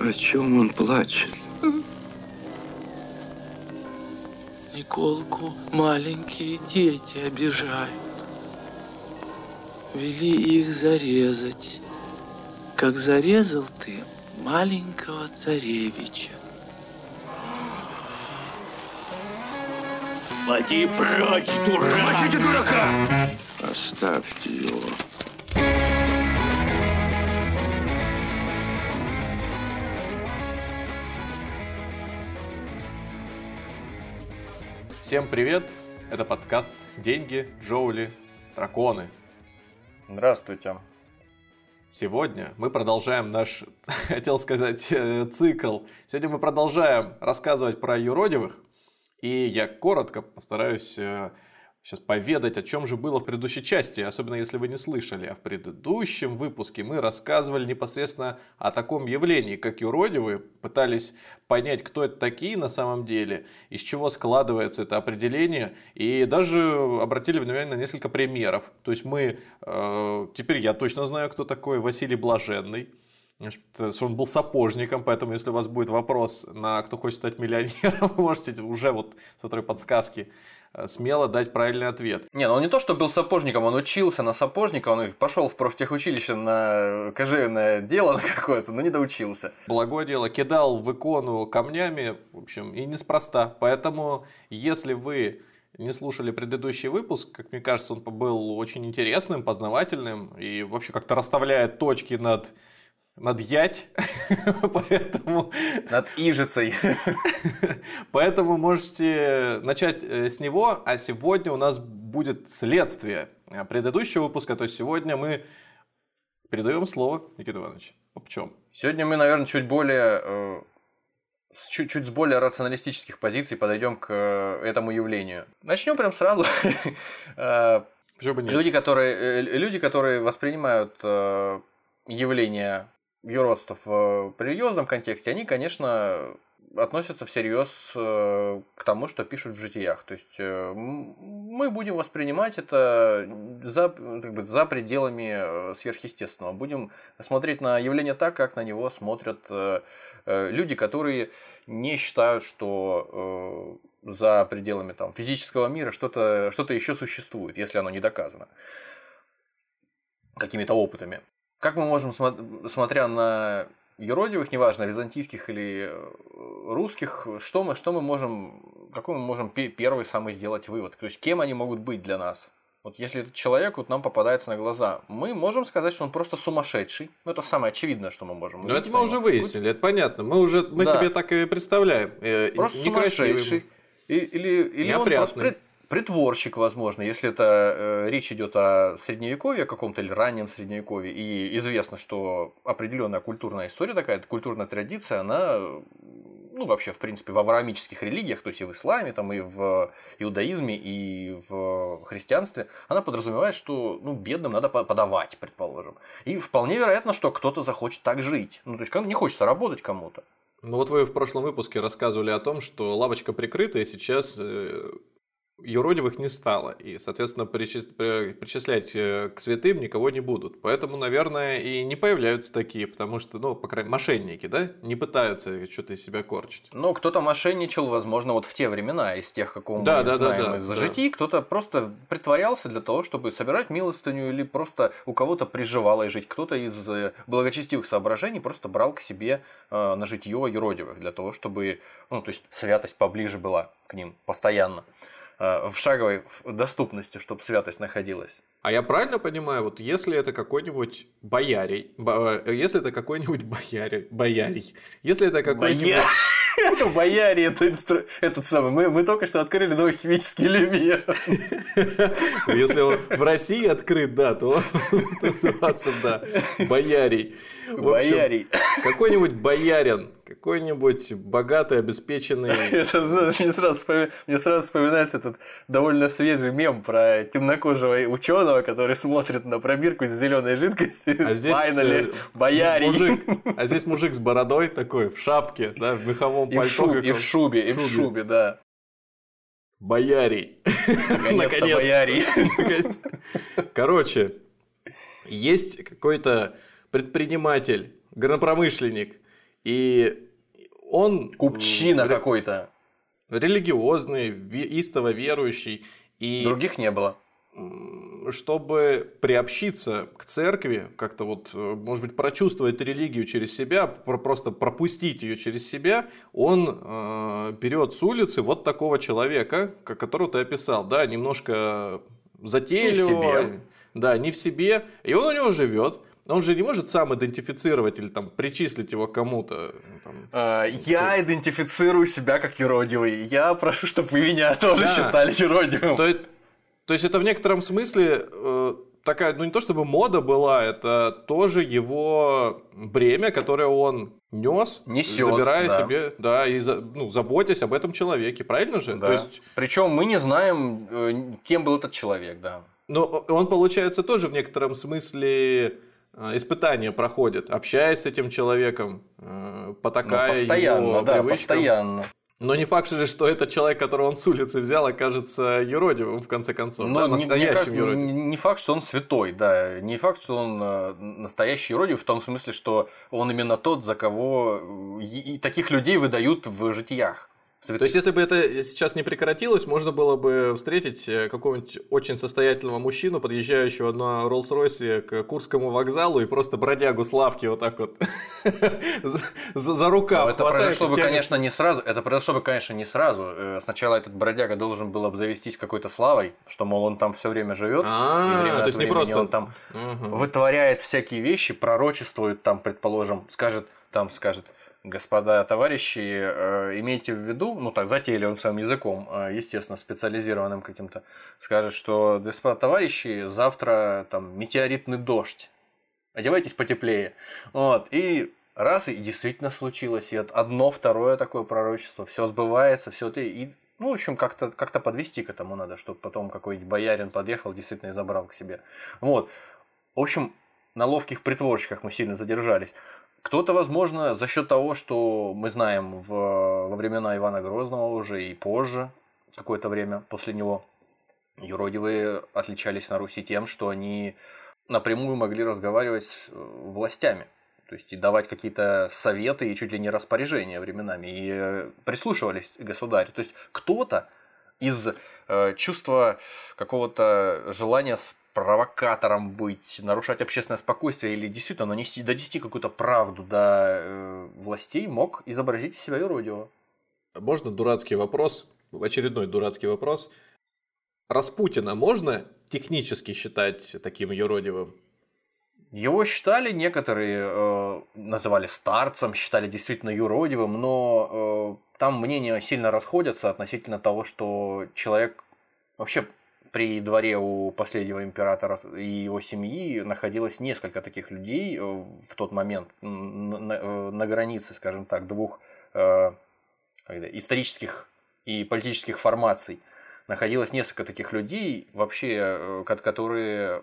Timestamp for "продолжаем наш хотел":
42.70-44.38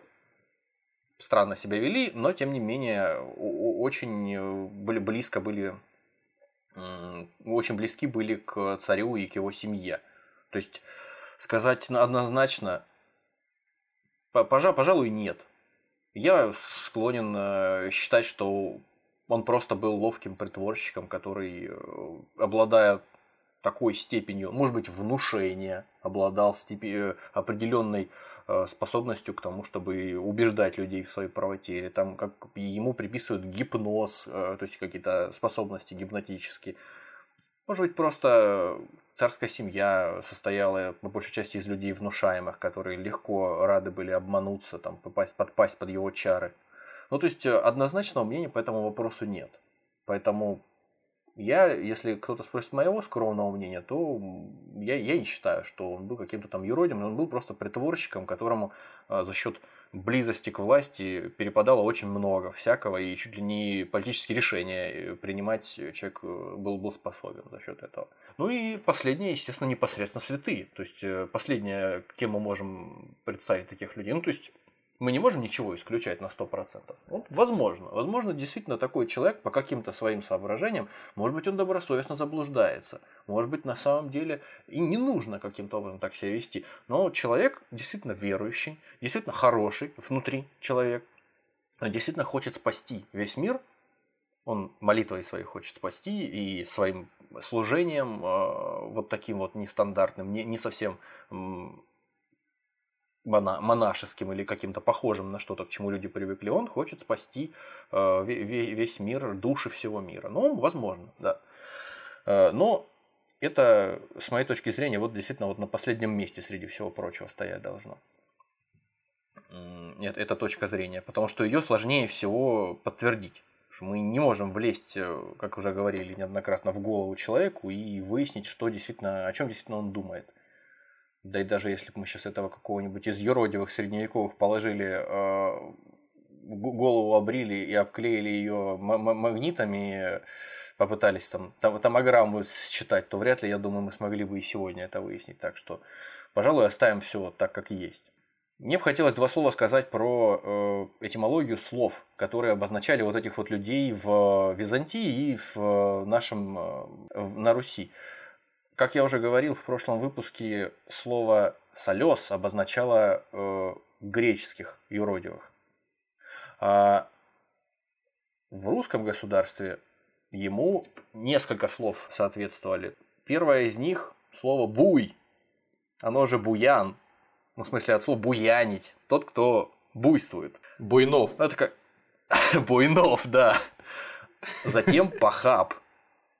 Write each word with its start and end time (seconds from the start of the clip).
странно 1.17 1.55
себя 1.55 1.77
вели, 1.79 2.11
но 2.13 2.31
тем 2.31 2.53
не 2.53 2.59
менее 2.59 3.19
очень 3.19 4.69
были 4.69 4.99
близко 4.99 5.41
были 5.41 5.73
очень 7.43 7.75
близки 7.75 8.05
были 8.05 8.35
к 8.35 8.77
царю 8.77 9.15
и 9.15 9.25
к 9.25 9.35
его 9.35 9.51
семье. 9.51 9.99
То 10.51 10.57
есть 10.57 10.83
сказать 11.37 11.89
на- 11.89 12.03
однозначно, 12.03 12.83
по- 14.31 14.43
пожа- 14.43 14.73
пожалуй, 14.73 15.09
нет. 15.09 15.37
Я 16.13 16.51
склонен 16.53 17.35
э, 17.35 17.89
считать, 17.91 18.25
что 18.25 18.79
он 19.27 19.43
просто 19.43 19.75
был 19.75 19.95
ловким 19.95 20.35
притворщиком, 20.35 21.07
который, 21.07 21.67
э, 21.69 22.19
обладая 22.37 23.01
такой 23.61 23.93
степенью, 23.95 24.51
может 24.51 24.73
быть, 24.73 24.89
внушения, 24.89 25.85
обладал 26.01 26.55
степи- 26.55 27.11
э, 27.11 27.15
определенной 27.33 28.09
способностью 28.69 29.33
к 29.33 29.41
тому, 29.41 29.65
чтобы 29.65 30.15
убеждать 30.17 30.77
людей 30.77 31.03
в 31.03 31.11
своей 31.11 31.27
правоте, 31.27 31.79
или 31.79 31.89
там 31.89 32.15
как 32.15 32.31
ему 32.55 32.93
приписывают 32.93 33.43
гипноз, 33.43 34.23
то 34.23 34.57
есть 34.61 34.77
какие-то 34.77 35.33
способности 35.33 35.93
гипнотические. 35.93 36.75
Может 37.67 37.81
быть, 37.81 37.95
просто 37.95 38.79
царская 39.17 39.49
семья 39.49 40.19
состояла 40.21 40.93
по 40.93 41.09
большей 41.09 41.33
части 41.33 41.57
из 41.57 41.65
людей 41.65 41.91
внушаемых, 41.91 42.59
которые 42.59 42.97
легко 42.97 43.65
рады 43.65 43.89
были 43.89 44.11
обмануться, 44.11 44.77
там, 44.77 44.97
попасть, 44.97 45.33
подпасть 45.33 45.77
под 45.77 45.89
его 45.89 46.11
чары. 46.11 46.53
Ну, 47.09 47.17
то 47.17 47.25
есть, 47.25 47.45
э, 47.45 47.57
однозначного 47.57 48.25
мнения 48.25 48.47
по 48.47 48.59
этому 48.59 48.83
вопросу 48.83 49.25
нет. 49.25 49.49
Поэтому 50.05 50.61
я, 51.37 51.71
если 51.71 52.15
кто-то 52.15 52.43
спросит 52.43 52.73
моего 52.73 53.01
скромного 53.01 53.51
мнения, 53.51 53.81
то 53.81 54.19
я, 54.75 54.95
я 54.95 55.17
не 55.17 55.23
считаю, 55.23 55.63
что 55.63 55.93
он 55.93 56.07
был 56.07 56.17
каким-то 56.17 56.47
там 56.47 56.63
юродивым, 56.63 57.05
он 57.05 57.15
был 57.15 57.27
просто 57.27 57.53
притворщиком, 57.53 58.25
которому 58.25 58.71
э, 59.07 59.23
за 59.23 59.33
счет 59.33 59.59
близости 59.93 60.49
к 60.49 60.59
власти 60.59 61.29
перепадало 61.37 61.81
очень 61.81 62.07
много 62.07 62.51
всякого, 62.51 62.97
и 62.97 63.15
чуть 63.15 63.35
ли 63.35 63.41
не 63.41 63.85
политические 63.85 64.35
решения 64.35 64.89
э, 64.89 65.15
принимать 65.15 65.67
человек 65.93 66.19
э, 66.23 66.55
был, 66.57 66.77
был 66.77 66.91
способен 66.91 67.43
за 67.51 67.59
счет 67.59 67.83
этого. 67.83 68.07
Ну 68.37 68.49
и 68.49 68.77
последнее, 68.77 69.31
естественно, 69.31 69.67
непосредственно 69.67 70.21
святые. 70.21 70.65
То 70.73 70.83
есть 70.83 71.03
э, 71.03 71.27
последнее, 71.31 72.03
кем 72.15 72.31
мы 72.31 72.39
можем 72.39 73.15
представить 73.25 73.67
таких 73.67 73.95
людей. 73.95 74.13
Ну, 74.13 74.21
то 74.21 74.31
есть 74.31 74.51
мы 74.99 75.11
не 75.11 75.19
можем 75.19 75.41
ничего 75.41 75.75
исключать 75.75 76.21
на 76.21 76.25
100%. 76.27 76.81
Вот, 77.07 77.25
возможно. 77.29 77.87
Возможно, 77.89 78.33
действительно 78.33 78.77
такой 78.77 79.05
человек 79.07 79.41
по 79.41 79.51
каким-то 79.51 79.91
своим 79.91 80.23
соображениям, 80.23 80.89
может 81.15 81.35
быть, 81.35 81.47
он 81.47 81.55
добросовестно 81.55 82.15
заблуждается. 82.15 82.99
Может 83.27 83.51
быть, 83.51 83.65
на 83.65 83.75
самом 83.75 84.09
деле 84.09 84.41
и 84.67 84.79
не 84.79 84.97
нужно 84.97 85.39
каким-то 85.39 85.77
образом 85.77 85.99
так 85.99 86.15
себя 86.15 86.31
вести. 86.31 86.65
Но 86.87 87.09
человек 87.11 87.61
действительно 87.71 88.13
верующий, 88.13 88.79
действительно 89.01 89.33
хороший 89.33 89.93
внутри 89.97 90.47
человек, 90.59 91.05
действительно 91.81 92.25
хочет 92.25 92.55
спасти 92.55 93.05
весь 93.13 93.37
мир, 93.37 93.59
Он 94.45 94.71
молитвой 94.79 95.23
своей 95.23 95.43
хочет 95.43 95.75
спасти 95.75 96.25
и 96.25 96.65
своим 96.65 97.07
служением 97.41 98.23
э, 98.23 98.87
вот 98.93 99.09
таким 99.09 99.37
вот 99.37 99.55
нестандартным, 99.55 100.31
не, 100.31 100.43
не 100.43 100.57
совсем 100.57 100.97
монашеским 103.27 104.31
или 104.31 104.43
каким-то 104.43 104.81
похожим 104.81 105.31
на 105.31 105.39
что-то, 105.39 105.65
к 105.65 105.69
чему 105.69 105.91
люди 105.91 106.07
привыкли, 106.07 106.49
он 106.49 106.67
хочет 106.67 107.01
спасти 107.01 107.53
э, 107.91 108.23
весь 108.25 108.99
мир, 108.99 109.33
души 109.33 109.69
всего 109.69 110.01
мира. 110.01 110.29
Ну, 110.29 110.55
возможно, 110.55 111.09
да. 111.19 111.39
Э, 112.25 112.51
но 112.51 112.87
это, 113.39 114.01
с 114.19 114.31
моей 114.31 114.45
точки 114.45 114.69
зрения, 114.69 114.99
вот 114.99 115.13
действительно 115.13 115.47
вот 115.47 115.59
на 115.59 115.67
последнем 115.67 116.11
месте 116.11 116.41
среди 116.41 116.65
всего 116.65 116.89
прочего 116.89 117.27
стоять 117.27 117.61
должно. 117.61 117.97
Нет, 119.97 120.17
это 120.17 120.35
точка 120.35 120.67
зрения, 120.67 121.01
потому 121.01 121.27
что 121.27 121.43
ее 121.43 121.61
сложнее 121.61 122.07
всего 122.07 122.75
подтвердить. 122.75 123.43
Что 123.69 123.85
мы 123.85 123.99
не 123.99 124.19
можем 124.19 124.53
влезть, 124.53 124.93
э, 124.95 125.33
как 125.37 125.57
уже 125.57 125.71
говорили 125.71 126.13
неоднократно, 126.13 126.71
в 126.71 126.79
голову 126.79 127.15
человеку 127.15 127.69
и 127.69 128.01
выяснить, 128.01 128.45
что 128.45 128.69
действительно, 128.69 129.27
о 129.27 129.33
чем 129.33 129.47
действительно 129.47 129.77
он 129.77 129.91
думает. 129.91 130.27
Да 131.23 131.41
и 131.41 131.43
даже 131.43 131.69
если 131.69 131.87
бы 131.91 132.01
мы 132.01 132.05
сейчас 132.05 132.25
этого 132.25 132.49
какого-нибудь 132.49 133.07
из 133.07 133.17
юродивых 133.17 133.71
средневековых 133.71 134.37
положили, 134.37 134.85
э, 134.85 135.73
голову 136.43 137.15
обрили 137.15 137.55
и 137.55 137.73
обклеили 137.73 138.29
ее 138.29 138.77
магнитами, 138.77 140.21
попытались 140.77 141.27
там, 141.27 141.53
там 141.59 141.79
томограмму 141.79 142.43
считать, 142.69 143.09
то 143.09 143.17
вряд 143.17 143.41
ли, 143.41 143.49
я 143.49 143.57
думаю, 143.57 143.81
мы 143.81 143.91
смогли 143.91 144.23
бы 144.23 144.39
и 144.39 144.41
сегодня 144.41 144.85
это 144.85 145.01
выяснить. 145.01 145.39
Так 145.39 145.57
что, 145.57 145.81
пожалуй, 146.33 146.65
оставим 146.65 147.01
все 147.01 147.31
так, 147.31 147.51
как 147.51 147.71
есть. 147.71 148.11
Мне 148.59 148.77
бы 148.77 148.83
хотелось 148.83 149.13
два 149.13 149.29
слова 149.29 149.51
сказать 149.51 149.91
про 149.91 150.41
э, 150.43 151.05
этимологию 151.05 151.57
слов, 151.57 152.07
которые 152.15 152.53
обозначали 152.53 153.03
вот 153.03 153.15
этих 153.15 153.37
вот 153.37 153.51
людей 153.51 153.93
в 153.93 154.53
Византии 154.53 155.33
и 155.33 155.37
в 155.37 156.05
нашем 156.05 156.57
э, 156.57 157.27
на 157.35 157.53
Руси. 157.53 157.91
Как 158.77 158.93
я 158.93 159.03
уже 159.03 159.17
говорил 159.17 159.55
в 159.55 159.63
прошлом 159.63 159.97
выпуске, 159.97 160.71
слово 160.87 161.57
«солез» 161.73 162.29
обозначало 162.29 163.23
э, 163.31 163.73
греческих 164.01 164.77
юродивых. 164.91 165.51
А 166.59 167.09
в 168.51 168.69
русском 168.69 169.03
государстве 169.03 169.79
ему 170.29 170.85
несколько 171.13 171.67
слов 171.67 172.07
соответствовали. 172.11 172.93
Первое 173.25 173.61
из 173.61 173.77
них– 173.77 174.13
слово 174.31 174.67
«буй», 174.67 175.15
оно 175.99 176.27
же 176.27 176.37
«буян», 176.37 176.95
ну, 177.55 177.63
в 177.63 177.67
смысле 177.69 177.95
от 177.95 178.03
слова 178.03 178.19
«буянить», 178.19 178.95
тот, 179.07 179.25
кто 179.25 179.73
буйствует. 179.95 180.61
Буйнов. 180.77 181.31
Ну, 181.39 181.45
это 181.45 181.55
как... 181.55 181.73
Буйнов, 182.67 183.25
да. 183.25 183.59
Затем 184.65 185.09
«похаб», 185.09 185.73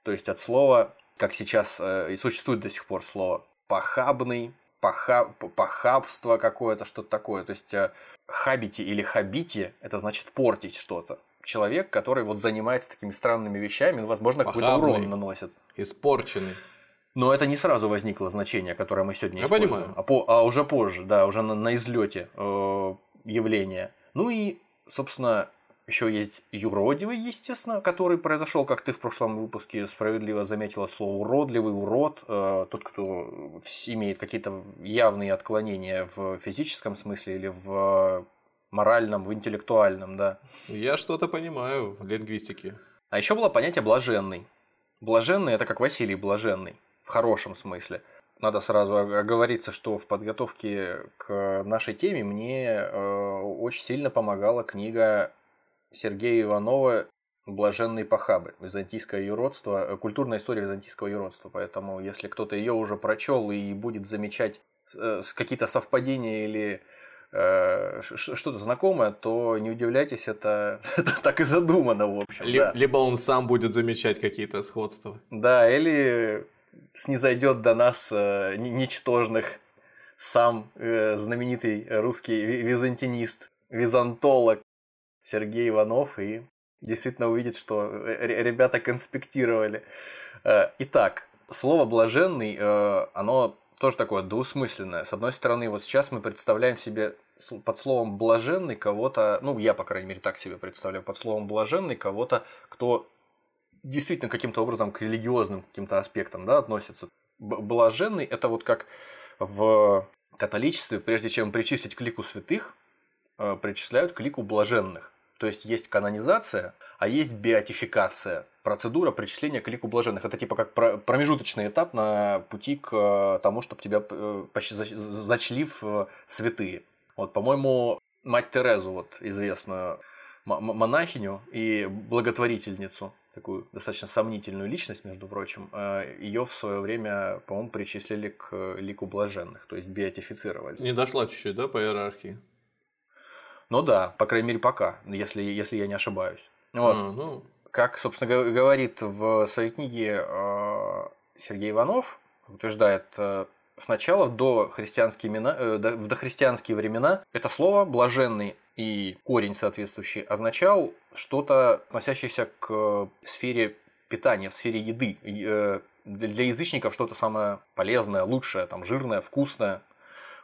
то 0.04 0.12
есть 0.12 0.30
от 0.30 0.38
слова 0.38 0.94
как 1.18 1.34
сейчас 1.34 1.78
э, 1.80 2.14
и 2.14 2.18
существует 2.18 2.60
до 2.62 2.70
сих 2.70 2.86
пор 2.86 3.04
слово 3.04 3.44
похабный, 3.68 4.54
поха, 4.80 5.26
похабство 5.56 6.38
какое-то, 6.38 6.86
что-то 6.86 7.10
такое. 7.10 7.44
То 7.44 7.52
есть 7.52 7.74
э, 7.74 7.92
хабити 8.28 8.82
или 8.82 9.02
хабити– 9.02 9.74
это 9.82 10.00
значит 10.00 10.28
портить 10.32 10.76
что-то. 10.76 11.20
Человек, 11.44 11.90
который 11.90 12.24
вот 12.24 12.42
занимается 12.42 12.90
такими 12.90 13.12
странными 13.12 13.58
вещами, 13.58 14.02
ну, 14.02 14.08
возможно, 14.08 14.44
какой-то 14.44 14.76
урон 14.76 15.10
наносит. 15.10 15.52
Испорченный. 15.76 16.56
Но 17.16 17.34
это 17.34 17.48
не 17.48 17.56
сразу 17.56 17.90
возникло 17.90 18.30
значение, 18.30 18.76
которое 18.76 19.04
мы 19.04 19.16
сегодня 19.16 19.40
Я 19.40 19.46
используем. 19.46 19.72
понимаю. 19.72 19.94
А, 19.96 20.04
по, 20.04 20.26
а 20.28 20.44
уже 20.44 20.64
позже, 20.64 21.04
да, 21.04 21.26
уже 21.26 21.42
на, 21.42 21.56
на 21.56 21.76
излете 21.76 22.30
э, 22.36 22.96
явления. 23.26 23.92
Ну 24.14 24.30
и, 24.30 24.60
собственно, 24.88 25.50
еще 25.88 26.12
есть 26.12 26.44
юродивый, 26.52 27.18
естественно, 27.18 27.80
который 27.80 28.18
произошел, 28.18 28.66
как 28.66 28.82
ты 28.82 28.92
в 28.92 29.00
прошлом 29.00 29.38
выпуске 29.38 29.88
справедливо 29.88 30.44
заметила 30.44 30.88
слово 30.88 31.22
уродливый, 31.22 31.74
урод, 31.74 32.24
э, 32.28 32.66
тот, 32.70 32.84
кто 32.84 33.62
имеет 33.86 34.18
какие-то 34.18 34.64
явные 34.80 35.34
отклонения 35.34 36.10
в 36.14 36.40
физическом 36.40 36.98
смысле 36.98 37.36
или 37.36 37.48
в 37.48 38.26
моральном, 38.70 39.24
в 39.24 39.34
интеллектуальном, 39.34 40.18
да. 40.18 40.40
Я 40.68 40.98
что-то 40.98 41.30
понимаю 41.30 41.96
в 42.00 42.06
лингвистике. 42.06 42.78
А 43.10 43.18
еще 43.18 43.34
было 43.34 43.48
понятие 43.48 43.82
блаженный. 43.82 44.46
Блаженный 45.00 45.54
это 45.54 45.66
как 45.66 45.80
Василий 45.80 46.16
Блаженный, 46.16 46.76
в 47.04 47.10
хорошем 47.10 47.56
смысле. 47.56 48.02
Надо 48.42 48.60
сразу 48.60 48.98
оговориться, 48.98 49.72
что 49.72 49.98
в 49.98 50.06
подготовке 50.06 50.98
к 51.18 51.64
нашей 51.64 51.94
теме 51.94 52.24
мне 52.24 52.68
э, 52.72 53.40
очень 53.42 53.84
сильно 53.84 54.10
помогала 54.10 54.64
книга 54.64 55.32
Сергея 55.94 56.44
Иванова 56.44 57.08
«Блаженные 57.46 58.04
похабы. 58.04 58.56
Византийское 58.60 59.22
юродство. 59.22 59.94
Э, 59.94 59.98
культурная 59.98 60.38
история 60.38 60.64
византийского 60.64 61.08
юродства». 61.08 61.50
Поэтому, 61.50 62.00
если 62.02 62.28
кто-то 62.28 62.56
ее 62.56 62.74
уже 62.74 62.98
прочел 62.98 63.52
и 63.52 63.74
будет 63.74 64.08
замечать 64.08 64.60
э, 64.94 65.22
какие-то 65.34 65.66
совпадения 65.66 66.46
или 66.46 66.82
э, 67.32 68.02
что-то 68.02 68.58
знакомое, 68.58 69.12
то 69.12 69.58
не 69.58 69.72
удивляйтесь, 69.72 70.28
это, 70.28 70.82
это 70.98 71.22
так 71.22 71.40
и 71.40 71.46
задумано, 71.46 72.08
в 72.08 72.20
общем. 72.20 72.46
Ли, 72.46 72.60
да. 72.60 72.72
Либо 72.76 72.98
он 72.98 73.16
сам 73.16 73.48
будет 73.48 73.74
замечать 73.74 74.20
какие-то 74.20 74.62
сходства. 74.62 75.18
Да, 75.32 75.70
или 75.70 76.46
снизойдет 76.94 77.62
до 77.62 77.76
нас 77.76 78.10
э, 78.12 78.56
ничтожных 78.58 79.46
сам 80.18 80.70
э, 80.76 81.16
знаменитый 81.18 81.88
русский 81.90 82.44
византинист, 82.44 83.50
византолог 83.70 84.60
Сергей 85.28 85.68
Иванов 85.68 86.20
и 86.20 86.46
действительно 86.80 87.28
увидит, 87.28 87.58
что 87.58 87.92
э, 87.92 88.28
ребята 88.44 88.80
конспектировали. 88.80 89.84
Э, 90.46 90.70
итак, 90.80 91.28
слово 91.52 91.84
«блаженный», 91.84 92.56
э, 92.58 93.08
оно 93.14 93.58
тоже 93.78 93.98
такое 93.98 94.24
двусмысленное. 94.24 95.04
С 95.04 95.12
одной 95.12 95.34
стороны, 95.34 95.70
вот 95.70 95.84
сейчас 95.84 96.12
мы 96.12 96.22
представляем 96.22 96.78
себе 96.78 97.16
под 97.66 97.78
словом 97.78 98.18
«блаженный» 98.18 98.78
кого-то, 98.78 99.40
ну, 99.42 99.60
я, 99.60 99.74
по 99.74 99.84
крайней 99.84 100.08
мере, 100.08 100.22
так 100.22 100.38
себе 100.38 100.58
представляю, 100.58 101.04
под 101.04 101.18
словом 101.18 101.48
«блаженный» 101.48 101.98
кого-то, 101.98 102.46
кто 102.70 103.06
действительно 103.84 104.30
каким-то 104.30 104.64
образом 104.64 104.94
к 104.94 105.02
религиозным 105.02 105.64
каким-то 105.64 106.00
аспектам 106.00 106.46
да, 106.46 106.58
относится. 106.58 107.10
Блаженный– 107.38 108.24
это 108.26 108.48
вот 108.48 108.64
как 108.64 108.86
в 109.40 110.08
католичестве, 110.38 111.02
прежде 111.02 111.30
чем 111.30 111.52
причислить 111.52 111.96
к 111.96 112.02
лику 112.02 112.24
святых, 112.24 112.76
причисляют 113.38 114.14
к 114.14 114.22
лику 114.22 114.42
блаженных. 114.42 115.14
То 115.38 115.48
есть 115.48 115.66
есть 115.66 115.88
канонизация, 115.88 116.74
а 116.98 117.08
есть 117.08 117.34
беатификация. 117.34 118.48
Процедура 118.64 119.12
причисления 119.12 119.62
к 119.62 119.68
лику 119.68 119.88
блаженных. 119.88 120.26
Это 120.26 120.38
типа 120.38 120.56
как 120.56 120.74
промежуточный 121.06 121.68
этап 121.68 121.94
на 121.94 122.40
пути 122.50 122.76
к 122.76 122.90
э, 122.92 123.40
тому, 123.42 123.62
чтобы 123.62 123.82
тебя 123.82 124.04
э, 124.10 124.46
зачли 124.74 125.66
в 125.66 125.84
э, 125.84 126.06
святые. 126.26 126.84
Вот, 127.16 127.34
по-моему, 127.34 128.00
мать 128.24 128.52
Терезу, 128.52 128.92
вот 128.92 129.16
известную 129.22 130.00
монахиню 130.46 131.42
и 131.52 131.88
благотворительницу, 131.90 133.14
такую 133.34 133.68
достаточно 133.74 134.08
сомнительную 134.08 134.70
личность, 134.70 135.04
между 135.04 135.28
прочим, 135.28 135.70
ее 136.20 136.46
в 136.46 136.54
свое 136.54 136.80
время, 136.80 137.42
по-моему, 137.48 137.70
причислили 137.70 138.30
к 138.30 138.76
лику 138.80 139.08
блаженных, 139.08 139.66
то 139.68 139.76
есть 139.76 139.90
биотифицировали. 139.90 140.82
Не 140.82 140.94
дошла 140.94 141.28
чуть-чуть, 141.28 141.56
да, 141.56 141.68
по 141.68 141.80
иерархии? 141.80 142.38
Ну 143.70 143.82
да, 143.82 144.14
по 144.18 144.26
крайней 144.26 144.48
мере, 144.48 144.60
пока, 144.60 144.98
если, 145.06 145.42
если 145.42 145.78
я 145.78 145.88
не 145.88 145.94
ошибаюсь. 145.94 146.50
Вот. 146.74 146.94
Ну. 146.94 147.44
Как, 147.72 147.98
собственно, 147.98 148.52
говорит 148.52 149.02
в 149.02 149.46
своей 149.48 149.72
книге 149.72 150.24
э, 150.26 151.04
Сергей 151.38 151.72
Иванов, 151.72 152.20
утверждает, 152.48 153.06
э, 153.18 153.46
сначала 153.78 154.30
до 154.30 154.70
христианские 154.70 155.32
имена, 155.32 155.56
э, 155.58 155.78
в 155.78 156.08
дохристианские 156.08 156.78
времена 156.78 157.24
это 157.34 157.50
слово 157.50 157.86
«блаженный» 157.86 158.56
и 158.78 159.18
корень 159.24 159.54
соответствующий 159.54 160.22
означал 160.22 160.94
что-то, 161.14 161.76
относящееся 161.90 162.50
к 162.60 163.10
сфере 163.24 163.76
питания, 164.08 164.50
в 164.50 164.54
сфере 164.54 164.80
еды. 164.80 165.18
Для 166.06 166.44
язычников 166.46 166.94
что-то 166.94 167.16
самое 167.16 167.60
полезное, 167.76 168.24
лучшее, 168.24 168.66
там, 168.66 168.86
жирное, 168.86 169.20
вкусное. 169.20 169.82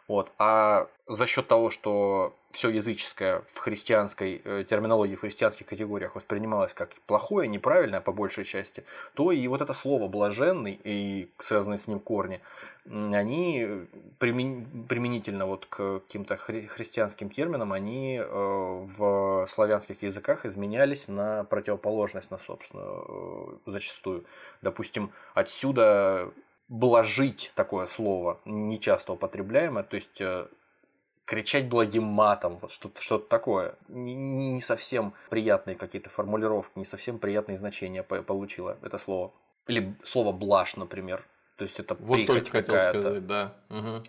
Вот. 0.08 0.32
А 0.38 0.88
за 1.08 1.28
счет 1.28 1.48
того, 1.48 1.70
что 1.70 2.36
все 2.52 2.70
языческое 2.70 3.44
в 3.52 3.60
христианской 3.60 4.42
э, 4.44 4.64
терминологии, 4.70 5.16
в 5.16 5.22
христианских 5.22 5.66
категориях 5.66 6.16
воспринималось 6.16 6.74
как 6.74 6.94
плохое, 7.08 7.48
неправильное 7.48 8.00
по 8.00 8.12
большей 8.12 8.46
части, 8.46 8.84
то 9.16 9.32
и 9.32 9.48
вот 9.48 9.62
это 9.62 9.74
слово 9.74 10.08
блаженный 10.08 10.80
и 10.84 11.30
связанные 11.40 11.80
с 11.80 11.88
ним 11.88 12.00
корни, 12.00 12.42
они 12.86 13.88
применительно 14.20 15.48
вот 15.48 15.66
к 15.66 16.02
каким-то 16.02 16.36
хри- 16.36 16.68
христианским 16.68 17.30
терминам, 17.30 17.74
они 17.74 18.20
э, 18.20 18.26
в 18.28 19.48
славянских 19.50 20.04
языках 20.04 20.46
изменялись 20.46 21.08
на 21.08 21.46
противоположность, 21.46 22.30
на 22.30 22.38
собственную 22.38 23.60
э, 23.66 23.72
зачастую. 23.72 24.26
Допустим, 24.62 25.12
отсюда 25.34 26.32
блажить 26.67 27.51
такое 27.55 27.88
слово, 27.88 28.39
нечасто 28.46 29.13
употребляемое, 29.13 29.84
то 29.84 29.96
есть 29.96 30.22
кричать 31.25 31.67
благим 31.67 32.03
матом, 32.03 32.58
вот 32.58 32.72
что-то 32.72 33.01
что 33.01 33.17
такое. 33.17 33.75
Не, 33.88 34.13
не 34.15 34.62
совсем 34.62 35.13
приятные 35.29 35.75
какие-то 35.75 36.10
формулировки, 36.10 36.77
не 36.79 36.86
совсем 36.86 37.20
приятные 37.20 37.58
значения 37.58 38.03
получило 38.03 38.77
это 38.82 38.98
слово. 38.98 39.34
Или 39.67 39.96
слово 40.03 40.32
блажь, 40.32 40.75
например. 40.75 41.24
То 41.58 41.63
есть 41.63 41.79
это 41.79 41.96
вот 41.96 42.17
прихоть 42.17 42.50
какая-то. 42.50 43.01
сказать, 43.01 43.27
да. 43.27 43.55
Угу. 43.70 44.03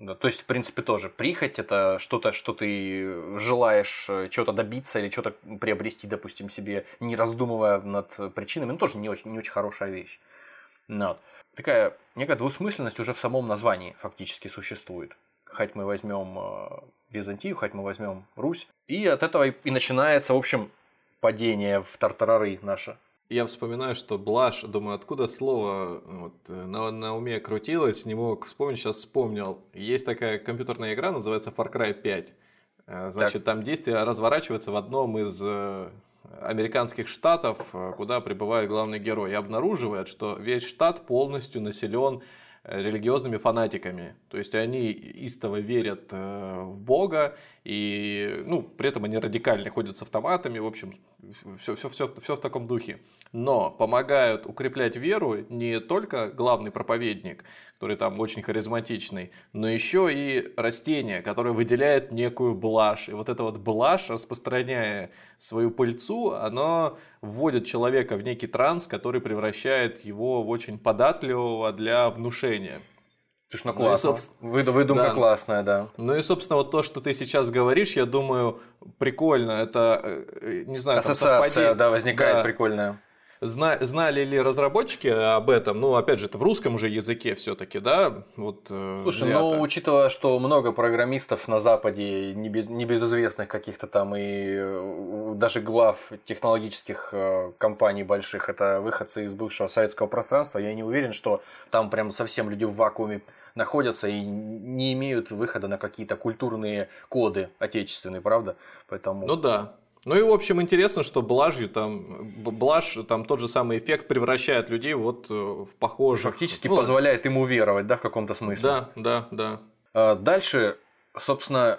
Да, 0.00 0.14
то 0.14 0.28
есть, 0.28 0.42
в 0.42 0.44
принципе, 0.46 0.82
тоже 0.82 1.08
прихоть 1.08 1.58
это 1.58 1.98
что-то, 1.98 2.30
что 2.30 2.52
ты 2.52 3.38
желаешь 3.38 4.06
э, 4.08 4.28
чего-то 4.28 4.52
добиться 4.52 5.00
или 5.00 5.10
что-то 5.10 5.32
приобрести, 5.58 6.06
допустим, 6.06 6.48
себе, 6.48 6.86
не 7.00 7.16
раздумывая 7.16 7.80
над 7.80 8.34
причинами, 8.34 8.72
ну, 8.72 8.78
тоже 8.78 8.98
не 8.98 9.08
очень, 9.08 9.32
не 9.32 9.38
очень 9.38 9.50
хорошая 9.50 9.90
вещь. 9.90 10.20
Ну, 10.86 11.08
вот. 11.08 11.20
Такая 11.58 11.96
некая 12.14 12.36
двусмысленность 12.36 13.00
уже 13.00 13.12
в 13.12 13.18
самом 13.18 13.48
названии 13.48 13.96
фактически 13.98 14.46
существует. 14.46 15.16
Хоть 15.44 15.74
мы 15.74 15.86
возьмем 15.86 16.38
э, 16.38 16.68
Византию, 17.10 17.56
хоть 17.56 17.74
мы 17.74 17.82
возьмем 17.82 18.26
Русь. 18.36 18.68
И 18.86 19.04
от 19.08 19.24
этого 19.24 19.48
и 19.48 19.70
начинается, 19.72 20.34
в 20.34 20.36
общем, 20.36 20.70
падение 21.18 21.82
в 21.82 21.96
тартарары 21.96 22.60
наше. 22.62 22.96
Я 23.28 23.44
вспоминаю, 23.44 23.96
что 23.96 24.18
блажь, 24.18 24.60
думаю, 24.62 24.94
откуда 24.94 25.26
слово 25.26 26.00
вот, 26.06 26.48
на, 26.48 26.92
на 26.92 27.16
уме 27.16 27.40
крутилось, 27.40 28.06
не 28.06 28.14
мог 28.14 28.46
вспомнить, 28.46 28.78
сейчас 28.78 28.98
вспомнил. 28.98 29.58
Есть 29.74 30.04
такая 30.04 30.38
компьютерная 30.38 30.94
игра, 30.94 31.10
называется 31.10 31.50
Far 31.50 31.72
Cry 31.72 31.92
5. 31.92 32.34
Э, 32.86 33.10
значит, 33.10 33.44
так. 33.44 33.56
там 33.56 33.64
действие 33.64 34.04
разворачивается 34.04 34.70
в 34.70 34.76
одном 34.76 35.18
из 35.18 35.42
э, 35.42 35.90
американских 36.40 37.08
штатов, 37.08 37.58
э, 37.72 37.92
куда 37.96 38.20
прибывает 38.20 38.68
главный 38.68 38.98
герой, 38.98 39.32
и 39.32 39.34
обнаруживает, 39.34 40.08
что 40.08 40.36
весь 40.36 40.66
штат 40.66 41.06
полностью 41.06 41.60
населен 41.62 42.22
религиозными 42.64 43.38
фанатиками. 43.38 44.14
То 44.28 44.36
есть 44.36 44.54
они 44.54 44.90
истово 44.90 45.56
верят 45.56 46.12
в 46.12 46.76
Бога, 46.76 47.36
и 47.68 48.44
ну, 48.46 48.62
при 48.62 48.88
этом 48.88 49.04
они 49.04 49.18
радикально 49.18 49.68
ходят 49.68 49.94
с 49.98 50.00
автоматами, 50.00 50.58
в 50.58 50.64
общем, 50.64 50.94
все, 51.60 51.76
все, 51.76 51.90
все, 51.90 52.14
все 52.18 52.36
в 52.36 52.40
таком 52.40 52.66
духе. 52.66 52.98
Но 53.32 53.70
помогают 53.70 54.46
укреплять 54.46 54.96
веру 54.96 55.44
не 55.50 55.78
только 55.78 56.28
главный 56.28 56.70
проповедник, 56.70 57.44
который 57.74 57.96
там 57.96 58.18
очень 58.20 58.42
харизматичный, 58.42 59.32
но 59.52 59.68
еще 59.68 60.08
и 60.10 60.50
растение, 60.56 61.20
которое 61.20 61.50
выделяет 61.52 62.10
некую 62.10 62.54
блажь. 62.54 63.10
И 63.10 63.12
вот 63.12 63.28
эта 63.28 63.42
вот 63.42 63.58
блажь, 63.58 64.08
распространяя 64.08 65.10
свою 65.36 65.70
пыльцу, 65.70 66.30
оно 66.30 66.98
вводит 67.20 67.66
человека 67.66 68.16
в 68.16 68.22
некий 68.22 68.46
транс, 68.46 68.86
который 68.86 69.20
превращает 69.20 70.06
его 70.06 70.42
в 70.42 70.48
очень 70.48 70.78
податливого 70.78 71.74
для 71.74 72.08
внушения. 72.08 72.80
Слушай, 73.48 73.68
ну 73.68 73.74
классно. 73.74 74.10
Ну, 74.10 74.16
и, 74.16 74.18
собственно... 74.20 74.72
Выдумка 74.72 75.04
да. 75.04 75.14
классная, 75.14 75.62
да. 75.62 75.88
Ну 75.96 76.14
и, 76.14 76.22
собственно, 76.22 76.56
вот 76.56 76.70
то, 76.70 76.82
что 76.82 77.00
ты 77.00 77.14
сейчас 77.14 77.50
говоришь, 77.50 77.92
я 77.96 78.04
думаю, 78.04 78.60
прикольно. 78.98 79.52
Это, 79.52 80.00
э, 80.04 80.64
не 80.66 80.76
знаю, 80.76 80.98
Ассоциация, 80.98 81.74
да, 81.74 81.88
возникает 81.88 82.36
да. 82.36 82.42
прикольная. 82.42 83.00
Зна, 83.40 83.78
знали 83.80 84.24
ли 84.24 84.40
разработчики 84.40 85.08
об 85.08 85.50
этом? 85.50 85.80
Ну, 85.80 85.94
опять 85.94 86.18
же, 86.18 86.26
это 86.26 86.38
в 86.38 86.42
русском 86.42 86.76
же 86.76 86.88
языке 86.88 87.34
все-таки, 87.36 87.78
да? 87.78 88.24
Вот, 88.36 88.66
э, 88.70 89.00
Слушай, 89.04 89.28
взято. 89.28 89.38
ну, 89.40 89.60
учитывая, 89.60 90.10
что 90.10 90.38
много 90.40 90.72
программистов 90.72 91.46
на 91.46 91.60
Западе, 91.60 92.34
небезызвестных 92.34 93.46
каких-то 93.46 93.86
там 93.86 94.16
и 94.16 94.56
э, 94.58 95.32
даже 95.36 95.60
глав 95.60 96.12
технологических 96.24 97.10
э, 97.12 97.52
компаний 97.58 98.02
больших, 98.02 98.48
это 98.48 98.80
выходцы 98.80 99.24
из 99.24 99.34
бывшего 99.34 99.68
советского 99.68 100.08
пространства, 100.08 100.58
я 100.58 100.74
не 100.74 100.82
уверен, 100.82 101.12
что 101.12 101.40
там 101.70 101.90
прям 101.90 102.10
совсем 102.12 102.50
люди 102.50 102.64
в 102.64 102.74
вакууме 102.74 103.22
находятся 103.54 104.08
и 104.08 104.20
не 104.20 104.92
имеют 104.94 105.30
выхода 105.30 105.68
на 105.68 105.78
какие-то 105.78 106.16
культурные 106.16 106.88
коды 107.08 107.50
отечественные, 107.58 108.20
правда? 108.20 108.56
Поэтому... 108.88 109.26
Ну 109.26 109.36
да. 109.36 109.74
Ну 110.04 110.16
и, 110.16 110.22
в 110.22 110.30
общем, 110.30 110.62
интересно, 110.62 111.02
что 111.02 111.22
блажью 111.22 111.68
там, 111.68 112.30
блажь, 112.42 112.98
там 113.08 113.24
тот 113.24 113.40
же 113.40 113.48
самый 113.48 113.78
эффект 113.78 114.08
превращает 114.08 114.70
людей 114.70 114.94
вот 114.94 115.26
э, 115.30 115.34
в 115.34 115.74
похожих. 115.78 116.32
Фактически 116.32 116.68
ну, 116.68 116.76
позволяет 116.76 117.24
ему 117.24 117.44
веровать, 117.44 117.86
да, 117.86 117.96
в 117.96 118.00
каком-то 118.00 118.34
смысле. 118.34 118.62
Да, 118.62 118.90
да, 118.96 119.28
да. 119.30 119.60
А 119.94 120.14
дальше, 120.14 120.78
собственно, 121.18 121.78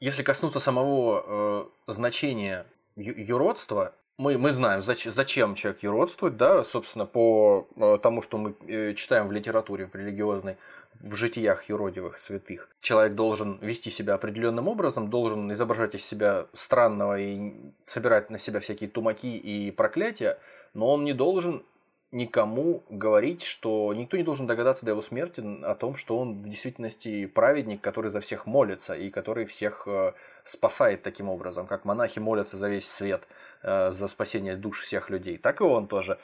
если 0.00 0.22
коснуться 0.22 0.60
самого 0.60 1.68
э, 1.86 1.92
значения 1.92 2.66
юродства, 2.96 3.94
мы, 4.18 4.36
мы 4.36 4.52
знаем, 4.52 4.82
зачем, 4.82 5.12
зачем 5.12 5.54
человек 5.54 5.82
юродствует, 5.84 6.36
да, 6.36 6.64
собственно, 6.64 7.06
по 7.06 7.68
э, 7.76 7.98
тому, 8.02 8.20
что 8.20 8.36
мы 8.36 8.54
э, 8.66 8.94
читаем 8.94 9.28
в 9.28 9.32
литературе, 9.32 9.86
в 9.86 9.94
религиозной 9.94 10.56
в 11.00 11.14
житиях 11.14 11.68
юродивых 11.68 12.18
святых. 12.18 12.68
Человек 12.80 13.14
должен 13.14 13.58
вести 13.60 13.90
себя 13.90 14.14
определенным 14.14 14.66
образом, 14.66 15.10
должен 15.10 15.52
изображать 15.52 15.94
из 15.94 16.04
себя 16.04 16.46
странного 16.52 17.20
и 17.20 17.52
собирать 17.84 18.30
на 18.30 18.38
себя 18.40 18.58
всякие 18.58 18.90
тумаки 18.90 19.26
и 19.26 19.70
проклятия, 19.70 20.38
но 20.74 20.92
он 20.92 21.04
не 21.04 21.12
должен 21.12 21.62
никому 22.10 22.84
говорить, 22.88 23.42
что 23.42 23.92
никто 23.94 24.16
не 24.16 24.22
должен 24.22 24.46
догадаться 24.46 24.84
до 24.84 24.92
его 24.92 25.02
смерти 25.02 25.42
о 25.62 25.74
том, 25.74 25.96
что 25.96 26.18
он 26.18 26.42
в 26.42 26.48
действительности 26.48 27.26
праведник, 27.26 27.80
который 27.80 28.10
за 28.10 28.20
всех 28.20 28.46
молится 28.46 28.94
и 28.94 29.10
который 29.10 29.44
всех 29.44 29.82
э, 29.86 30.12
спасает 30.44 31.02
таким 31.02 31.28
образом, 31.28 31.66
как 31.66 31.84
монахи 31.84 32.18
молятся 32.18 32.56
за 32.56 32.68
весь 32.68 32.88
свет, 32.88 33.28
э, 33.62 33.90
за 33.90 34.08
спасение 34.08 34.56
душ 34.56 34.80
всех 34.80 35.10
людей, 35.10 35.36
так 35.36 35.60
и 35.60 35.64
он 35.64 35.86
тоже 35.86 36.18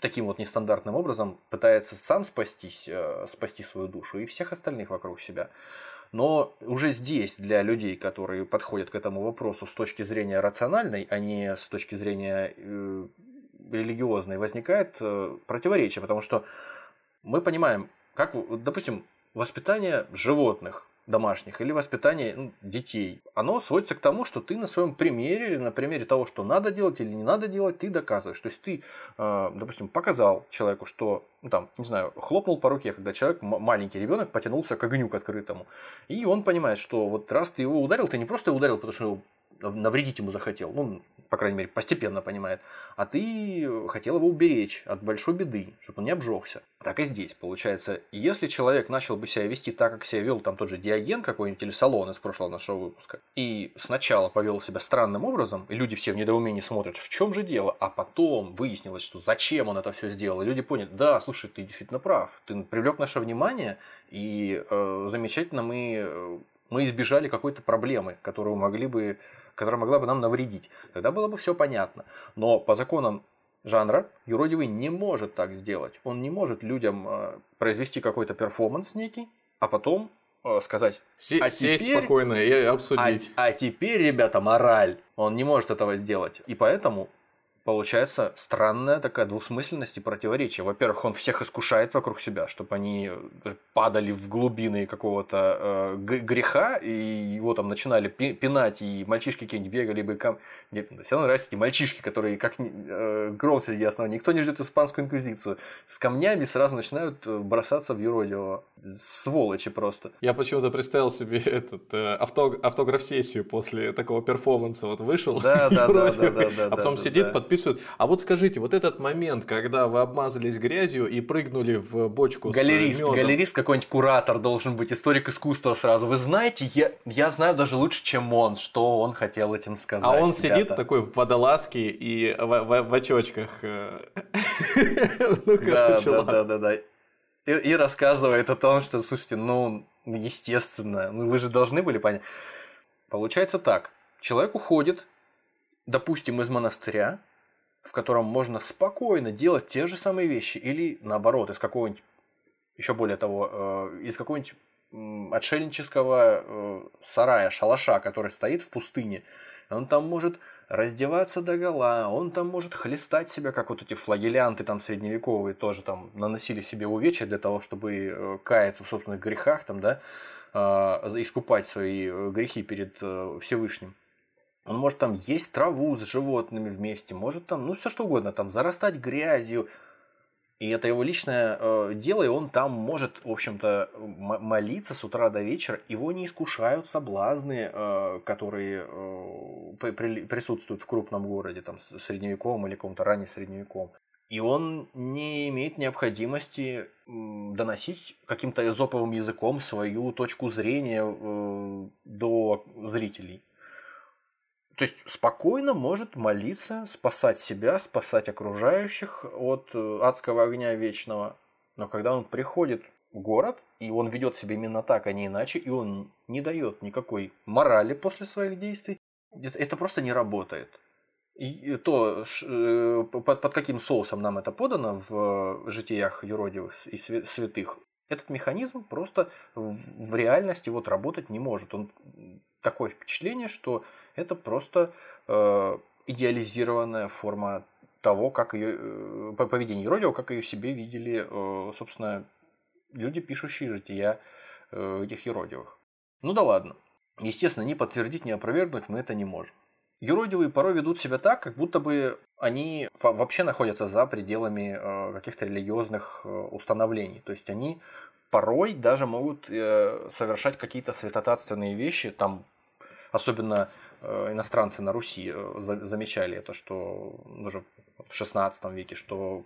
таким 0.00 0.26
вот 0.26 0.38
нестандартным 0.38 0.94
образом 0.94 1.38
пытается 1.50 1.96
сам 1.96 2.24
спастись, 2.24 2.88
э, 2.88 3.26
спасти 3.28 3.62
свою 3.62 3.88
душу 3.88 4.18
и 4.18 4.26
всех 4.26 4.52
остальных 4.52 4.90
вокруг 4.90 5.20
себя. 5.20 5.50
Но 6.12 6.54
уже 6.60 6.92
здесь 6.92 7.34
для 7.38 7.62
людей, 7.62 7.96
которые 7.96 8.44
подходят 8.46 8.88
к 8.88 8.94
этому 8.94 9.22
вопросу 9.22 9.66
с 9.66 9.74
точки 9.74 10.02
зрения 10.02 10.40
рациональной, 10.40 11.06
а 11.10 11.18
не 11.18 11.56
с 11.56 11.66
точки 11.66 11.94
зрения 11.94 12.54
религиозной, 13.70 14.38
возникает 14.38 14.96
э, 15.00 15.36
противоречие, 15.46 16.02
потому 16.02 16.20
что 16.20 16.44
мы 17.22 17.40
понимаем, 17.40 17.88
как, 18.14 18.34
допустим, 18.62 19.04
воспитание 19.34 20.06
животных 20.12 20.86
домашних 21.06 21.60
или 21.60 21.72
воспитание 21.72 22.34
ну, 22.34 22.52
детей, 22.62 23.20
оно 23.34 23.60
сводится 23.60 23.94
к 23.94 24.00
тому, 24.00 24.24
что 24.24 24.40
ты 24.40 24.56
на 24.56 24.66
своем 24.66 24.94
примере 24.94 25.48
или 25.48 25.56
на 25.56 25.70
примере 25.70 26.04
того, 26.06 26.24
что 26.24 26.44
надо 26.44 26.70
делать 26.70 27.00
или 27.00 27.12
не 27.12 27.22
надо 27.22 27.46
делать, 27.46 27.78
ты 27.78 27.90
доказываешь. 27.90 28.40
То 28.40 28.48
есть 28.48 28.62
ты, 28.62 28.82
э, 29.18 29.50
допустим, 29.54 29.88
показал 29.88 30.46
человеку, 30.50 30.86
что, 30.86 31.24
ну 31.42 31.50
там, 31.50 31.68
не 31.76 31.84
знаю, 31.84 32.12
хлопнул 32.16 32.58
по 32.58 32.70
руке, 32.70 32.92
когда 32.92 33.12
человек, 33.12 33.42
маленький 33.42 34.00
ребенок, 34.00 34.30
потянулся 34.30 34.76
к 34.76 34.84
огню 34.84 35.08
к 35.08 35.14
открытому. 35.14 35.66
И 36.08 36.24
он 36.24 36.42
понимает, 36.42 36.78
что 36.78 37.08
вот 37.08 37.30
раз 37.30 37.50
ты 37.50 37.62
его 37.62 37.82
ударил, 37.82 38.08
ты 38.08 38.16
не 38.16 38.24
просто 38.24 38.52
ударил, 38.52 38.76
потому 38.76 38.92
что 38.92 39.18
навредить 39.70 40.18
ему 40.18 40.30
захотел, 40.30 40.72
ну, 40.72 41.02
по 41.28 41.36
крайней 41.36 41.56
мере, 41.58 41.68
постепенно 41.68 42.22
понимает, 42.22 42.60
а 42.96 43.06
ты 43.06 43.68
хотел 43.88 44.16
его 44.16 44.28
уберечь 44.28 44.84
от 44.86 45.02
большой 45.02 45.34
беды, 45.34 45.74
чтобы 45.80 45.98
он 45.98 46.04
не 46.04 46.12
обжегся. 46.12 46.62
Так 46.78 47.00
и 47.00 47.04
здесь, 47.04 47.34
получается, 47.34 48.00
если 48.12 48.46
человек 48.46 48.88
начал 48.88 49.16
бы 49.16 49.26
себя 49.26 49.46
вести 49.46 49.72
так, 49.72 49.92
как 49.92 50.04
себя 50.04 50.20
вел 50.22 50.40
там 50.40 50.56
тот 50.56 50.68
же 50.68 50.76
Диоген 50.76 51.22
какой-нибудь 51.22 51.62
или 51.62 51.70
Салон 51.70 52.10
из 52.10 52.18
прошлого 52.18 52.50
нашего 52.50 52.78
выпуска, 52.78 53.20
и 53.34 53.72
сначала 53.76 54.28
повел 54.28 54.60
себя 54.60 54.80
странным 54.80 55.24
образом, 55.24 55.66
и 55.68 55.74
люди 55.74 55.96
все 55.96 56.12
в 56.12 56.16
недоумении 56.16 56.60
смотрят, 56.60 56.96
в 56.96 57.08
чем 57.08 57.34
же 57.34 57.42
дело, 57.42 57.76
а 57.80 57.88
потом 57.88 58.54
выяснилось, 58.54 59.02
что 59.02 59.18
зачем 59.18 59.68
он 59.68 59.78
это 59.78 59.92
все 59.92 60.10
сделал, 60.10 60.42
и 60.42 60.44
люди 60.44 60.62
поняли, 60.62 60.90
да, 60.92 61.20
слушай, 61.20 61.50
ты 61.50 61.62
действительно 61.62 61.98
прав, 61.98 62.42
ты 62.44 62.62
привлек 62.62 62.98
наше 62.98 63.18
внимание, 63.18 63.78
и 64.10 64.62
э, 64.70 65.06
замечательно 65.10 65.62
мы 65.62 66.04
э, 66.06 66.38
мы 66.70 66.86
избежали 66.86 67.28
какой-то 67.28 67.62
проблемы, 67.62 68.16
которую 68.22 68.56
могли 68.56 68.86
бы 68.86 69.18
которая 69.54 69.80
могла 69.80 69.98
бы 69.98 70.06
нам 70.06 70.20
навредить. 70.20 70.70
Тогда 70.92 71.10
было 71.10 71.28
бы 71.28 71.36
все 71.36 71.54
понятно. 71.54 72.04
Но 72.36 72.58
по 72.58 72.74
законам 72.74 73.22
жанра 73.64 74.06
юродивый 74.26 74.66
не 74.66 74.90
может 74.90 75.34
так 75.34 75.54
сделать. 75.54 76.00
Он 76.04 76.22
не 76.22 76.30
может 76.30 76.62
людям 76.62 77.06
э, 77.08 77.38
произвести 77.58 78.00
какой-то 78.00 78.34
перформанс 78.34 78.94
некий, 78.94 79.28
а 79.58 79.68
потом 79.68 80.10
э, 80.44 80.60
сказать, 80.60 81.00
Се- 81.18 81.38
а 81.38 81.50
сесть 81.50 81.84
теперь, 81.84 81.98
спокойно 81.98 82.34
и 82.34 82.52
обсудить. 82.64 83.30
А, 83.36 83.44
а 83.46 83.52
теперь, 83.52 84.02
ребята, 84.02 84.40
мораль. 84.40 84.98
Он 85.16 85.36
не 85.36 85.44
может 85.44 85.70
этого 85.70 85.96
сделать. 85.96 86.42
И 86.46 86.54
поэтому 86.54 87.08
получается 87.64 88.32
странная 88.36 89.00
такая 89.00 89.24
двусмысленность 89.24 89.96
и 89.96 90.00
противоречие. 90.00 90.64
Во-первых, 90.64 91.04
он 91.06 91.14
всех 91.14 91.40
искушает 91.40 91.94
вокруг 91.94 92.20
себя, 92.20 92.46
чтобы 92.46 92.74
они 92.74 93.10
э, 93.10 93.54
падали 93.72 94.12
в 94.12 94.28
глубины 94.28 94.86
какого-то 94.86 95.58
э, 95.58 95.96
греха, 95.96 96.76
и 96.76 96.90
его 96.90 97.54
там 97.54 97.68
начинали 97.68 98.08
пинать, 98.08 98.82
и 98.82 99.04
мальчишки 99.06 99.44
какие-нибудь 99.44 99.72
бегали 99.72 100.02
бы... 100.02 100.16
Кам... 100.16 100.38
Мне 100.70 100.82
все 100.82 100.94
равно 101.12 101.26
нравятся 101.26 101.48
эти 101.48 101.56
мальчишки, 101.56 102.02
которые 102.02 102.36
как 102.36 102.54
э, 102.58 103.30
гром 103.30 103.62
среди 103.62 103.84
основы. 103.84 104.10
Никто 104.10 104.32
не 104.32 104.42
ждет 104.42 104.60
испанскую 104.60 105.06
инквизицию. 105.06 105.56
С 105.86 105.98
камнями 105.98 106.44
сразу 106.44 106.76
начинают 106.76 107.26
э, 107.26 107.38
бросаться 107.38 107.94
в 107.94 107.98
юродивого. 107.98 108.64
Сволочи 108.84 109.70
просто. 109.70 110.12
Я 110.20 110.34
почему-то 110.34 110.70
представил 110.70 111.10
себе 111.10 111.38
этот 111.38 111.94
э, 111.94 112.14
автограф-сессию 112.16 113.44
после 113.44 113.92
такого 113.92 114.20
перформанса. 114.20 114.86
Вот 114.86 115.00
вышел, 115.00 115.40
да, 115.40 115.68
да, 115.70 115.88
да, 115.88 116.12
да, 116.12 116.30
да, 116.30 116.66
а 116.66 116.76
потом 116.76 116.98
сидит, 116.98 117.32
подписывает 117.32 117.53
подписывают. 117.54 117.80
А 117.98 118.06
вот 118.06 118.20
скажите, 118.20 118.60
вот 118.60 118.74
этот 118.74 118.98
момент, 118.98 119.44
когда 119.44 119.86
вы 119.86 120.00
обмазались 120.00 120.58
грязью 120.58 121.08
и 121.08 121.20
прыгнули 121.20 121.76
в 121.76 122.08
бочку 122.08 122.50
Галерист, 122.50 122.98
с 122.98 123.00
медом, 123.00 123.14
галерист 123.14 123.52
какой-нибудь 123.54 123.88
куратор 123.88 124.38
должен 124.38 124.76
быть, 124.76 124.92
историк 124.92 125.28
искусства 125.28 125.74
сразу. 125.74 126.06
Вы 126.06 126.16
знаете, 126.16 126.66
я, 126.74 126.92
я 127.04 127.30
знаю 127.30 127.54
даже 127.54 127.76
лучше, 127.76 128.02
чем 128.04 128.32
он, 128.32 128.56
что 128.56 129.00
он 129.00 129.14
хотел 129.14 129.54
этим 129.54 129.76
сказать. 129.76 130.04
а 130.04 130.12
он 130.12 130.30
ребята. 130.30 130.40
сидит 130.40 130.68
такой 130.76 131.02
в 131.02 131.14
водолазке 131.14 131.88
и 131.88 132.34
в, 132.34 132.46
в- 132.46 132.82
в 132.82 132.94
очочках. 132.94 133.50
э. 133.62 134.00
Ну, 135.46 135.56
Да, 135.58 135.88
короче, 135.88 136.10
да, 136.10 136.22
да, 136.22 136.44
да, 136.44 136.58
да. 136.58 136.74
И, 136.74 136.82
и 137.52 137.76
рассказывает 137.76 138.50
о 138.50 138.56
том, 138.56 138.82
что, 138.82 139.02
слушайте, 139.02 139.36
ну, 139.36 139.86
естественно, 140.06 141.10
ну 141.12 141.28
вы 141.28 141.38
же 141.38 141.48
должны 141.48 141.82
были 141.82 141.98
понять. 141.98 142.22
Получается 143.08 143.58
так. 143.58 143.90
Человек 144.20 144.54
уходит, 144.54 145.04
допустим, 145.86 146.40
из 146.40 146.48
монастыря, 146.48 147.18
в 147.84 147.92
котором 147.92 148.24
можно 148.24 148.60
спокойно 148.60 149.30
делать 149.30 149.68
те 149.68 149.86
же 149.86 149.96
самые 149.96 150.26
вещи, 150.26 150.58
или 150.58 150.98
наоборот, 151.02 151.50
из 151.50 151.58
какого-нибудь, 151.58 152.02
еще 152.76 152.94
более 152.94 153.16
того, 153.16 153.50
э, 153.52 154.00
из 154.02 154.16
какого-нибудь 154.16 154.54
отшельнического 155.32 156.42
э, 156.44 156.82
сарая, 157.00 157.50
шалаша, 157.50 158.00
который 158.00 158.30
стоит 158.30 158.62
в 158.62 158.70
пустыне. 158.70 159.22
Он 159.68 159.86
там 159.86 160.06
может 160.08 160.38
раздеваться 160.68 161.42
до 161.42 161.58
гола, 161.58 162.08
он 162.08 162.30
там 162.30 162.48
может 162.48 162.74
хлестать 162.74 163.28
себя, 163.28 163.52
как 163.52 163.70
вот 163.70 163.82
эти 163.82 163.94
флагелянты 163.94 164.64
там 164.64 164.80
средневековые 164.80 165.54
тоже 165.54 165.82
там 165.82 166.10
наносили 166.14 166.62
себе 166.62 166.86
увечья 166.86 167.26
для 167.26 167.38
того, 167.38 167.60
чтобы 167.60 167.94
э, 167.94 168.38
каяться 168.44 168.82
в 168.82 168.88
собственных 168.88 169.20
грехах, 169.20 169.64
там, 169.64 169.80
да, 169.80 170.00
искупать 170.54 171.66
свои 171.66 172.08
грехи 172.30 172.62
перед 172.62 172.94
Всевышним. 173.42 173.96
Он 174.66 174.76
может 174.76 174.98
там 174.98 175.12
есть 175.12 175.52
траву 175.52 175.94
с 175.96 176.00
животными 176.04 176.70
вместе, 176.70 177.14
может 177.14 177.46
там, 177.46 177.66
ну, 177.66 177.74
все 177.74 177.90
что 177.90 178.04
угодно, 178.04 178.32
там 178.32 178.48
зарастать 178.48 178.96
грязью. 178.96 179.68
И 180.60 180.70
это 180.70 180.88
его 180.88 181.02
личное 181.02 181.58
э, 181.60 181.92
дело, 181.94 182.22
и 182.22 182.28
он 182.28 182.48
там 182.48 182.70
может, 182.70 183.22
в 183.24 183.30
общем-то, 183.30 183.90
молиться 183.98 184.94
с 184.94 185.04
утра 185.04 185.28
до 185.28 185.42
вечера. 185.42 185.80
Его 185.88 186.12
не 186.12 186.24
искушают 186.24 186.88
соблазны, 186.88 187.70
э, 187.70 188.20
которые 188.24 188.86
э, 188.88 189.74
при- 189.80 189.90
при- 189.90 190.24
присутствуют 190.24 190.80
в 190.80 190.86
крупном 190.86 191.26
городе, 191.26 191.60
там, 191.60 191.78
средневековом 191.78 192.66
или 192.66 192.76
каком-то 192.76 193.04
ранее 193.04 193.26
средневековом. 193.26 193.90
И 194.30 194.40
он 194.40 194.88
не 194.94 195.48
имеет 195.50 195.76
необходимости 195.76 196.88
доносить 197.06 198.16
каким-то 198.24 198.66
эзоповым 198.66 199.10
языком 199.12 199.60
свою 199.60 200.12
точку 200.12 200.50
зрения 200.50 201.04
э, 201.04 201.88
до 202.04 202.64
зрителей. 202.84 203.42
То 204.76 204.84
есть 204.84 204.96
спокойно 205.06 205.74
может 205.74 206.16
молиться, 206.16 206.84
спасать 206.88 207.38
себя, 207.38 207.78
спасать 207.78 208.28
окружающих 208.28 209.24
от 209.34 209.70
э, 209.74 209.98
адского 210.02 210.44
огня 210.44 210.74
вечного. 210.74 211.36
Но 211.76 211.88
когда 211.88 212.14
он 212.14 212.24
приходит 212.24 212.82
в 213.12 213.20
город, 213.20 213.62
и 213.78 213.90
он 213.90 214.08
ведет 214.08 214.36
себя 214.36 214.54
именно 214.54 214.82
так, 214.82 215.06
а 215.06 215.12
не 215.12 215.26
иначе, 215.26 215.58
и 215.58 215.68
он 215.68 216.12
не 216.28 216.40
дает 216.40 216.82
никакой 216.82 217.32
морали 217.46 217.94
после 217.94 218.26
своих 218.26 218.58
действий, 218.58 218.98
это 219.32 219.76
просто 219.76 220.02
не 220.02 220.12
работает. 220.12 220.80
И 221.36 221.76
то, 221.76 222.24
э, 222.42 223.04
под, 223.10 223.40
под 223.40 223.54
каким 223.54 223.80
соусом 223.80 224.22
нам 224.22 224.38
это 224.38 224.52
подано 224.52 225.02
в 225.08 225.70
житиях 225.70 226.24
юродивых 226.24 226.86
и 226.86 226.96
свя- 226.96 227.24
святых, 227.24 227.78
этот 228.08 228.30
механизм 228.30 228.84
просто 228.84 229.30
в 229.54 230.14
реальности 230.14 230.68
вот 230.68 230.88
работать 230.88 231.30
не 231.30 231.38
может. 231.38 231.74
Он 231.74 231.90
такое 232.64 232.90
впечатление, 232.90 233.46
что 233.46 233.84
это 234.16 234.34
просто 234.34 234.92
э, 235.28 235.78
идеализированная 236.06 237.06
форма 237.08 237.64
того, 238.00 238.30
как 238.30 238.54
ее 238.54 238.76
э, 238.76 239.34
по- 239.36 239.46
поведение 239.46 239.84
юродивого, 239.84 240.14
как 240.14 240.30
ее 240.30 240.42
себе 240.42 240.72
видели, 240.72 241.26
э, 241.28 241.72
собственно, 241.74 242.24
люди, 242.94 243.20
пишущие 243.20 243.70
жития 243.70 244.18
э, 244.72 245.04
этих 245.04 245.26
юродивых. 245.26 245.78
Ну 246.22 246.32
да 246.32 246.42
ладно. 246.42 246.74
Естественно, 247.20 247.64
ни 247.64 247.74
подтвердить, 247.74 248.24
ни 248.24 248.32
опровергнуть 248.32 248.88
мы 248.88 248.98
это 248.98 249.14
не 249.14 249.24
можем. 249.24 249.54
Юродивые 250.00 250.50
порой 250.50 250.74
ведут 250.74 250.98
себя 250.98 251.18
так, 251.18 251.42
как 251.42 251.54
будто 251.56 251.80
бы 251.80 252.18
они 252.38 252.88
во- 253.00 253.12
вообще 253.12 253.44
находятся 253.44 253.86
за 253.86 254.06
пределами 254.06 254.76
э, 254.78 255.12
каких-то 255.12 255.44
религиозных 255.44 256.22
э, 256.24 256.28
установлений. 256.28 257.20
То 257.20 257.32
есть 257.32 257.48
они 257.50 257.80
порой 258.30 258.72
даже 258.74 259.06
могут 259.06 259.46
совершать 259.46 260.58
какие-то 260.58 260.92
святотатственные 260.92 261.76
вещи. 261.76 262.10
Там 262.10 262.44
особенно 263.14 263.68
э, 264.02 264.32
иностранцы 264.32 264.82
на 264.82 264.92
Руси 264.92 265.30
э, 265.34 265.54
за- 265.58 265.86
замечали 265.86 266.36
это, 266.36 266.52
что 266.52 267.14
уже 267.46 267.62
в 268.08 268.12
16 268.14 268.64
веке, 268.72 268.96
что 268.96 269.44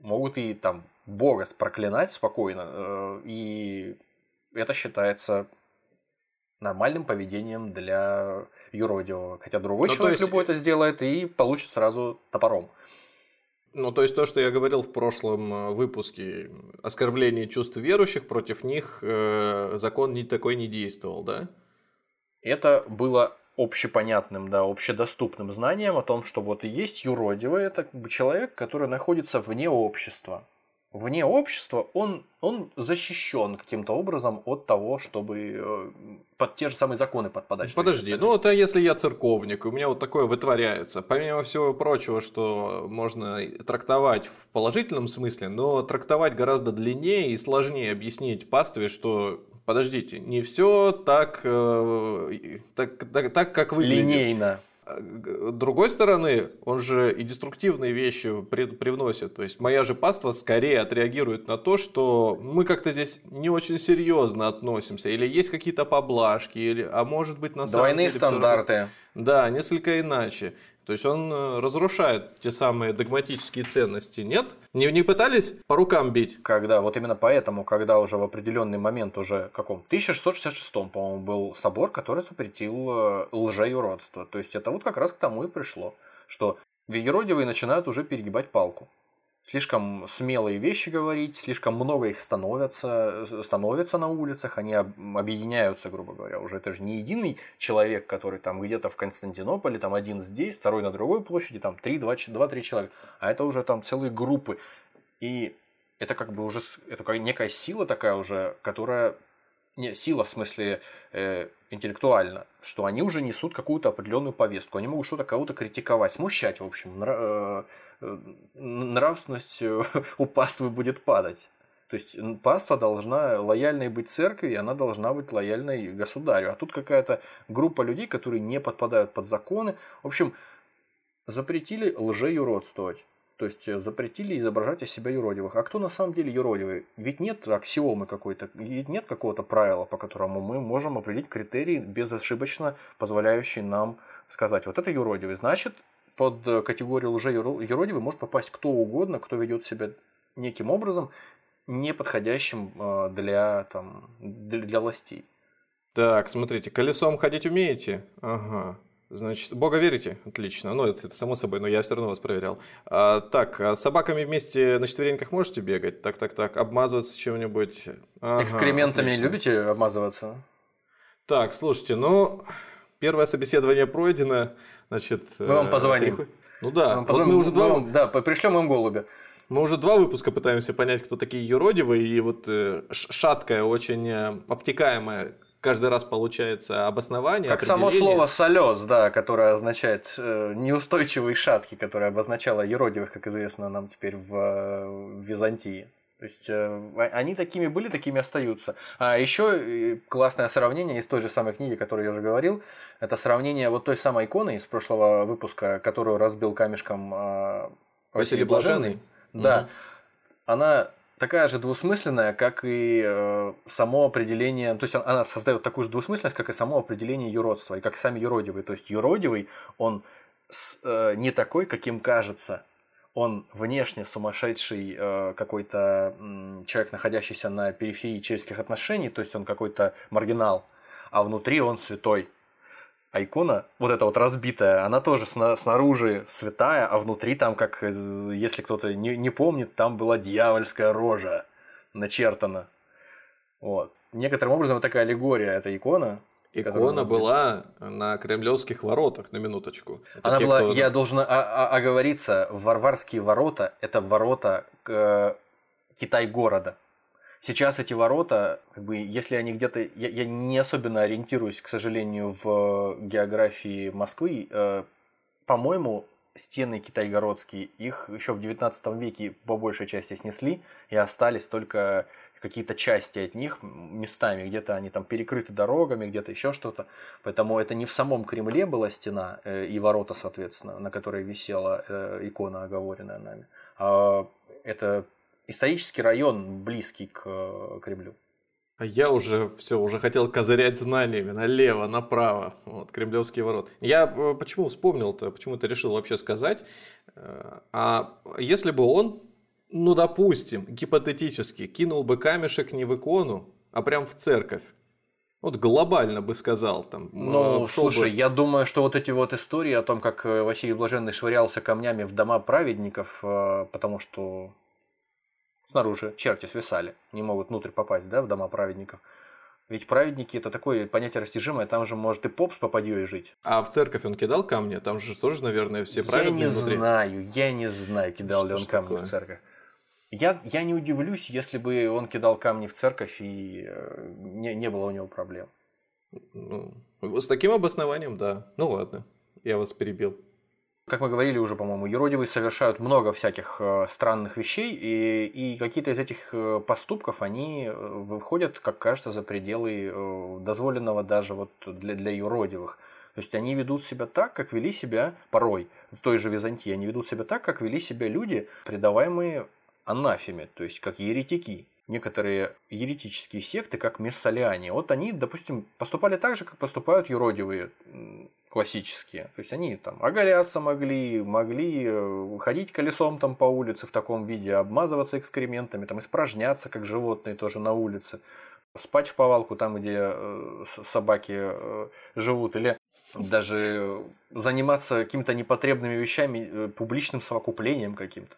могут 0.00 0.36
и 0.36 0.52
там 0.54 0.82
Бога 1.06 1.46
проклинать 1.56 2.12
спокойно, 2.12 2.64
э, 2.66 3.20
и 3.24 3.96
это 4.54 4.74
считается 4.74 5.46
нормальным 6.60 7.04
поведением 7.04 7.72
для 7.72 8.46
юродивого. 8.72 9.38
Хотя 9.38 9.60
другой 9.60 9.88
Ну, 9.88 9.94
человек 9.96 10.18
есть- 10.18 10.28
любой 10.30 10.44
это 10.44 10.54
сделает 10.54 11.02
и 11.02 11.26
получит 11.26 11.70
сразу 11.70 12.18
топором. 12.30 12.68
Ну, 13.74 13.92
то 13.92 14.02
есть 14.02 14.14
то, 14.14 14.24
что 14.26 14.40
я 14.40 14.50
говорил 14.50 14.82
в 14.82 14.92
прошлом 14.92 15.74
выпуске, 15.74 16.50
оскорбление 16.82 17.48
чувств 17.48 17.76
верующих, 17.76 18.26
против 18.28 18.64
них 18.64 18.98
э, 19.02 19.72
закон 19.78 20.14
ни 20.14 20.22
такой 20.22 20.56
не 20.56 20.68
действовал, 20.68 21.22
да? 21.24 21.48
Это 22.44 22.84
было 22.86 23.36
общепонятным, 23.56 24.48
да, 24.48 24.62
общедоступным 24.62 25.50
знанием 25.50 25.96
о 25.96 26.02
том, 26.02 26.24
что 26.24 26.40
вот 26.40 26.64
и 26.64 26.68
есть 26.68 27.04
юродивый, 27.04 27.64
это 27.64 27.84
как 27.84 28.00
бы 28.00 28.08
человек, 28.08 28.54
который 28.54 28.88
находится 28.88 29.40
вне 29.40 29.68
общества. 29.68 30.44
Вне 30.92 31.24
общества 31.24 31.88
он, 31.92 32.24
он 32.40 32.70
защищен 32.76 33.56
каким-то 33.56 33.94
образом 33.94 34.42
от 34.44 34.66
того, 34.66 35.00
чтобы 35.00 35.56
э, 35.58 35.90
под 36.36 36.54
те 36.54 36.68
же 36.68 36.76
самые 36.76 36.96
законы 36.96 37.30
подпадать. 37.30 37.74
Подожди, 37.74 38.14
ну 38.14 38.28
вот 38.28 38.46
а 38.46 38.54
если 38.54 38.80
я 38.80 38.94
церковник, 38.94 39.66
у 39.66 39.72
меня 39.72 39.88
вот 39.88 39.98
такое 39.98 40.26
вытворяется, 40.26 41.02
помимо 41.02 41.42
всего 41.42 41.74
прочего, 41.74 42.20
что 42.20 42.86
можно 42.88 43.40
трактовать 43.66 44.28
в 44.28 44.46
положительном 44.52 45.08
смысле, 45.08 45.48
но 45.48 45.82
трактовать 45.82 46.36
гораздо 46.36 46.70
длиннее 46.70 47.30
и 47.30 47.36
сложнее 47.36 47.90
объяснить 47.90 48.48
пастве, 48.48 48.86
что 48.86 49.40
подождите, 49.64 50.20
не 50.20 50.42
все 50.42 50.92
так, 50.92 51.40
э, 51.44 52.58
так, 52.74 53.04
так, 53.12 53.32
так, 53.32 53.54
как 53.54 53.72
выглядит. 53.72 53.98
Линейно. 54.04 54.60
С 54.86 55.52
другой 55.52 55.88
стороны, 55.88 56.48
он 56.66 56.78
же 56.78 57.10
и 57.10 57.22
деструктивные 57.22 57.92
вещи 57.92 58.42
привносит. 58.42 59.34
То 59.34 59.42
есть 59.42 59.58
моя 59.58 59.82
же 59.82 59.94
паства 59.94 60.32
скорее 60.32 60.80
отреагирует 60.80 61.48
на 61.48 61.56
то, 61.56 61.78
что 61.78 62.38
мы 62.42 62.66
как-то 62.66 62.92
здесь 62.92 63.20
не 63.30 63.48
очень 63.48 63.78
серьезно 63.78 64.46
относимся. 64.46 65.08
Или 65.08 65.26
есть 65.26 65.48
какие-то 65.48 65.86
поблажки, 65.86 66.58
или, 66.58 66.86
а 66.92 67.04
может 67.04 67.38
быть 67.38 67.56
на 67.56 67.66
самом 67.66 67.78
Двойные 67.86 68.08
деле 68.08 68.20
равно- 68.20 68.38
стандарты. 68.38 68.88
Да, 69.14 69.48
несколько 69.48 70.00
иначе. 70.00 70.52
То 70.86 70.92
есть 70.92 71.06
он 71.06 71.32
э, 71.32 71.60
разрушает 71.60 72.38
те 72.40 72.52
самые 72.52 72.92
догматические 72.92 73.64
ценности, 73.64 74.20
нет? 74.20 74.46
Не, 74.72 74.90
не 74.92 75.02
пытались 75.02 75.56
по 75.66 75.76
рукам 75.76 76.12
бить? 76.12 76.42
Когда, 76.42 76.80
вот 76.80 76.96
именно 76.96 77.16
поэтому, 77.16 77.64
когда 77.64 77.98
уже 77.98 78.16
в 78.16 78.22
определенный 78.22 78.78
момент, 78.78 79.16
уже 79.16 79.50
каком 79.54 79.78
1666 79.86 80.72
по-моему, 80.72 81.20
был 81.20 81.54
собор, 81.54 81.90
который 81.90 82.22
запретил 82.22 82.90
э, 82.90 83.26
лжеюродство. 83.32 84.26
То 84.26 84.38
есть 84.38 84.54
это 84.54 84.70
вот 84.70 84.84
как 84.84 84.96
раз 84.96 85.12
к 85.12 85.16
тому 85.16 85.44
и 85.44 85.48
пришло, 85.48 85.94
что 86.26 86.58
юродивые 86.88 87.46
начинают 87.46 87.88
уже 87.88 88.04
перегибать 88.04 88.50
палку. 88.50 88.88
Слишком 89.46 90.06
смелые 90.08 90.58
вещи 90.58 90.88
говорить, 90.88 91.36
слишком 91.36 91.74
много 91.74 92.08
их 92.08 92.18
становятся, 92.18 93.42
становится 93.42 93.98
на 93.98 94.08
улицах, 94.08 94.56
они 94.56 94.72
об- 94.72 94.98
объединяются, 95.16 95.90
грубо 95.90 96.14
говоря. 96.14 96.40
Уже 96.40 96.56
это 96.56 96.72
же 96.72 96.82
не 96.82 96.96
единый 96.96 97.36
человек, 97.58 98.06
который 98.06 98.38
там 98.38 98.62
где-то 98.62 98.88
в 98.88 98.96
Константинополе, 98.96 99.78
там 99.78 99.92
один 99.92 100.22
здесь, 100.22 100.56
второй 100.56 100.82
на 100.82 100.90
другой 100.90 101.22
площади, 101.22 101.58
там 101.58 101.76
три, 101.76 101.98
два, 101.98 102.16
ч- 102.16 102.32
два-три 102.32 102.62
человека. 102.62 102.94
А 103.20 103.30
это 103.30 103.44
уже 103.44 103.62
там 103.62 103.82
целые 103.82 104.10
группы. 104.10 104.58
И 105.20 105.54
это 105.98 106.14
как 106.14 106.32
бы 106.32 106.42
уже 106.42 106.60
это 106.88 107.04
как 107.04 107.18
некая 107.18 107.50
сила 107.50 107.84
такая 107.84 108.14
уже, 108.14 108.56
которая 108.62 109.14
не 109.76 109.94
сила 109.94 110.24
в 110.24 110.28
смысле 110.28 110.80
э, 111.12 111.48
интеллектуально, 111.70 112.46
что 112.62 112.86
они 112.86 113.02
уже 113.02 113.20
несут 113.20 113.54
какую-то 113.54 113.90
определенную 113.90 114.32
повестку, 114.32 114.78
они 114.78 114.86
могут 114.86 115.06
что-то 115.06 115.24
кого-то 115.24 115.52
критиковать, 115.52 116.12
смущать, 116.12 116.60
в 116.60 116.64
общем, 116.64 117.02
нра- 117.02 117.16
э, 117.18 117.64
нравственность 118.54 119.62
э, 119.62 119.82
у 120.18 120.26
паствы 120.26 120.70
будет 120.70 121.02
падать. 121.02 121.48
То 121.88 121.96
есть 121.96 122.16
паства 122.42 122.76
должна 122.76 123.40
лояльной 123.40 123.88
быть 123.88 124.10
церкви, 124.10 124.48
и 124.48 124.54
она 124.54 124.74
должна 124.74 125.12
быть 125.14 125.30
лояльной 125.30 125.92
государю. 125.92 126.50
А 126.50 126.56
тут 126.56 126.72
какая-то 126.72 127.20
группа 127.48 127.82
людей, 127.82 128.06
которые 128.06 128.40
не 128.40 128.58
подпадают 128.58 129.12
под 129.12 129.28
законы. 129.28 129.76
В 130.02 130.08
общем, 130.08 130.34
запретили 131.26 131.94
лжеюродствовать. 131.94 133.06
То 133.36 133.46
есть 133.46 133.66
э, 133.68 133.78
запретили 133.78 134.38
изображать 134.38 134.82
из 134.82 134.90
себя 134.90 135.10
юродивых. 135.10 135.56
А 135.56 135.62
кто 135.62 135.78
на 135.78 135.88
самом 135.88 136.14
деле 136.14 136.32
юродивый? 136.32 136.86
Ведь 136.96 137.20
нет 137.20 137.46
аксиомы 137.48 138.06
какой-то, 138.06 138.48
ведь 138.54 138.88
нет 138.88 139.06
какого-то 139.06 139.42
правила, 139.42 139.84
по 139.84 139.96
которому 139.96 140.40
мы 140.40 140.60
можем 140.60 140.98
определить 140.98 141.28
критерии, 141.28 141.78
безошибочно 141.78 142.76
позволяющие 142.98 143.64
нам 143.64 143.98
сказать, 144.28 144.66
вот 144.66 144.78
это 144.78 144.90
юродивый. 144.90 145.34
Значит, 145.34 145.74
под 146.16 146.46
э, 146.46 146.62
категорию 146.62 147.12
лже-юродивый 147.12 148.00
может 148.00 148.20
попасть 148.20 148.50
кто 148.50 148.70
угодно, 148.70 149.18
кто 149.18 149.36
ведет 149.36 149.64
себя 149.64 149.90
неким 150.36 150.70
образом, 150.70 151.10
не 151.66 151.94
подходящим 151.94 152.72
э, 152.78 153.10
для, 153.10 153.64
там, 153.64 154.10
для, 154.20 154.80
властей. 154.80 155.24
Так, 155.92 156.28
смотрите, 156.28 156.70
колесом 156.70 157.18
ходить 157.18 157.46
умеете? 157.46 158.04
Ага. 158.20 158.76
Значит, 159.10 159.52
Бога 159.52 159.78
верите? 159.78 160.18
Отлично. 160.24 160.74
Ну, 160.74 160.84
это, 160.86 161.06
это 161.06 161.16
само 161.16 161.36
собой, 161.36 161.60
но 161.60 161.68
я 161.68 161.82
все 161.82 161.94
равно 161.94 162.08
вас 162.08 162.18
проверял. 162.18 162.58
А, 162.86 163.20
так, 163.20 163.60
а 163.60 163.76
с 163.76 163.80
собаками 163.80 164.24
вместе 164.24 164.78
на 164.78 164.86
четвереньках 164.86 165.30
можете 165.30 165.60
бегать? 165.60 166.02
Так, 166.02 166.18
так, 166.18 166.34
так. 166.34 166.56
Обмазываться 166.56 167.16
чем-нибудь? 167.16 167.90
Ага, 168.20 168.42
Экскрементами 168.42 169.08
отлично. 169.08 169.22
любите 169.24 169.60
обмазываться? 169.60 170.36
Так, 171.26 171.54
слушайте, 171.54 171.94
ну, 171.94 172.42
первое 172.98 173.26
собеседование 173.26 173.86
пройдено. 173.86 174.50
Значит, 174.88 175.22
мы 175.38 175.46
вам 175.46 175.68
э, 175.68 175.70
позвоним. 175.70 176.28
Ну 176.60 176.70
да, 176.70 177.00
мы, 177.00 177.06
вот 177.06 177.26
мы 177.26 177.36
уже 177.36 177.50
два... 177.50 177.68
Вам, 177.68 177.92
да, 177.92 178.06
пришлем 178.06 178.58
им 178.58 178.68
голубя. 178.68 179.04
Мы 179.48 179.60
уже 179.60 179.76
два 179.76 179.96
выпуска 179.96 180.30
пытаемся 180.30 180.72
понять, 180.72 181.02
кто 181.02 181.16
такие 181.16 181.46
юродивые, 181.46 182.06
и 182.06 182.20
вот 182.20 182.44
э, 182.48 182.82
шаткая, 182.90 183.62
очень 183.62 184.08
э, 184.08 184.38
обтекаемая 184.48 185.34
каждый 185.64 185.88
раз 185.88 186.04
получается 186.04 186.86
обоснование. 186.86 187.50
Как 187.50 187.62
само 187.62 187.90
слово 187.90 188.26
солез, 188.26 188.80
да, 188.80 189.10
которое 189.10 189.54
означает 189.54 190.14
э, 190.18 190.52
неустойчивые 190.54 191.34
шатки, 191.34 191.74
которое 191.74 192.08
обозначало 192.08 192.60
еродивых, 192.60 193.10
как 193.10 193.26
известно 193.26 193.70
нам 193.70 193.88
теперь 193.88 194.14
в, 194.14 194.30
в 194.30 195.20
Византии. 195.22 195.88
То 196.24 196.28
есть 196.28 196.48
э, 196.48 197.10
они 197.12 197.34
такими 197.34 197.66
были, 197.66 197.90
такими 197.90 198.18
остаются. 198.18 198.76
А 198.98 199.18
еще 199.18 199.58
э, 199.58 199.96
классное 200.08 200.48
сравнение 200.48 200.98
из 200.98 201.06
той 201.06 201.20
же 201.20 201.28
самой 201.28 201.52
книги, 201.52 201.74
которую 201.74 202.06
я 202.06 202.12
уже 202.12 202.22
говорил, 202.22 202.62
это 202.98 203.18
сравнение 203.18 203.68
вот 203.68 203.84
той 203.84 203.98
самой 203.98 204.24
иконы 204.24 204.56
из 204.56 204.64
прошлого 204.64 205.26
выпуска, 205.26 205.80
которую 205.80 206.16
разбил 206.16 206.54
камешком 206.54 207.12
э, 207.12 207.68
Василий 208.14 208.44
Блаженный. 208.44 209.00
Да. 209.34 209.58
Угу. 209.58 209.68
Она 210.46 210.90
такая 211.18 211.46
же 211.48 211.58
двусмысленная, 211.58 212.32
как 212.32 212.64
и 212.64 213.02
э, 213.04 213.52
само 213.66 214.06
определение, 214.06 214.74
то 214.76 214.84
есть 214.84 214.94
она 214.94 215.24
создает 215.24 215.62
такую 215.62 215.84
же 215.84 215.90
двусмысленность, 215.90 216.34
как 216.34 216.48
и 216.48 216.54
само 216.54 216.78
определение 216.78 217.30
юродства, 217.30 217.74
и 217.74 217.82
как 217.82 217.98
сами 217.98 218.18
юродивый. 218.18 218.62
То 218.62 218.72
есть 218.72 218.88
юродивый, 218.88 219.46
он 219.76 220.02
с, 220.48 220.78
э, 220.84 221.16
не 221.16 221.32
такой, 221.32 221.66
каким 221.66 222.00
кажется. 222.00 222.64
Он 223.14 223.46
внешне 223.52 224.04
сумасшедший 224.04 224.96
э, 224.98 225.34
какой-то 225.36 226.14
э, 226.18 226.62
человек, 226.66 226.92
находящийся 226.92 227.48
на 227.48 227.72
периферии 227.72 228.20
человеческих 228.20 228.58
отношений, 228.58 229.08
то 229.08 229.20
есть 229.20 229.34
он 229.36 229.44
какой-то 229.44 229.94
маргинал, 230.10 230.66
а 231.10 231.22
внутри 231.22 231.60
он 231.60 231.78
святой. 231.78 232.28
А 233.12 233.22
икона, 233.22 233.66
вот 233.78 233.92
эта 233.92 234.04
вот 234.04 234.16
разбитая, 234.16 234.84
она 234.84 235.00
тоже 235.00 235.26
снаружи 235.26 236.24
святая, 236.26 236.86
а 236.88 236.98
внутри 236.98 237.36
там, 237.36 237.54
как 237.54 237.80
если 237.82 238.62
кто-то 238.62 238.92
не, 238.92 239.16
не 239.16 239.30
помнит, 239.30 239.76
там 239.76 239.96
была 239.96 240.18
дьявольская 240.18 240.92
рожа 240.92 241.46
начертана. 241.92 242.66
Вот. 243.60 243.94
Некоторым 244.12 244.54
образом 244.54 244.80
такая 244.80 245.04
аллегория, 245.04 245.52
эта 245.52 245.74
икона. 245.76 246.18
Икона 246.54 247.04
была 247.04 247.64
на 247.80 248.16
кремлевских 248.18 248.82
воротах, 248.82 249.32
на 249.32 249.38
минуточку. 249.38 250.02
Это 250.14 250.28
Она 250.28 250.38
те, 250.38 250.44
была, 250.44 250.58
кто... 250.60 250.72
я 250.72 250.90
должен 250.90 251.18
оговориться, 251.26 252.48
варварские 252.50 253.22
ворота– 253.22 253.74
это 253.80 254.00
ворота 254.00 254.64
к 254.82 255.36
Китай-города. 255.96 256.76
Сейчас 257.40 257.78
эти 257.78 257.92
ворота, 257.92 258.60
как 258.72 258.84
бы, 258.84 258.96
если 258.96 259.34
они 259.34 259.52
где-то, 259.52 259.80
я, 259.80 260.08
я 260.08 260.24
не 260.24 260.56
особенно 260.56 261.02
ориентируюсь, 261.02 261.60
к 261.60 261.68
сожалению, 261.68 262.34
в 262.42 262.96
географии 263.00 263.90
Москвы, 263.90 264.48
э, 264.50 264.84
по-моему, 265.44 266.06
стены 266.34 266.80
китайгородские, 266.80 267.64
их 267.78 268.08
еще 268.08 268.32
в 268.32 268.40
19 268.40 268.86
веке 268.98 269.34
по 269.44 269.56
большей 269.56 269.86
части 269.86 270.14
снесли, 270.14 270.62
и 270.88 270.96
остались 270.96 271.44
только 271.44 272.06
какие-то 272.44 272.74
части 272.74 273.20
от 273.20 273.34
них 273.34 273.58
местами, 273.62 274.46
где-то 274.46 274.76
они 274.76 274.90
там 274.90 275.04
перекрыты 275.04 275.50
дорогами, 275.54 276.06
где-то 276.06 276.30
еще 276.30 276.52
что-то. 276.52 276.86
Поэтому 277.22 277.58
это 277.58 277.74
не 277.74 277.86
в 277.86 277.92
самом 277.92 278.24
Кремле 278.24 278.66
была 278.66 278.90
стена 278.90 279.40
э, 279.44 279.64
и 279.64 279.78
ворота, 279.78 280.12
соответственно, 280.12 280.78
на 280.78 280.90
которой 280.90 281.22
висела 281.22 281.84
э, 281.88 282.20
икона, 282.28 282.64
оговоренная 282.64 283.18
нами. 283.18 283.46
А 283.78 284.26
это 284.62 285.06
исторический 285.46 286.02
район, 286.02 286.62
близкий 286.62 287.06
к 287.06 287.22
э, 287.24 287.80
Кремлю. 287.82 288.14
А 288.76 288.84
я 288.84 289.10
уже 289.10 289.48
все, 289.56 289.80
уже 289.80 289.98
хотел 289.98 290.30
козырять 290.30 290.78
знаниями 290.78 291.30
налево, 291.30 291.86
направо, 291.86 292.52
вот, 292.66 292.90
кремлевские 292.90 293.44
ворот. 293.46 293.70
Я 293.80 294.04
э, 294.04 294.34
почему 294.38 294.68
вспомнил-то, 294.68 295.30
почему-то 295.30 295.66
решил 295.66 295.92
вообще 295.92 296.18
сказать, 296.18 296.62
э, 297.16 297.60
а 297.72 298.18
если 298.38 298.70
бы 298.70 298.84
он, 298.84 299.22
ну 299.70 299.94
допустим, 299.94 300.64
гипотетически, 300.66 301.66
кинул 301.66 302.04
бы 302.04 302.16
камешек 302.16 302.72
не 302.72 302.84
в 302.84 302.94
икону, 302.94 303.48
а 303.72 303.82
прям 303.82 304.06
в 304.06 304.14
церковь, 304.14 304.62
вот 305.42 305.56
глобально 305.56 306.22
бы 306.22 306.34
сказал 306.34 306.84
там. 306.84 307.10
Ну, 307.12 307.68
слушай, 307.68 308.08
бы... 308.10 308.16
я 308.16 308.28
думаю, 308.28 308.64
что 308.64 308.82
вот 308.82 308.96
эти 308.96 309.10
вот 309.10 309.32
истории 309.32 309.72
о 309.72 309.82
том, 309.82 310.00
как 310.00 310.24
Василий 310.24 310.72
Блаженный 310.72 311.12
швырялся 311.12 311.60
камнями 311.60 312.04
в 312.04 312.12
дома 312.12 312.38
праведников, 312.38 313.18
потому 313.20 313.98
что 313.98 314.52
снаружи 315.70 316.14
черти 316.16 316.46
свисали, 316.46 316.94
не 317.12 317.22
могут 317.22 317.48
внутрь 317.50 317.70
попасть, 317.70 318.08
да, 318.08 318.22
в 318.22 318.28
дома 318.28 318.48
праведников. 318.48 319.00
Ведь 319.68 319.86
праведники 319.86 320.36
это 320.36 320.50
такое 320.50 320.86
понятие 320.86 321.22
растяжимое, 321.22 321.66
там 321.66 321.86
же 321.86 321.96
может 321.96 322.24
и 322.26 322.28
поп 322.28 322.52
с 322.52 322.58
попадьей 322.58 323.06
жить. 323.06 323.34
А 323.42 323.62
в 323.62 323.70
церковь 323.70 324.04
он 324.04 324.14
кидал 324.14 324.44
камни? 324.44 324.76
Там 324.76 325.00
же 325.00 325.18
тоже, 325.18 325.42
наверное, 325.42 325.84
все 325.84 326.02
праведники 326.02 326.42
Я 326.42 326.48
не 326.48 326.54
внутри. 326.54 326.76
знаю, 326.76 327.30
я 327.34 327.52
не 327.52 327.70
знаю, 327.70 328.12
кидал 328.12 328.42
Что 328.42 328.48
ли 328.48 328.54
он 328.54 328.66
камни 328.66 328.88
такое? 328.88 329.06
в 329.06 329.10
церковь. 329.10 329.38
Я, 330.14 330.40
я 330.44 330.62
не 330.62 330.74
удивлюсь, 330.74 331.28
если 331.28 331.58
бы 331.58 331.90
он 331.90 332.06
кидал 332.06 332.36
камни 332.36 332.68
в 332.68 332.74
церковь 332.74 333.16
и 333.20 333.64
э, 333.66 334.12
не, 334.18 334.54
не 334.54 334.70
было 334.70 334.86
у 334.86 334.90
него 334.90 335.08
проблем. 335.08 335.48
Ну, 336.32 336.72
с 337.00 337.26
таким 337.26 337.50
обоснованием, 337.50 338.16
да. 338.16 338.46
Ну 338.56 338.70
ладно, 338.70 339.04
я 339.42 339.58
вас 339.58 339.72
перебил. 339.72 340.16
Как 340.86 341.00
мы 341.00 341.08
говорили 341.08 341.38
уже, 341.38 341.56
по-моему, 341.56 341.86
юродивые 341.86 342.28
совершают 342.28 342.78
много 342.78 343.12
всяких 343.12 343.56
э, 343.58 343.86
странных 343.88 344.36
вещей, 344.36 344.72
и, 344.72 345.26
и 345.26 345.56
какие-то 345.56 345.90
из 345.90 345.98
этих 345.98 346.28
э, 346.32 346.60
поступков, 346.64 347.20
они 347.20 347.68
выходят, 347.74 348.60
как 348.60 348.78
кажется, 348.78 349.10
за 349.10 349.22
пределы 349.22 350.40
дозволенного 350.40 351.02
даже 351.02 351.34
вот 351.34 351.50
для, 351.66 351.94
для 351.94 352.12
юродивых. 352.12 352.78
То 353.16 353.20
есть 353.20 353.34
они 353.34 353.56
ведут 353.56 353.82
себя 353.82 354.06
так, 354.06 354.32
как 354.32 354.52
вели 354.52 354.72
себя 354.72 355.14
порой 355.30 355.68
в 355.90 356.00
той 356.02 356.18
же 356.18 356.30
Византии. 356.30 356.70
Они 356.70 356.86
ведут 356.86 357.08
себя 357.08 357.24
так, 357.24 357.42
как 357.42 357.60
вели 357.60 357.80
себя 357.80 358.06
люди, 358.06 358.48
предаваемые 358.64 359.46
анафеме, 359.84 360.48
то 360.54 360.64
есть 360.64 360.80
как 360.80 360.98
еретики. 360.98 361.66
Некоторые 361.86 362.54
еретические 362.70 363.42
секты, 363.42 363.76
как 363.76 363.98
мессалиане, 363.98 364.72
вот 364.72 364.90
они, 364.90 365.12
допустим, 365.12 365.66
поступали 365.76 366.16
так 366.16 366.34
же, 366.34 366.46
как 366.46 366.56
поступают 366.56 367.10
юродивые 367.10 367.70
классические. 368.54 369.24
То 369.34 369.42
есть 369.42 369.52
они 369.52 369.76
там 369.76 369.98
оголяться 370.00 370.60
могли, 370.60 371.20
могли 371.22 371.86
э, 371.88 372.38
ходить 372.38 372.70
колесом 372.70 373.18
там 373.18 373.34
по 373.34 373.46
улице 373.46 373.86
в 373.88 373.90
таком 373.90 374.26
виде, 374.26 374.54
обмазываться 374.54 375.18
экскрементами, 375.18 375.86
там 375.86 375.98
испражняться, 375.98 376.68
как 376.68 376.86
животные 376.86 377.34
тоже 377.34 377.58
на 377.58 377.72
улице, 377.72 378.20
спать 378.76 379.08
в 379.08 379.16
повалку 379.16 379.56
там, 379.56 379.74
где 379.74 379.98
э, 379.98 380.64
собаки 380.66 381.34
э, 381.36 381.88
живут, 382.14 382.54
или 382.54 382.78
даже 383.14 384.04
заниматься 384.30 385.04
какими-то 385.04 385.34
непотребными 385.34 385.94
вещами, 385.94 386.68
публичным 386.68 387.20
совокуплением 387.20 387.94
каким-то. 387.94 388.36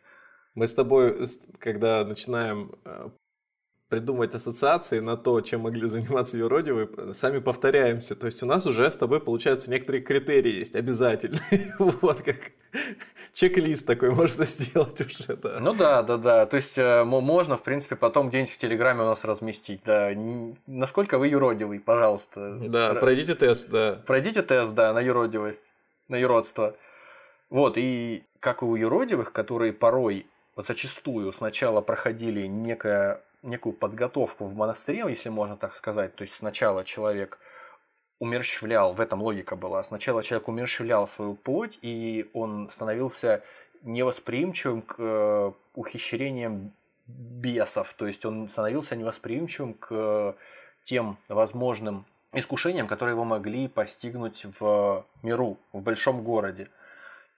Мы 0.57 0.67
с 0.67 0.75
тобой, 0.75 1.29
когда 1.61 2.05
начинаем 2.05 2.73
придумывать 3.89 4.35
ассоциации 4.35 4.99
на 4.99 5.17
то, 5.17 5.41
чем 5.41 5.63
могли 5.63 5.89
заниматься 5.89 6.39
юродивые, 6.39 7.13
сами 7.13 7.39
повторяемся. 7.39 8.17
То 8.17 8.27
есть 8.27 8.43
у 8.43 8.47
нас 8.47 8.67
уже 8.67 8.91
с 8.91 8.97
тобой, 8.97 9.21
получается, 9.21 9.71
некоторые 9.71 10.03
критерии 10.03 10.59
есть 10.59 10.75
обязательные. 10.75 11.75
вот 11.79 12.23
как 12.23 12.53
чек-лист 13.33 13.87
такой 13.87 14.11
можно 14.11 14.45
сделать 14.47 15.01
уже, 15.01 15.37
да. 15.37 15.61
Ну 15.61 15.75
да, 15.75 16.03
да, 16.03 16.17
да. 16.17 16.47
То 16.47 16.57
есть 16.57 16.77
э, 16.79 17.05
можно, 17.05 17.57
в 17.57 17.63
принципе, 17.63 17.97
потом 17.97 18.29
где-нибудь 18.29 18.53
в 18.53 18.59
Телеграме 18.59 19.03
у 19.03 19.07
нас 19.07 19.25
разместить. 19.25 19.83
Да. 19.85 20.11
Насколько 20.67 21.19
вы 21.19 21.29
юродивый, 21.29 21.81
пожалуйста. 21.81 22.59
Да, 22.61 22.95
пройдите 22.95 23.35
тест, 23.35 23.69
да. 23.69 24.03
Пройдите 24.07 24.43
тест, 24.43 24.75
да, 24.75 24.93
на 24.93 25.01
юродивость, 25.01 25.73
на 26.09 26.17
юродство. 26.17 26.77
Вот, 27.49 27.75
и 27.77 28.25
как 28.41 28.63
и 28.63 28.65
у 28.65 28.75
юродивых, 28.75 29.33
которые 29.33 29.73
порой 29.73 30.27
зачастую 30.57 31.33
сначала 31.33 31.81
проходили 31.81 32.47
некое 32.47 33.23
некую 33.43 33.73
подготовку 33.75 34.45
в 34.47 34.55
монастыре, 34.55 35.05
если 35.09 35.29
можно 35.29 35.57
так 35.57 35.77
сказать. 35.77 36.17
То 36.17 36.23
есть 36.23 36.35
сначала 36.35 36.85
человек 36.85 37.39
умерщвлял, 38.19 38.95
в 38.95 39.01
этом 39.01 39.23
логика 39.23 39.57
была, 39.57 39.83
сначала 39.85 40.23
человек 40.23 40.49
умерщвлял 40.49 41.07
свою 41.07 41.35
плоть, 41.35 41.79
и 41.83 42.29
он 42.33 42.71
становился 42.71 43.43
невосприимчивым 43.83 44.83
к 44.83 44.97
э, 44.99 45.53
ухищрениям 45.75 46.73
бесов, 47.07 47.95
то 47.95 48.07
есть 48.07 48.25
он 48.25 48.49
становился 48.49 48.97
невосприимчивым 48.97 49.75
к 49.75 50.35
тем 50.85 51.19
возможным 51.29 52.07
искушениям, 52.33 52.89
которые 52.89 53.15
его 53.15 53.25
могли 53.25 53.69
постигнуть 53.69 54.45
в 54.59 55.07
миру, 55.23 55.59
в 55.73 55.83
большом 55.83 56.25
городе. 56.25 56.69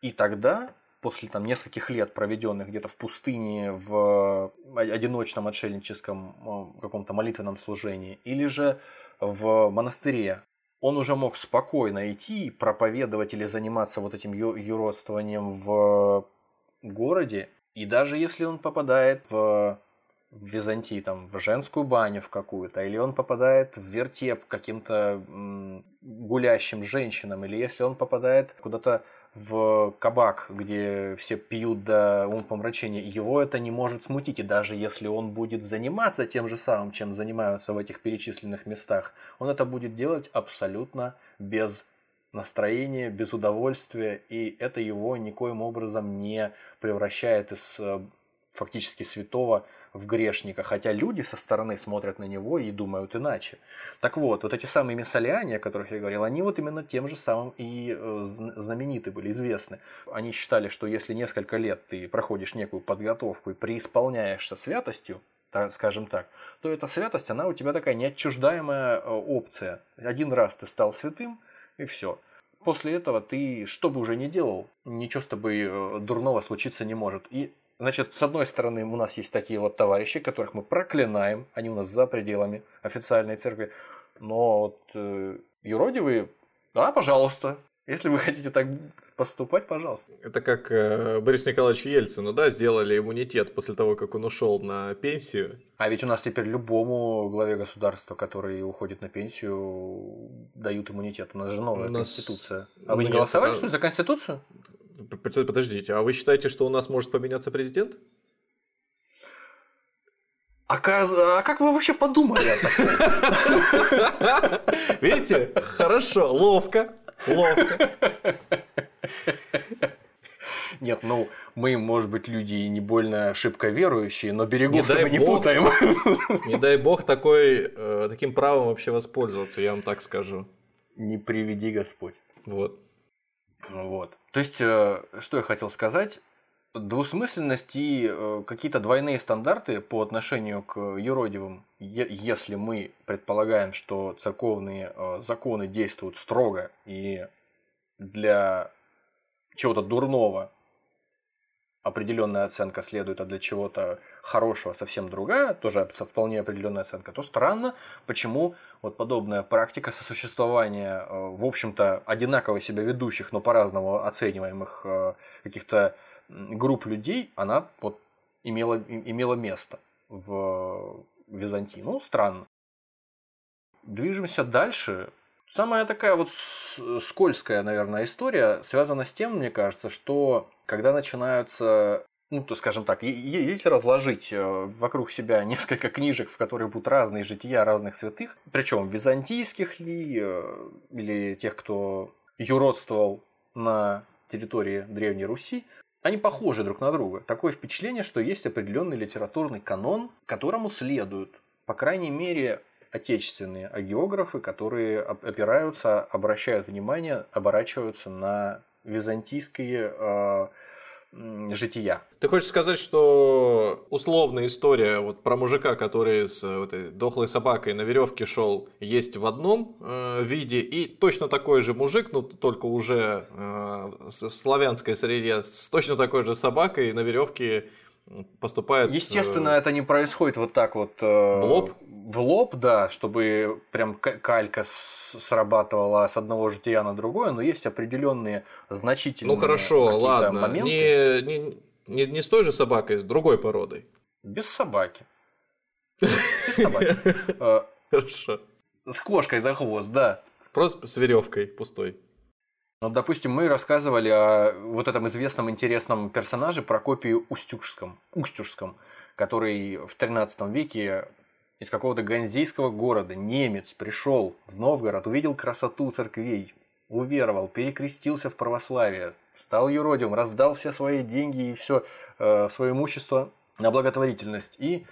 И 0.00 0.12
тогда, 0.12 0.70
после 1.00 1.28
там 1.28 1.44
нескольких 1.44 1.90
лет, 1.90 2.14
проведенных 2.14 2.68
где-то 2.68 2.88
в 2.88 2.96
пустыне, 2.96 3.72
в 3.72 4.52
одиночном 4.74 5.46
отшельническом 5.46 6.76
э, 6.76 6.80
каком-то 6.80 7.12
молитвенном 7.12 7.56
служении, 7.56 8.18
или 8.24 8.46
же 8.46 8.80
в 9.20 9.70
монастыре, 9.70 10.42
он 10.80 10.96
уже 10.96 11.16
мог 11.16 11.36
спокойно 11.36 12.12
идти, 12.12 12.50
проповедовать 12.50 13.34
или 13.34 13.44
заниматься 13.44 14.00
вот 14.00 14.14
этим 14.14 14.32
юродствованием 14.32 15.50
в 15.50 16.26
городе. 16.82 17.48
И 17.74 17.84
даже 17.84 18.16
если 18.16 18.44
он 18.44 18.58
попадает 18.58 19.30
в 19.30 19.80
в 20.30 20.46
Византии, 20.46 21.00
там, 21.00 21.28
в 21.28 21.38
женскую 21.38 21.84
баню 21.84 22.20
в 22.20 22.28
какую-то, 22.28 22.84
или 22.84 22.98
он 22.98 23.14
попадает 23.14 23.76
в 23.76 23.82
вертеп 23.82 24.44
каким-то 24.46 25.22
гулящим 26.02 26.82
женщинам, 26.82 27.44
или 27.44 27.56
если 27.56 27.82
он 27.84 27.94
попадает 27.94 28.54
куда-то 28.60 29.04
в 29.34 29.94
кабак, 29.98 30.46
где 30.48 31.16
все 31.16 31.36
пьют 31.36 31.84
до 31.84 32.26
умопомрачения, 32.26 33.02
его 33.02 33.40
это 33.40 33.58
не 33.58 33.70
может 33.70 34.04
смутить, 34.04 34.38
и 34.38 34.42
даже 34.42 34.74
если 34.74 35.06
он 35.06 35.30
будет 35.30 35.64
заниматься 35.64 36.26
тем 36.26 36.48
же 36.48 36.56
самым, 36.56 36.90
чем 36.90 37.14
занимаются 37.14 37.72
в 37.72 37.78
этих 37.78 38.00
перечисленных 38.00 38.66
местах, 38.66 39.14
он 39.38 39.48
это 39.48 39.64
будет 39.64 39.94
делать 39.94 40.30
абсолютно 40.32 41.14
без 41.38 41.84
настроения, 42.32 43.10
без 43.10 43.32
удовольствия, 43.32 44.22
и 44.28 44.56
это 44.58 44.80
его 44.80 45.16
никоим 45.16 45.62
образом 45.62 46.18
не 46.18 46.52
превращает 46.80 47.52
из 47.52 47.76
э, 47.78 48.00
фактически 48.58 49.04
святого 49.04 49.66
в 49.92 50.06
грешника, 50.06 50.62
хотя 50.62 50.92
люди 50.92 51.22
со 51.22 51.36
стороны 51.36 51.78
смотрят 51.78 52.18
на 52.18 52.24
него 52.24 52.58
и 52.58 52.70
думают 52.70 53.16
иначе. 53.16 53.58
Так 54.00 54.16
вот, 54.16 54.42
вот 54.42 54.52
эти 54.52 54.66
самые 54.66 54.96
мессалиане, 54.96 55.56
о 55.56 55.58
которых 55.58 55.90
я 55.90 55.98
говорил, 55.98 56.24
они 56.24 56.42
вот 56.42 56.58
именно 56.58 56.84
тем 56.84 57.08
же 57.08 57.16
самым 57.16 57.54
и 57.56 57.96
э, 57.98 58.20
знамениты 58.56 59.10
были, 59.10 59.30
известны. 59.30 59.78
Они 60.12 60.32
считали, 60.32 60.68
что 60.68 60.86
если 60.86 61.14
несколько 61.14 61.56
лет 61.56 61.86
ты 61.86 62.08
проходишь 62.08 62.54
некую 62.54 62.80
подготовку 62.80 63.50
и 63.50 63.54
преисполняешься 63.54 64.56
святостью, 64.56 65.20
скажем 65.70 66.06
так, 66.06 66.28
то 66.60 66.70
эта 66.70 66.86
святость, 66.86 67.30
она 67.30 67.46
у 67.46 67.52
тебя 67.52 67.72
такая 67.72 67.94
неотчуждаемая 67.94 68.98
э, 68.98 69.08
опция. 69.08 69.80
Один 69.96 70.32
раз 70.32 70.56
ты 70.56 70.66
стал 70.66 70.92
святым, 70.92 71.40
и 71.78 71.84
все. 71.86 72.18
После 72.64 72.94
этого 72.94 73.20
ты, 73.20 73.66
что 73.66 73.88
бы 73.88 74.00
уже 74.00 74.16
ни 74.16 74.26
делал, 74.26 74.68
ничего 74.84 75.22
с 75.22 75.26
тобой 75.26 75.60
э, 75.60 75.98
дурного 76.00 76.40
случиться 76.40 76.84
не 76.84 76.94
может. 76.94 77.26
И 77.30 77.52
Значит, 77.80 78.12
с 78.14 78.22
одной 78.22 78.44
стороны, 78.46 78.84
у 78.84 78.96
нас 78.96 79.16
есть 79.16 79.30
такие 79.32 79.60
вот 79.60 79.76
товарищи, 79.76 80.18
которых 80.18 80.52
мы 80.52 80.62
проклинаем, 80.62 81.46
они 81.54 81.70
у 81.70 81.74
нас 81.76 81.88
за 81.88 82.06
пределами 82.08 82.62
официальной 82.82 83.36
церкви. 83.36 83.70
Но 84.18 84.58
вот 84.60 84.80
э, 84.94 85.38
юродивые, 85.62 86.28
да, 86.74 86.90
пожалуйста. 86.90 87.56
Если 87.86 88.08
вы 88.08 88.18
хотите 88.26 88.50
так 88.50 88.66
поступать, 89.16 89.68
пожалуйста. 89.68 90.12
Это 90.24 90.40
как 90.40 90.72
э, 90.72 91.20
Борис 91.20 91.46
Николаевич 91.46 91.86
Ельцину, 91.86 92.32
да, 92.32 92.50
сделали 92.50 92.98
иммунитет 92.98 93.54
после 93.54 93.76
того, 93.76 93.94
как 93.94 94.16
он 94.16 94.24
ушел 94.24 94.58
на 94.60 94.94
пенсию. 94.96 95.60
А 95.76 95.88
ведь 95.88 96.02
у 96.02 96.06
нас 96.08 96.20
теперь 96.22 96.46
любому 96.46 97.28
главе 97.30 97.54
государства, 97.54 98.16
который 98.16 98.60
уходит 98.64 99.02
на 99.02 99.08
пенсию, 99.08 100.28
дают 100.56 100.90
иммунитет. 100.90 101.30
У 101.34 101.38
нас 101.38 101.52
же 101.52 101.60
новая 101.60 101.86
У 101.88 101.92
нас- 101.92 102.08
конституция. 102.12 102.66
А 102.88 102.96
вы 102.96 103.04
не 103.04 103.10
голосовали, 103.10 103.52
это- 103.52 103.56
что 103.58 103.66
ли, 103.66 103.70
за 103.70 103.78
конституцию? 103.78 104.40
Подождите, 104.98 105.94
а 105.94 106.02
вы 106.02 106.12
считаете, 106.12 106.48
что 106.48 106.66
у 106.66 106.68
нас 106.68 106.88
может 106.88 107.10
поменяться 107.10 107.50
президент? 107.50 107.98
А, 110.66 110.74
а 110.76 111.42
как 111.42 111.60
вы 111.60 111.72
вообще 111.72 111.94
подумали? 111.94 112.50
Видите? 115.00 115.52
Хорошо, 115.54 116.32
ловко, 116.32 116.94
ловко. 117.26 117.90
Нет, 120.80 121.00
ну, 121.02 121.28
мы, 121.54 121.76
может 121.78 122.10
быть, 122.10 122.28
люди 122.28 122.54
не 122.68 122.80
больно 122.80 123.34
шибко 123.34 123.68
верующие, 123.68 124.32
но 124.32 124.44
Не 124.44 124.50
берегов 124.50 124.86
дай 124.86 125.02
мы 125.02 125.10
не 125.10 125.18
бог. 125.18 125.38
путаем. 125.38 125.64
Не 126.46 126.56
дай 126.58 126.76
бог 126.76 127.04
такой, 127.04 127.72
э, 127.74 128.06
таким 128.08 128.32
правом 128.32 128.68
вообще 128.68 128.92
воспользоваться, 128.92 129.60
я 129.60 129.72
вам 129.72 129.82
так 129.82 130.00
скажу. 130.02 130.46
Не 130.96 131.18
приведи 131.18 131.72
Господь. 131.72 132.14
Вот. 132.46 132.78
Вот. 133.68 134.16
То 134.32 134.40
есть, 134.40 134.60
э, 134.60 135.02
что 135.20 135.36
я 135.36 135.42
хотел 135.42 135.70
сказать? 135.70 136.20
Двусмысленность 136.74 137.74
и 137.76 138.08
э, 138.10 138.42
какие-то 138.46 138.78
двойные 138.78 139.18
стандарты 139.18 139.80
по 139.80 140.02
отношению 140.02 140.62
к 140.62 140.78
юродивым, 140.78 141.64
если 141.78 142.54
мы 142.54 142.92
предполагаем, 143.06 143.72
что 143.72 144.12
церковные 144.18 144.92
э, 144.94 145.20
законы 145.20 145.66
действуют 145.66 146.16
строго 146.16 146.70
и 146.84 147.26
для 147.98 148.70
чего-то 149.56 149.82
дурного 149.82 150.52
определенная 151.88 152.44
оценка 152.44 152.82
следует, 152.82 153.20
а 153.20 153.24
для 153.24 153.38
чего-то 153.38 153.98
хорошего 154.22 154.72
совсем 154.72 155.08
другая, 155.08 155.54
тоже 155.54 155.86
вполне 155.86 156.40
определенная 156.40 156.82
оценка, 156.82 157.12
то 157.12 157.22
странно, 157.22 157.74
почему 158.06 158.54
вот 158.82 158.96
подобная 158.96 159.42
практика 159.42 159.92
сосуществования, 159.92 161.00
э, 161.00 161.06
в 161.10 161.44
общем-то, 161.44 162.02
одинаково 162.06 162.60
себя 162.60 162.82
ведущих, 162.82 163.32
но 163.32 163.40
по-разному 163.40 164.04
оцениваемых 164.04 164.82
э, 164.84 165.14
каких-то 165.42 165.96
групп 166.28 166.86
людей, 166.86 167.32
она 167.36 167.68
вот 167.80 168.00
имела, 168.44 168.76
имела 168.88 169.34
место 169.34 169.78
в 170.08 171.04
Византии. 171.26 171.80
Ну, 171.80 172.00
странно. 172.00 172.46
Движемся 173.82 174.44
дальше. 174.44 175.10
Самая 175.46 175.86
такая 175.86 176.14
вот 176.14 176.28
скользкая, 177.02 177.62
наверное, 177.62 178.04
история 178.04 178.62
связана 178.62 179.04
с 179.04 179.12
тем, 179.14 179.38
мне 179.38 179.50
кажется, 179.50 179.88
что 179.88 180.50
когда 180.68 180.92
начинаются 180.92 182.04
ну, 182.30 182.44
то 182.44 182.54
скажем 182.54 182.84
так, 182.84 183.02
если 183.02 183.70
разложить 183.70 184.34
э, 184.34 184.42
вокруг 184.42 185.10
себя 185.10 185.42
несколько 185.52 185.88
книжек, 185.88 186.28
в 186.28 186.36
которых 186.36 186.70
будут 186.70 186.86
разные 186.86 187.24
жития 187.24 187.64
разных 187.64 187.96
святых, 187.96 188.36
причем 188.52 188.86
византийских 188.86 189.80
ли, 189.80 190.20
э, 190.20 190.68
или 190.90 191.34
тех, 191.36 191.56
кто 191.56 192.14
юродствовал 192.36 193.24
на 193.54 194.04
территории 194.30 194.82
Древней 194.82 195.24
Руси, 195.24 195.64
они 196.02 196.18
похожи 196.18 196.62
друг 196.64 196.80
на 196.80 196.92
друга. 196.92 197.20
Такое 197.20 197.52
впечатление, 197.52 198.02
что 198.02 198.20
есть 198.20 198.44
определенный 198.44 198.98
литературный 198.98 199.60
канон, 199.60 200.10
которому 200.26 200.70
следуют, 200.70 201.40
по 201.64 201.72
крайней 201.72 202.10
мере, 202.10 202.60
отечественные 202.92 203.68
агеографы, 203.68 204.40
которые 204.40 205.02
оп- 205.02 205.24
опираются, 205.24 206.02
обращают 206.02 206.68
внимание, 206.68 207.24
оборачиваются 207.32 208.10
на 208.10 208.62
византийские 208.88 209.92
э, 209.98 210.48
жития. 211.54 212.02
Ты 212.20 212.28
хочешь 212.28 212.48
сказать, 212.48 212.78
что 212.78 213.86
условная 213.90 214.46
история 214.46 215.00
вот 215.00 215.22
про 215.22 215.36
мужика, 215.36 215.74
который 215.74 216.28
с 216.28 216.42
э, 216.44 216.64
этой 216.64 216.90
дохлой 216.90 217.28
собакой 217.28 217.72
на 217.74 217.82
веревке 217.82 218.26
шел, 218.26 218.68
есть 218.80 219.16
в 219.16 219.24
одном 219.24 219.76
э, 219.80 220.22
виде, 220.24 220.60
и 220.60 220.86
точно 220.86 221.28
такой 221.28 221.62
же 221.62 221.74
мужик, 221.74 222.08
ну 222.12 222.22
только 222.22 222.66
уже 222.66 223.26
э, 223.30 223.90
в 224.08 224.10
славянской 224.10 224.96
среде, 224.96 225.42
с 225.42 225.68
точно 225.68 225.96
такой 225.96 226.24
же 226.24 226.34
собакой 226.34 226.92
на 226.92 227.00
веревке 227.00 227.68
поступает. 228.40 228.90
э, 228.90 228.94
Естественно, 228.94 229.50
это 229.50 229.72
не 229.72 229.82
происходит 229.82 230.36
вот 230.36 230.52
так 230.52 230.74
вот 230.74 230.92
э, 231.00 231.06
В 231.40 231.44
лоб? 231.44 231.72
В 232.08 232.20
лоб, 232.20 232.54
да, 232.54 232.88
чтобы 232.88 233.60
прям 233.70 233.94
калька 233.94 234.64
срабатывала 234.64 236.06
с 236.06 236.16
одного 236.16 236.48
жития 236.48 236.82
на 236.82 236.96
другое, 236.96 237.32
но 237.32 237.42
есть 237.42 237.66
определенные 237.66 238.44
значительные 238.70 239.36
Ну 239.36 239.38
хорошо, 239.38 239.98
ладно, 239.98 240.40
моменты 240.40 240.70
не, 240.70 241.20
не, 241.20 241.58
не, 241.86 242.06
не 242.06 242.22
с 242.22 242.28
той 242.28 242.44
же 242.44 242.52
собакой, 242.52 242.96
с 242.96 243.02
другой 243.02 243.36
породой. 243.36 243.84
без 244.22 244.48
собаки. 244.48 245.04
Без 246.00 246.56
собаки. 246.56 246.96
Э, 247.40 247.60
Хорошо. 247.90 248.40
С 248.86 249.00
кошкой 249.00 249.40
за 249.40 249.54
хвост, 249.54 249.90
да. 249.90 250.22
Просто 250.54 250.86
с 250.86 250.96
веревкой 250.96 251.46
пустой. 251.46 252.00
Ну, 252.80 252.88
допустим, 252.88 253.32
мы 253.32 253.48
рассказывали 253.48 254.08
о 254.08 254.54
вот 254.58 254.88
этом 254.88 255.08
известном 255.08 255.50
интересном 255.50 256.08
персонаже 256.08 256.62
Прокопию 256.62 257.26
Устюжском, 257.28 257.98
Устюжском, 258.14 258.78
который 259.14 259.76
в 259.76 259.94
13 259.94 260.40
веке 260.48 261.08
из 261.58 261.70
какого-то 261.70 262.02
ганзейского 262.02 262.70
города 262.70 263.14
немец 263.14 263.74
пришел 263.74 264.36
в 264.46 264.60
Новгород, 264.60 265.06
увидел 265.06 265.34
красоту 265.34 265.90
церквей, 265.90 266.54
уверовал, 266.88 267.48
перекрестился 267.48 268.30
в 268.30 268.36
православие, 268.36 269.14
стал 269.34 269.68
юродивым, 269.68 270.14
раздал 270.14 270.54
все 270.54 270.72
свои 270.72 271.02
деньги 271.02 271.50
и 271.50 271.54
все 271.54 271.84
свое 272.16 272.72
имущество 272.72 273.30
на 273.58 273.70
благотворительность 273.70 274.54
и 274.58 274.86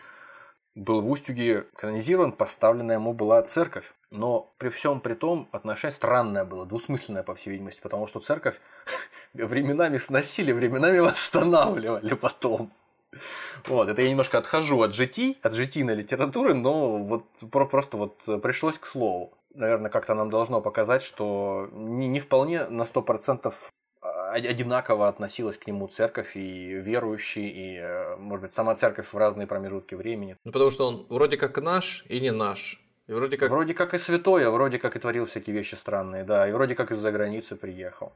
был 0.77 1.01
в 1.01 1.11
Устюге 1.11 1.67
канонизирован, 1.75 2.33
поставленная 2.33 2.97
ему 2.97 3.15
была 3.15 3.43
церковь. 3.43 3.93
Но 4.11 4.53
при 4.59 4.69
всем 4.69 5.01
при 5.01 5.15
том 5.15 5.49
отношение 5.51 5.95
странное 5.95 6.45
было, 6.45 6.67
двусмысленное, 6.67 7.23
по 7.23 7.35
всей 7.35 7.51
видимости, 7.51 7.81
потому 7.81 8.07
что 8.07 8.21
церковь 8.21 8.61
временами 9.35 9.99
сносили, 9.99 10.53
временами 10.53 10.99
восстанавливали 10.99 12.15
потом. 12.15 12.73
Вот, 13.67 13.89
это 13.89 14.03
я 14.03 14.11
немножко 14.11 14.39
отхожу 14.39 14.83
от 14.83 14.95
житий, 14.95 15.39
от 15.43 15.55
житийной 15.55 15.95
литературы, 15.95 16.55
но 16.55 16.99
вот 16.99 17.25
про- 17.51 17.67
просто 17.67 17.97
вот 17.97 18.43
пришлось 18.43 18.79
к 18.79 18.87
слову. 18.87 19.33
Наверное, 19.55 19.91
как-то 19.91 20.15
нам 20.15 20.31
должно 20.31 20.61
показать, 20.61 21.03
что 21.03 21.69
не, 21.73 22.09
не 22.09 22.21
вполне 22.21 22.67
на 22.69 22.83
100% 22.83 23.53
одинаково 24.37 25.09
относилась 25.09 25.59
к 25.59 25.67
нему 25.67 25.89
церковь 25.89 26.37
и 26.37 26.75
верующие, 26.75 27.49
и, 27.49 27.79
э, 27.79 28.17
может 28.17 28.43
быть, 28.43 28.55
сама 28.55 28.75
церковь 28.75 29.13
в 29.13 29.17
разные 29.17 29.47
промежутки 29.47 29.95
времени. 29.95 30.37
Ну, 30.45 30.53
потому 30.53 30.71
что 30.71 30.87
он 30.89 31.07
вроде 31.09 31.37
как 31.37 31.59
наш 31.59 32.05
и 32.09 32.21
не 32.21 32.33
наш. 32.33 32.81
И 33.07 33.13
вроде 33.13 33.37
как... 33.37 33.51
Вроде 33.51 33.75
как 33.75 33.95
и 33.95 33.99
святой, 33.99 34.47
а 34.47 34.51
вроде 34.51 34.79
как 34.79 34.97
и 34.97 34.99
творил 34.99 35.27
всякие 35.27 35.55
вещи 35.55 35.75
странные, 35.75 36.25
да, 36.25 36.49
и 36.49 36.53
вроде 36.53 36.75
как 36.75 36.91
из-за 36.91 37.13
границы 37.13 37.57
приехал. 37.57 38.13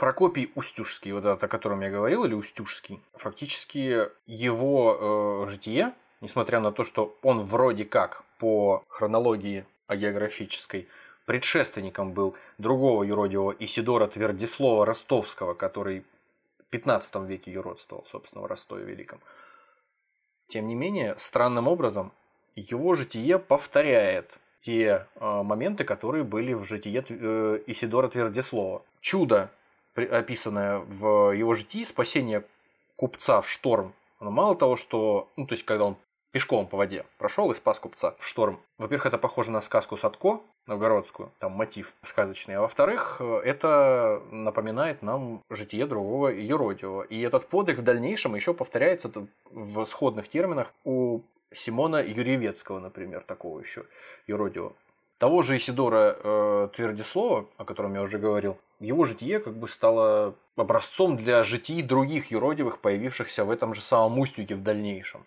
Прокопий 0.00 0.50
Устюжский, 0.54 1.12
вот 1.12 1.26
этот, 1.26 1.44
о 1.44 1.48
котором 1.48 1.82
я 1.82 1.90
говорил, 1.90 2.24
или 2.24 2.32
Устюжский, 2.32 3.02
фактически 3.12 4.08
его 4.26 5.44
э, 5.46 5.50
житие, 5.50 5.92
несмотря 6.22 6.60
на 6.60 6.72
то, 6.72 6.86
что 6.86 7.18
он 7.20 7.44
вроде 7.44 7.84
как 7.84 8.24
по 8.38 8.82
хронологии 8.88 9.66
географической 9.90 10.88
предшественником 11.26 12.14
был 12.14 12.34
другого 12.56 13.04
юродивого 13.04 13.54
Исидора 13.58 14.06
Твердислова 14.06 14.86
Ростовского, 14.86 15.52
который 15.52 16.06
в 16.60 16.70
15 16.70 17.16
веке 17.28 17.52
юродствовал, 17.52 18.06
собственно, 18.10 18.40
в 18.40 18.46
Ростове 18.46 18.86
Великом. 18.86 19.20
Тем 20.48 20.66
не 20.66 20.76
менее, 20.76 21.14
странным 21.18 21.68
образом, 21.68 22.12
его 22.56 22.94
житие 22.94 23.38
повторяет 23.38 24.30
те 24.62 25.06
э, 25.14 25.42
моменты, 25.42 25.84
которые 25.84 26.24
были 26.24 26.54
в 26.54 26.64
житие 26.64 27.04
э, 27.06 27.60
Исидора 27.66 28.08
Твердислова. 28.08 28.82
Чудо, 29.02 29.50
описанное 29.94 30.78
в 30.78 31.32
его 31.32 31.54
житии, 31.54 31.84
спасение 31.84 32.44
купца 32.96 33.40
в 33.40 33.48
шторм, 33.48 33.94
но 34.20 34.30
мало 34.30 34.54
того, 34.54 34.76
что, 34.76 35.28
ну, 35.36 35.46
то 35.46 35.54
есть, 35.54 35.64
когда 35.64 35.86
он 35.86 35.96
пешком 36.32 36.66
по 36.66 36.76
воде 36.76 37.04
прошел 37.18 37.50
и 37.50 37.54
спас 37.54 37.78
купца 37.80 38.14
в 38.18 38.26
шторм. 38.26 38.60
Во-первых, 38.78 39.06
это 39.06 39.18
похоже 39.18 39.50
на 39.50 39.60
сказку 39.60 39.96
Садко, 39.96 40.40
новгородскую, 40.66 41.32
там 41.38 41.52
мотив 41.52 41.94
сказочный. 42.02 42.56
А 42.56 42.60
во-вторых, 42.60 43.20
это 43.20 44.22
напоминает 44.30 45.02
нам 45.02 45.42
житие 45.50 45.86
другого 45.86 46.28
юродивого. 46.28 47.02
И 47.02 47.20
этот 47.20 47.48
подвиг 47.48 47.78
в 47.78 47.82
дальнейшем 47.82 48.34
еще 48.34 48.54
повторяется 48.54 49.10
в 49.50 49.84
сходных 49.86 50.28
терминах 50.28 50.72
у 50.84 51.22
Симона 51.50 51.96
Юрьевецкого, 52.02 52.78
например, 52.78 53.22
такого 53.22 53.58
еще 53.58 53.86
юродивого. 54.26 54.74
Того 55.20 55.42
же 55.42 55.58
Исидора 55.58 56.16
э, 56.18 56.68
Твердислова, 56.74 57.46
о 57.58 57.64
котором 57.66 57.92
я 57.92 58.00
уже 58.00 58.18
говорил, 58.18 58.56
его 58.80 59.04
житие 59.04 59.38
как 59.38 59.54
бы 59.54 59.68
стало 59.68 60.34
образцом 60.56 61.18
для 61.18 61.44
житий 61.44 61.82
других 61.82 62.30
юродивых, 62.30 62.78
появившихся 62.78 63.44
в 63.44 63.50
этом 63.50 63.74
же 63.74 63.82
самом 63.82 64.18
Устюге 64.18 64.54
в 64.54 64.62
дальнейшем. 64.62 65.26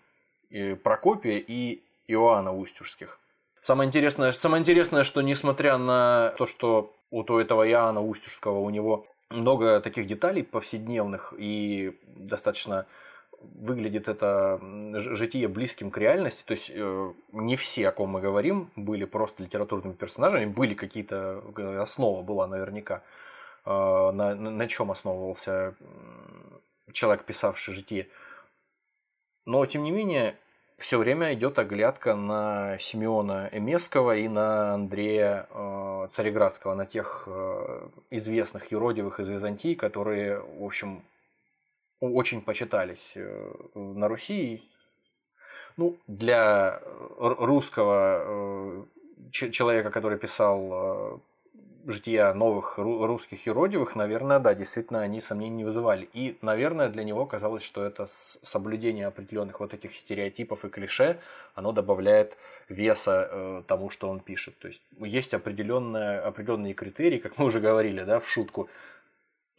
И 0.50 0.74
Прокопия 0.74 1.38
и 1.38 1.80
Иоанна 2.08 2.52
Устюжских. 2.52 3.20
Самое 3.60 3.86
интересное, 3.86 4.32
самое 4.32 4.62
интересное, 4.62 5.04
что 5.04 5.22
несмотря 5.22 5.78
на 5.78 6.34
то, 6.38 6.48
что 6.48 6.92
у 7.12 7.22
этого 7.22 7.62
Иоанна 7.70 8.04
Устюжского 8.04 8.58
у 8.58 8.70
него 8.70 9.06
много 9.30 9.80
таких 9.80 10.08
деталей 10.08 10.42
повседневных 10.42 11.32
и 11.38 11.96
достаточно 12.16 12.86
выглядит 13.54 14.08
это 14.08 14.60
житие 14.94 15.48
близким 15.48 15.90
к 15.90 15.98
реальности. 15.98 16.42
То 16.44 16.54
есть 16.54 16.70
э, 16.74 17.12
не 17.32 17.56
все, 17.56 17.88
о 17.88 17.92
ком 17.92 18.10
мы 18.10 18.20
говорим, 18.20 18.70
были 18.76 19.04
просто 19.04 19.42
литературными 19.42 19.94
персонажами, 19.94 20.46
были 20.46 20.74
какие-то 20.74 21.42
основа 21.80 22.22
была 22.22 22.46
наверняка, 22.46 23.02
э, 23.64 23.70
на, 23.70 24.34
на 24.34 24.68
чем 24.68 24.90
основывался 24.90 25.74
человек, 26.92 27.24
писавший 27.24 27.74
житие. 27.74 28.08
Но 29.46 29.64
тем 29.66 29.82
не 29.82 29.90
менее 29.90 30.36
все 30.78 30.98
время 30.98 31.32
идет 31.34 31.58
оглядка 31.58 32.14
на 32.14 32.78
Симеона 32.78 33.48
Эмесского 33.52 34.16
и 34.16 34.28
на 34.28 34.74
Андрея 34.74 35.46
э, 35.50 36.08
Цареградского, 36.12 36.74
на 36.74 36.84
тех 36.84 37.24
э, 37.26 37.88
известных 38.10 38.72
юродивых 38.72 39.20
из 39.20 39.28
Византии, 39.28 39.74
которые, 39.74 40.40
в 40.40 40.64
общем, 40.64 41.02
очень 42.00 42.42
почитались 42.42 43.12
э, 43.16 43.52
на 43.74 44.08
Руси. 44.08 44.62
Ну, 45.76 45.96
для 46.06 46.80
русского 47.18 48.86
человека, 49.32 49.90
который 49.90 50.18
писал 50.18 51.20
жития 51.86 52.32
новых 52.32 52.78
русских 52.78 53.46
юродивых, 53.46 53.96
наверное, 53.96 54.38
да, 54.38 54.54
действительно, 54.54 55.00
они 55.00 55.20
сомнений 55.20 55.56
не 55.56 55.64
вызывали. 55.64 56.08
И, 56.12 56.38
наверное, 56.42 56.88
для 56.88 57.04
него 57.04 57.26
казалось, 57.26 57.62
что 57.62 57.84
это 57.84 58.06
соблюдение 58.06 59.06
определенных 59.06 59.60
вот 59.60 59.74
этих 59.74 59.94
стереотипов 59.94 60.64
и 60.64 60.68
клише, 60.68 61.20
оно 61.54 61.72
добавляет 61.72 62.36
веса 62.68 63.28
э, 63.30 63.62
тому, 63.66 63.90
что 63.90 64.08
он 64.08 64.20
пишет. 64.20 64.58
То 64.58 64.68
есть 64.68 64.80
есть 64.98 65.34
определенные, 65.34 66.20
определенные 66.20 66.74
критерии, 66.74 67.18
как 67.18 67.38
мы 67.38 67.46
уже 67.46 67.60
говорили, 67.60 68.02
да, 68.04 68.20
в 68.20 68.28
шутку, 68.28 68.68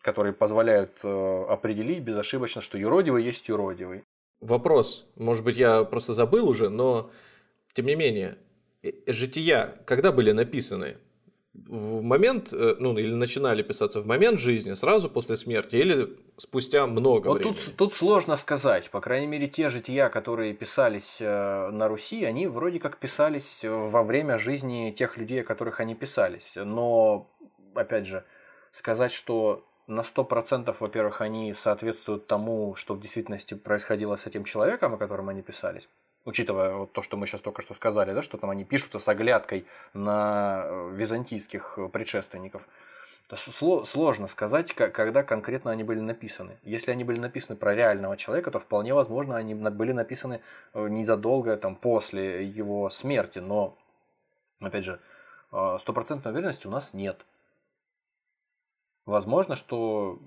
которые 0.06 0.34
позволяют 0.34 0.92
э, 1.04 1.46
определить 1.50 2.04
безошибочно, 2.04 2.62
что 2.62 2.78
юродивый 2.78 3.24
есть 3.24 3.50
юродивый. 3.50 4.04
Вопрос, 4.40 5.08
может 5.16 5.44
быть, 5.44 5.58
я 5.58 5.84
просто 5.84 6.14
забыл 6.14 6.48
уже, 6.48 6.70
но 6.70 7.10
тем 7.74 7.88
не 7.88 7.96
менее, 7.96 8.38
э, 8.84 8.92
жития 9.08 9.76
когда 9.86 10.12
были 10.12 10.32
написаны? 10.32 10.98
в 11.70 12.02
момент, 12.02 12.52
э, 12.52 12.76
ну, 12.80 12.98
или 12.98 13.14
начинали 13.14 13.64
писаться 13.64 14.02
в 14.02 14.06
момент 14.06 14.40
жизни, 14.42 14.74
сразу 14.74 15.10
после 15.10 15.38
смерти, 15.38 15.78
или 15.78 16.10
спустя 16.38 16.86
много 16.86 17.30
вот 17.30 17.38
времени? 17.38 17.54
Тут, 17.54 17.76
тут 17.78 17.94
сложно 17.94 18.36
сказать. 18.36 18.90
По 18.92 19.00
крайней 19.00 19.28
мере, 19.28 19.48
те 19.48 19.70
жития, 19.70 20.10
которые 20.10 20.54
писались 20.54 21.22
на 21.22 21.88
Руси, 21.88 22.26
они 22.26 22.48
вроде 22.48 22.80
как 22.80 22.98
писались 22.98 23.64
во 23.64 24.04
время 24.04 24.38
жизни 24.38 24.92
тех 24.92 25.16
людей, 25.16 25.42
о 25.42 25.46
которых 25.46 25.80
они 25.80 25.96
писались. 25.96 26.52
Но, 26.58 27.32
опять 27.74 28.06
же, 28.06 28.26
сказать, 28.74 29.14
что 29.14 29.64
на 29.88 30.02
100%, 30.02 30.76
во-первых, 30.80 31.22
они 31.22 31.54
соответствуют 31.54 32.28
тому, 32.28 32.76
что 32.76 32.96
в 32.96 33.00
действительности 33.00 33.54
происходило 33.54 34.16
с 34.16 34.26
этим 34.26 34.44
человеком, 34.44 34.94
о 34.94 34.98
котором 34.98 35.30
они 35.30 35.42
писались, 35.42 35.90
учитывая 36.26 36.74
вот 36.76 36.92
то, 36.92 37.04
что 37.04 37.18
мы 37.18 37.28
сейчас 37.28 37.42
только 37.42 37.62
что 37.62 37.74
сказали, 37.74 38.14
да, 38.14 38.22
что 38.24 38.38
там 38.38 38.50
они 38.50 38.66
пишутся 38.66 39.00
с 39.00 39.08
оглядкой 39.08 39.66
на 39.94 40.64
э, 40.66 40.92
византийских 40.96 41.78
предшественников, 41.92 42.68
то 43.28 43.38
сложно 43.86 44.28
сказать, 44.28 44.74
когда 44.74 45.24
конкретно 45.24 45.72
они 45.72 45.84
были 45.84 46.00
написаны. 46.00 46.58
Если 46.62 46.92
они 46.92 47.04
были 47.04 47.20
написаны 47.20 47.56
про 47.56 47.74
реального 47.74 48.18
человека, 48.18 48.52
то 48.52 48.60
вполне 48.60 48.94
возможно 48.94 49.36
они 49.36 49.56
были 49.56 49.94
написаны 49.94 50.42
э, 50.74 50.88
незадолго 50.88 51.58
там, 51.58 51.76
после 51.76 52.46
его 52.46 52.90
смерти, 52.90 53.40
но, 53.40 53.78
опять 54.62 54.86
же, 54.86 55.00
э, 55.52 55.78
стопроцентной 55.80 56.32
уверенности 56.32 56.68
у 56.68 56.72
нас 56.72 56.94
нет. 56.94 57.26
Возможно, 59.06 59.56
что 59.56 60.20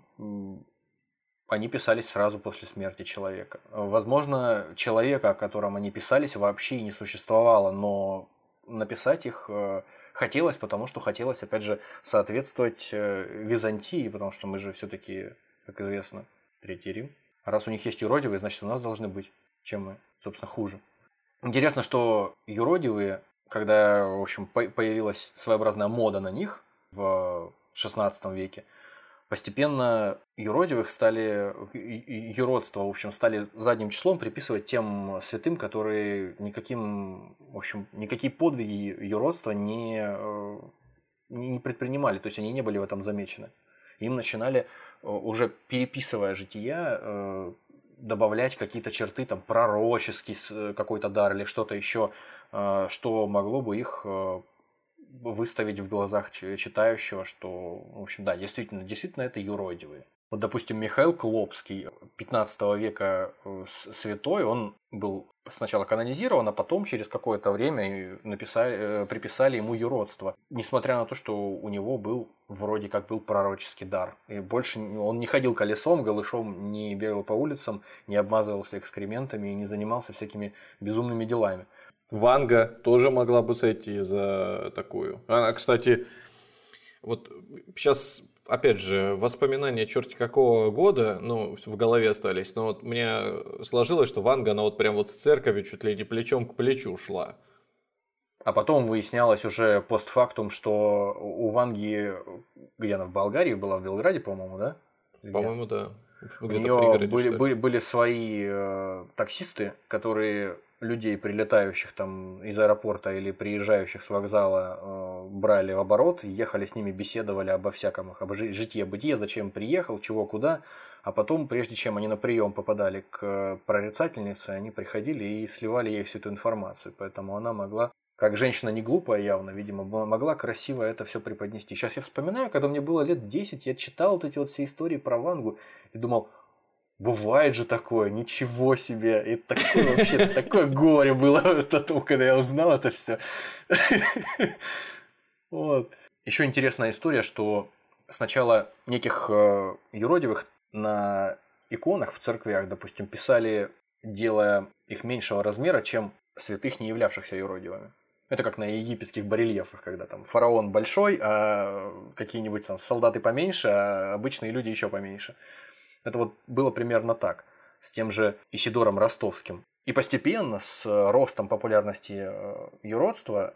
они 1.49 1.69
писались 1.69 2.09
сразу 2.09 2.39
после 2.39 2.69
смерти 2.69 3.03
человека. 3.03 3.61
Возможно, 3.71 4.67
человека, 4.77 5.31
о 5.31 5.35
котором 5.35 5.77
они 5.77 5.91
писались, 5.91 6.37
вообще 6.37 6.77
и 6.77 6.83
не 6.83 6.93
существовало, 6.93 7.71
но 7.71 8.29
написать 8.67 9.25
их 9.25 9.47
э, 9.49 9.83
хотелось, 10.13 10.59
потому 10.59 10.87
что 10.87 11.01
хотелось, 11.01 11.43
опять 11.43 11.63
же, 11.63 11.81
соответствовать 12.03 12.91
э, 12.93 13.45
Византии, 13.45 14.09
потому 14.11 14.31
что 14.31 14.47
мы 14.47 14.59
же 14.59 14.73
все-таки, 14.73 15.31
как 15.65 15.81
известно, 15.81 16.27
Третий 16.61 16.93
Рим. 16.93 17.11
Раз 17.45 17.67
у 17.67 17.71
них 17.71 17.85
есть 17.87 18.03
юродивые, 18.03 18.41
значит, 18.41 18.63
у 18.63 18.67
нас 18.67 18.81
должны 18.81 19.09
быть. 19.09 19.33
Чем 19.63 19.85
мы, 19.85 19.97
собственно, 20.23 20.51
хуже. 20.51 20.81
Интересно, 21.43 21.83
что 21.83 22.35
юродивые, 22.47 23.23
когда, 23.49 24.07
в 24.07 24.21
общем, 24.21 24.47
появилась 24.47 25.33
своеобразная 25.37 25.89
мода 25.89 26.21
на 26.21 26.31
них 26.31 26.65
в 26.91 27.53
XVI 27.85 28.35
веке, 28.35 28.65
постепенно 29.29 30.19
юродивых 30.37 30.89
стали, 30.91 31.55
юродство, 31.73 32.85
в 32.85 32.89
общем, 32.89 33.13
стали 33.13 33.49
задним 33.55 33.91
числом 33.91 34.19
приписывать 34.19 34.67
тем 34.67 35.21
святым, 35.23 35.57
которые 35.57 36.35
никаким, 36.39 37.37
в 37.39 37.57
общем, 37.57 37.87
никакие 37.93 38.33
подвиги 38.33 38.97
юродства 39.05 39.51
не, 39.51 40.01
э, 40.01 40.59
не 41.29 41.61
предпринимали, 41.61 42.19
то 42.19 42.29
есть 42.29 42.39
они 42.39 42.53
не 42.53 42.63
были 42.63 42.79
в 42.79 42.83
этом 42.83 43.03
замечены. 43.03 43.51
Им 44.01 44.17
начинали, 44.17 44.61
э, 44.61 45.09
уже 45.09 45.51
переписывая 45.69 46.35
жития, 46.35 46.99
э, 47.01 47.53
добавлять 47.99 48.57
какие-то 48.57 48.91
черты, 48.91 49.27
там, 49.27 49.43
пророческий 49.47 50.37
какой-то 50.75 51.09
дар 51.09 51.35
или 51.35 51.43
что-то 51.45 51.75
еще, 51.75 52.13
что 52.53 53.27
могло 53.27 53.61
бы 53.61 53.77
их 53.77 54.07
выставить 55.11 55.81
в 55.81 55.89
глазах 55.89 56.31
читающего, 56.31 57.25
что, 57.25 57.79
в 57.95 58.03
общем, 58.03 58.25
да, 58.25 58.37
действительно, 58.37 58.83
действительно 58.83 59.25
это 59.25 59.41
юродивые. 59.41 60.05
Вот, 60.31 60.41
допустим, 60.41 60.79
Михаил 60.79 61.15
Клопский, 61.15 61.89
15 62.17 62.61
века 62.77 63.33
э, 63.45 63.65
святой, 63.67 64.45
он 64.45 64.75
был 64.91 65.27
сначала 65.49 65.85
канонизирован, 65.85 66.47
а 66.49 66.53
потом 66.53 66.85
через 66.85 67.09
какое-то 67.09 67.51
время 67.51 68.19
написали, 68.25 68.77
э, 68.79 69.07
приписали 69.07 69.57
ему 69.57 69.73
юродство. 69.73 70.37
Несмотря 70.51 70.99
на 70.99 71.07
то, 71.07 71.15
что 71.15 71.35
у 71.35 71.69
него 71.71 71.97
был 71.97 72.29
вроде 72.49 72.89
как 72.89 73.07
был 73.07 73.21
пророческий 73.21 73.87
дар. 73.87 74.17
И 74.29 74.41
больше 74.41 74.81
он 74.81 75.19
не 75.19 75.27
ходил 75.27 75.55
колесом, 75.55 76.03
голышом, 76.03 76.73
не 76.73 76.95
бегал 76.95 77.23
по 77.23 77.33
улицам, 77.33 77.83
не 78.07 78.17
обмазывался 78.17 78.79
экскрементами 78.79 79.49
и 79.49 79.55
не 79.55 79.65
занимался 79.65 80.13
всякими 80.13 80.53
безумными 80.81 81.25
делами. 81.25 81.67
Ванга 82.11 82.67
тоже 82.67 83.11
могла 83.11 83.43
бы 83.43 83.55
сойти 83.55 84.01
за 84.01 84.73
такую. 84.75 85.21
Она, 85.27 85.53
кстати, 85.53 86.07
Вот 87.03 87.31
сейчас, 87.77 88.23
опять 88.47 88.79
же, 88.81 89.15
воспоминания 89.17 89.87
черти 89.87 90.15
какого 90.15 90.71
года, 90.71 91.19
ну, 91.21 91.55
в 91.55 91.77
голове 91.77 92.11
остались, 92.11 92.55
но 92.57 92.65
вот 92.65 92.83
мне 92.83 93.21
сложилось, 93.63 94.09
что 94.09 94.23
Ванга, 94.23 94.53
она 94.53 94.63
вот 94.63 94.77
прям 94.79 94.95
вот 94.95 95.11
с 95.11 95.15
церковью 95.15 95.65
чуть 95.65 95.85
ли 95.85 95.95
не 95.95 96.05
плечом 96.05 96.47
к 96.47 96.57
плечу 96.57 96.97
шла. 96.97 97.37
А 98.45 98.53
потом 98.53 98.87
выяснялось 98.87 99.45
уже 99.45 99.81
постфактум, 99.83 100.51
что 100.51 101.15
у 101.21 101.51
Ванги, 101.51 102.15
где 102.79 102.95
она 102.95 103.05
в 103.05 103.13
Болгарии 103.13 103.55
была, 103.55 103.77
в 103.79 103.85
Белграде, 103.85 104.21
по-моему, 104.21 104.59
да? 104.59 104.77
По-моему, 105.23 105.67
да. 105.67 105.93
У 106.41 106.47
нее 106.47 107.07
были, 107.09 107.37
были, 107.37 107.55
были 107.55 107.79
свои 107.79 108.45
э, 108.49 109.05
таксисты, 109.15 109.75
которые 109.87 110.57
людей, 110.81 111.17
прилетающих 111.19 111.93
там 111.93 112.43
из 112.43 112.59
аэропорта 112.59 113.13
или 113.13 113.33
приезжающих 113.33 114.03
с 114.03 114.11
вокзала, 114.11 114.79
э, 114.81 115.29
брали 115.31 115.73
в 115.73 115.81
оборот, 115.81 116.23
ехали 116.25 116.67
с 116.67 116.75
ними, 116.75 116.93
беседовали 116.93 117.51
обо 117.51 117.71
всяком 117.71 118.13
их, 118.13 118.23
об 118.23 118.35
житье, 118.35 118.85
бытие, 118.85 119.17
зачем 119.17 119.51
приехал, 119.51 119.99
чего, 119.99 120.27
куда. 120.27 120.63
А 121.03 121.13
потом, 121.13 121.49
прежде 121.49 121.75
чем 121.75 121.97
они 121.97 122.09
на 122.09 122.17
прием 122.17 122.53
попадали 122.53 123.05
к 123.11 123.61
прорицательнице, 123.67 124.51
они 124.51 124.71
приходили 124.71 125.25
и 125.25 125.47
сливали 125.47 125.91
ей 125.91 126.03
всю 126.03 126.19
эту 126.19 126.29
информацию. 126.29 126.95
Поэтому 126.97 127.37
она 127.37 127.53
могла 127.53 127.93
как 128.19 128.37
женщина 128.37 128.71
не 128.71 128.83
глупая 128.83 129.23
явно, 129.23 129.51
видимо, 129.51 129.85
могла 129.85 130.35
красиво 130.35 130.83
это 130.83 131.05
все 131.05 131.21
преподнести. 131.21 131.77
Сейчас 131.77 131.97
я 131.97 132.03
вспоминаю, 132.03 132.51
когда 132.51 132.67
мне 132.67 132.81
было 132.81 133.03
лет 133.03 133.29
10, 133.29 133.65
я 133.65 133.77
читал 133.77 134.15
вот 134.15 134.25
эти 134.25 134.39
вот 134.39 134.51
все 134.51 134.65
истории 134.65 134.97
про 134.97 135.19
Вангу 135.19 135.57
и 135.93 135.99
думал, 135.99 136.29
бывает 136.99 137.55
же 137.55 137.65
такое, 137.65 138.11
ничего 138.11 138.77
себе. 138.77 139.23
И 139.33 139.37
такое 139.37 139.97
вообще, 139.97 140.27
такое 140.35 140.67
горе 140.67 141.15
было 141.15 141.63
потом, 141.71 142.03
когда 142.03 142.25
я 142.25 142.39
узнал 142.39 142.73
это 142.73 142.91
все. 142.91 143.19
Вот. 145.51 145.95
Еще 146.27 146.45
интересная 146.45 146.91
история, 146.91 147.23
что 147.23 147.71
сначала 148.11 148.71
неких 148.85 149.31
э, 149.31 149.75
юродивых 149.93 150.47
на 150.73 151.39
иконах 151.71 152.13
в 152.13 152.19
церквях, 152.19 152.69
допустим, 152.69 153.07
писали, 153.07 153.71
делая 154.03 154.67
их 154.89 155.05
меньшего 155.05 155.43
размера, 155.43 155.81
чем 155.81 156.13
святых, 156.37 156.81
не 156.81 156.89
являвшихся 156.89 157.35
юродивыми. 157.35 157.93
Это 158.29 158.43
как 158.43 158.59
на 158.59 158.65
египетских 158.65 159.25
барельефах, 159.25 159.81
когда 159.81 160.05
там 160.05 160.25
фараон 160.25 160.71
большой, 160.71 161.19
а 161.23 161.95
какие-нибудь 162.15 162.67
там 162.67 162.79
солдаты 162.79 163.21
поменьше, 163.21 163.69
а 163.69 164.13
обычные 164.13 164.51
люди 164.51 164.69
еще 164.69 164.91
поменьше. 164.91 165.35
Это 166.05 166.19
вот 166.19 166.35
было 166.47 166.71
примерно 166.71 167.15
так 167.15 167.45
с 167.81 167.93
тем 167.93 168.11
же 168.11 168.37
Исидором 168.51 168.99
Ростовским. 168.99 169.65
И 169.85 169.93
постепенно 169.93 170.61
с 170.61 170.85
ростом 170.85 171.49
популярности 171.49 172.13
э, 172.29 172.69
юродства 172.83 173.55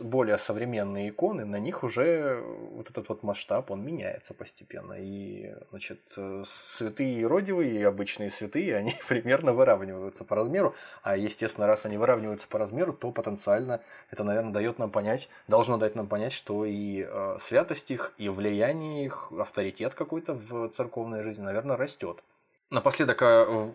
более 0.00 0.38
современные 0.38 1.10
иконы, 1.10 1.44
на 1.44 1.58
них 1.58 1.82
уже 1.82 2.42
вот 2.72 2.90
этот 2.90 3.08
вот 3.08 3.22
масштаб, 3.22 3.70
он 3.70 3.84
меняется 3.84 4.34
постепенно. 4.34 4.94
И, 4.94 5.54
значит, 5.70 6.00
святые 6.44 7.22
иродивые 7.22 7.80
и 7.80 7.82
обычные 7.82 8.30
святые, 8.30 8.76
они 8.76 8.94
примерно 9.08 9.52
выравниваются 9.52 10.24
по 10.24 10.36
размеру. 10.36 10.74
А, 11.02 11.16
естественно, 11.16 11.66
раз 11.66 11.86
они 11.86 11.96
выравниваются 11.96 12.48
по 12.48 12.58
размеру, 12.58 12.92
то 12.92 13.10
потенциально 13.10 13.80
это, 14.10 14.24
наверное, 14.24 14.52
дает 14.52 14.78
нам 14.78 14.90
понять, 14.90 15.28
должно 15.48 15.76
дать 15.78 15.94
нам 15.94 16.06
понять, 16.06 16.32
что 16.32 16.64
и 16.64 17.06
э, 17.08 17.36
святость 17.40 17.90
их, 17.90 18.12
и 18.18 18.28
влияние 18.28 19.06
их, 19.06 19.32
авторитет 19.38 19.94
какой-то 19.94 20.34
в 20.34 20.68
церковной 20.70 21.22
жизни, 21.22 21.42
наверное, 21.42 21.76
растет. 21.76 22.22
Напоследок, 22.68 23.22
а, 23.22 23.72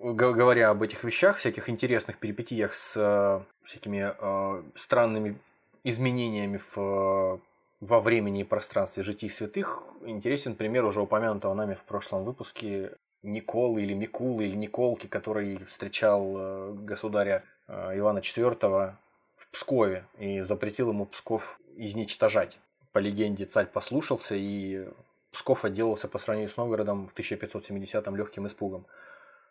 говоря 0.00 0.70
об 0.70 0.82
этих 0.82 1.04
вещах, 1.04 1.36
всяких 1.36 1.68
интересных 1.68 2.18
перипетиях 2.18 2.74
с 2.74 2.94
а, 2.96 3.44
всякими 3.62 4.14
а, 4.18 4.64
странными 4.74 5.38
изменениями 5.84 6.58
в, 6.74 7.40
во 7.80 8.00
времени 8.00 8.40
и 8.40 8.44
пространстве 8.44 9.02
житий 9.02 9.28
святых, 9.28 9.82
интересен 10.06 10.54
пример 10.54 10.86
уже 10.86 11.02
упомянутого 11.02 11.52
нами 11.52 11.74
в 11.74 11.82
прошлом 11.82 12.24
выпуске 12.24 12.92
Николы 13.22 13.82
или 13.82 13.92
Микулы 13.92 14.46
или 14.46 14.56
Николки, 14.56 15.06
который 15.06 15.62
встречал 15.64 16.72
государя 16.72 17.44
Ивана 17.68 18.20
IV 18.20 18.94
в 19.36 19.48
Пскове 19.48 20.06
и 20.18 20.40
запретил 20.40 20.88
ему 20.90 21.04
Псков 21.04 21.60
изничтожать. 21.76 22.58
По 22.92 22.98
легенде 22.98 23.44
царь 23.44 23.66
послушался 23.66 24.34
и 24.34 24.88
Псков 25.34 25.64
отделался 25.64 26.06
по 26.06 26.18
сравнению 26.18 26.48
с 26.48 26.56
Новгородом 26.56 27.08
в 27.08 27.14
1570-м 27.14 28.14
легким 28.14 28.46
испугом. 28.46 28.86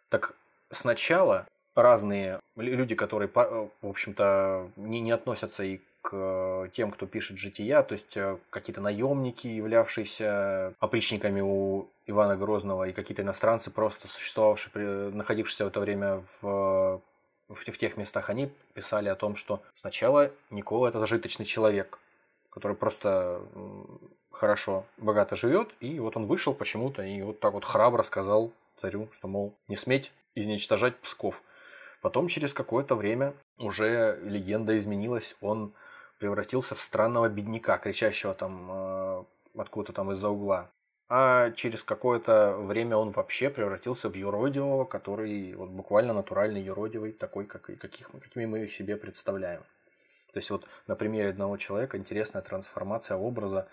Так 0.07 0.33
сначала 0.71 1.45
разные 1.75 2.39
люди, 2.55 2.95
которые, 2.95 3.29
в 3.29 3.69
общем-то, 3.81 4.71
не, 4.77 5.01
не 5.01 5.11
относятся 5.11 5.63
и 5.63 5.81
к 6.01 6.69
тем, 6.73 6.91
кто 6.91 7.05
пишет 7.05 7.37
жития, 7.37 7.81
то 7.83 7.93
есть 7.93 8.15
э, 8.15 8.37
какие-то 8.49 8.81
наемники, 8.81 9.47
являвшиеся 9.47 10.73
опричниками 10.79 11.41
у 11.41 11.87
Ивана 12.05 12.35
Грозного, 12.35 12.89
и 12.89 12.93
какие-то 12.93 13.21
иностранцы, 13.21 13.71
просто 13.71 14.07
существовавшие, 14.07 15.11
находившиеся 15.11 15.65
в 15.65 15.67
это 15.69 15.79
время 15.79 16.23
в, 16.41 17.01
в, 17.47 17.55
в 17.55 17.77
тех 17.77 17.95
местах, 17.95 18.29
они 18.29 18.51
писали 18.73 19.07
о 19.07 19.15
том, 19.15 19.37
что 19.37 19.61
сначала 19.75 20.31
Никола 20.49 20.89
это 20.89 20.99
зажиточный 20.99 21.45
человек, 21.45 21.99
который 22.49 22.75
просто 22.75 23.41
хорошо, 24.33 24.85
богато 24.97 25.35
живет, 25.35 25.73
и 25.79 25.99
вот 25.99 26.17
он 26.17 26.25
вышел 26.25 26.53
почему-то 26.53 27.03
и 27.03 27.21
вот 27.21 27.39
так 27.39 27.53
вот 27.53 27.63
храбро 27.63 28.03
сказал 28.03 28.51
царю, 28.75 29.07
что, 29.13 29.27
мол, 29.27 29.53
не 29.67 29.75
сметь 29.75 30.11
изничтожать 30.35 30.97
Псков. 30.97 31.41
Потом 32.01 32.27
через 32.27 32.53
какое-то 32.53 32.95
время 32.95 33.33
уже 33.57 34.19
легенда 34.23 34.77
изменилась, 34.77 35.35
он 35.39 35.73
превратился 36.19 36.75
в 36.75 36.79
странного 36.79 37.29
бедняка, 37.29 37.77
кричащего 37.77 38.33
там 38.33 38.69
э, 38.69 39.23
откуда-то 39.57 39.93
там 39.93 40.11
из-за 40.11 40.29
угла. 40.29 40.69
А 41.09 41.51
через 41.51 41.83
какое-то 41.83 42.57
время 42.57 42.97
он 42.97 43.11
вообще 43.11 43.49
превратился 43.49 44.09
в 44.09 44.15
юродивого, 44.15 44.85
который 44.85 45.53
вот 45.53 45.69
буквально 45.69 46.13
натуральный 46.13 46.61
юродивый, 46.61 47.11
такой, 47.11 47.45
как, 47.45 47.63
каких, 47.63 48.09
какими 48.09 48.45
мы 48.45 48.63
их 48.63 48.73
себе 48.73 48.97
представляем. 48.97 49.61
То 50.33 50.39
есть 50.39 50.49
вот 50.49 50.65
на 50.87 50.95
примере 50.95 51.29
одного 51.29 51.57
человека 51.57 51.97
интересная 51.97 52.41
трансформация 52.41 53.17
образа 53.17 53.67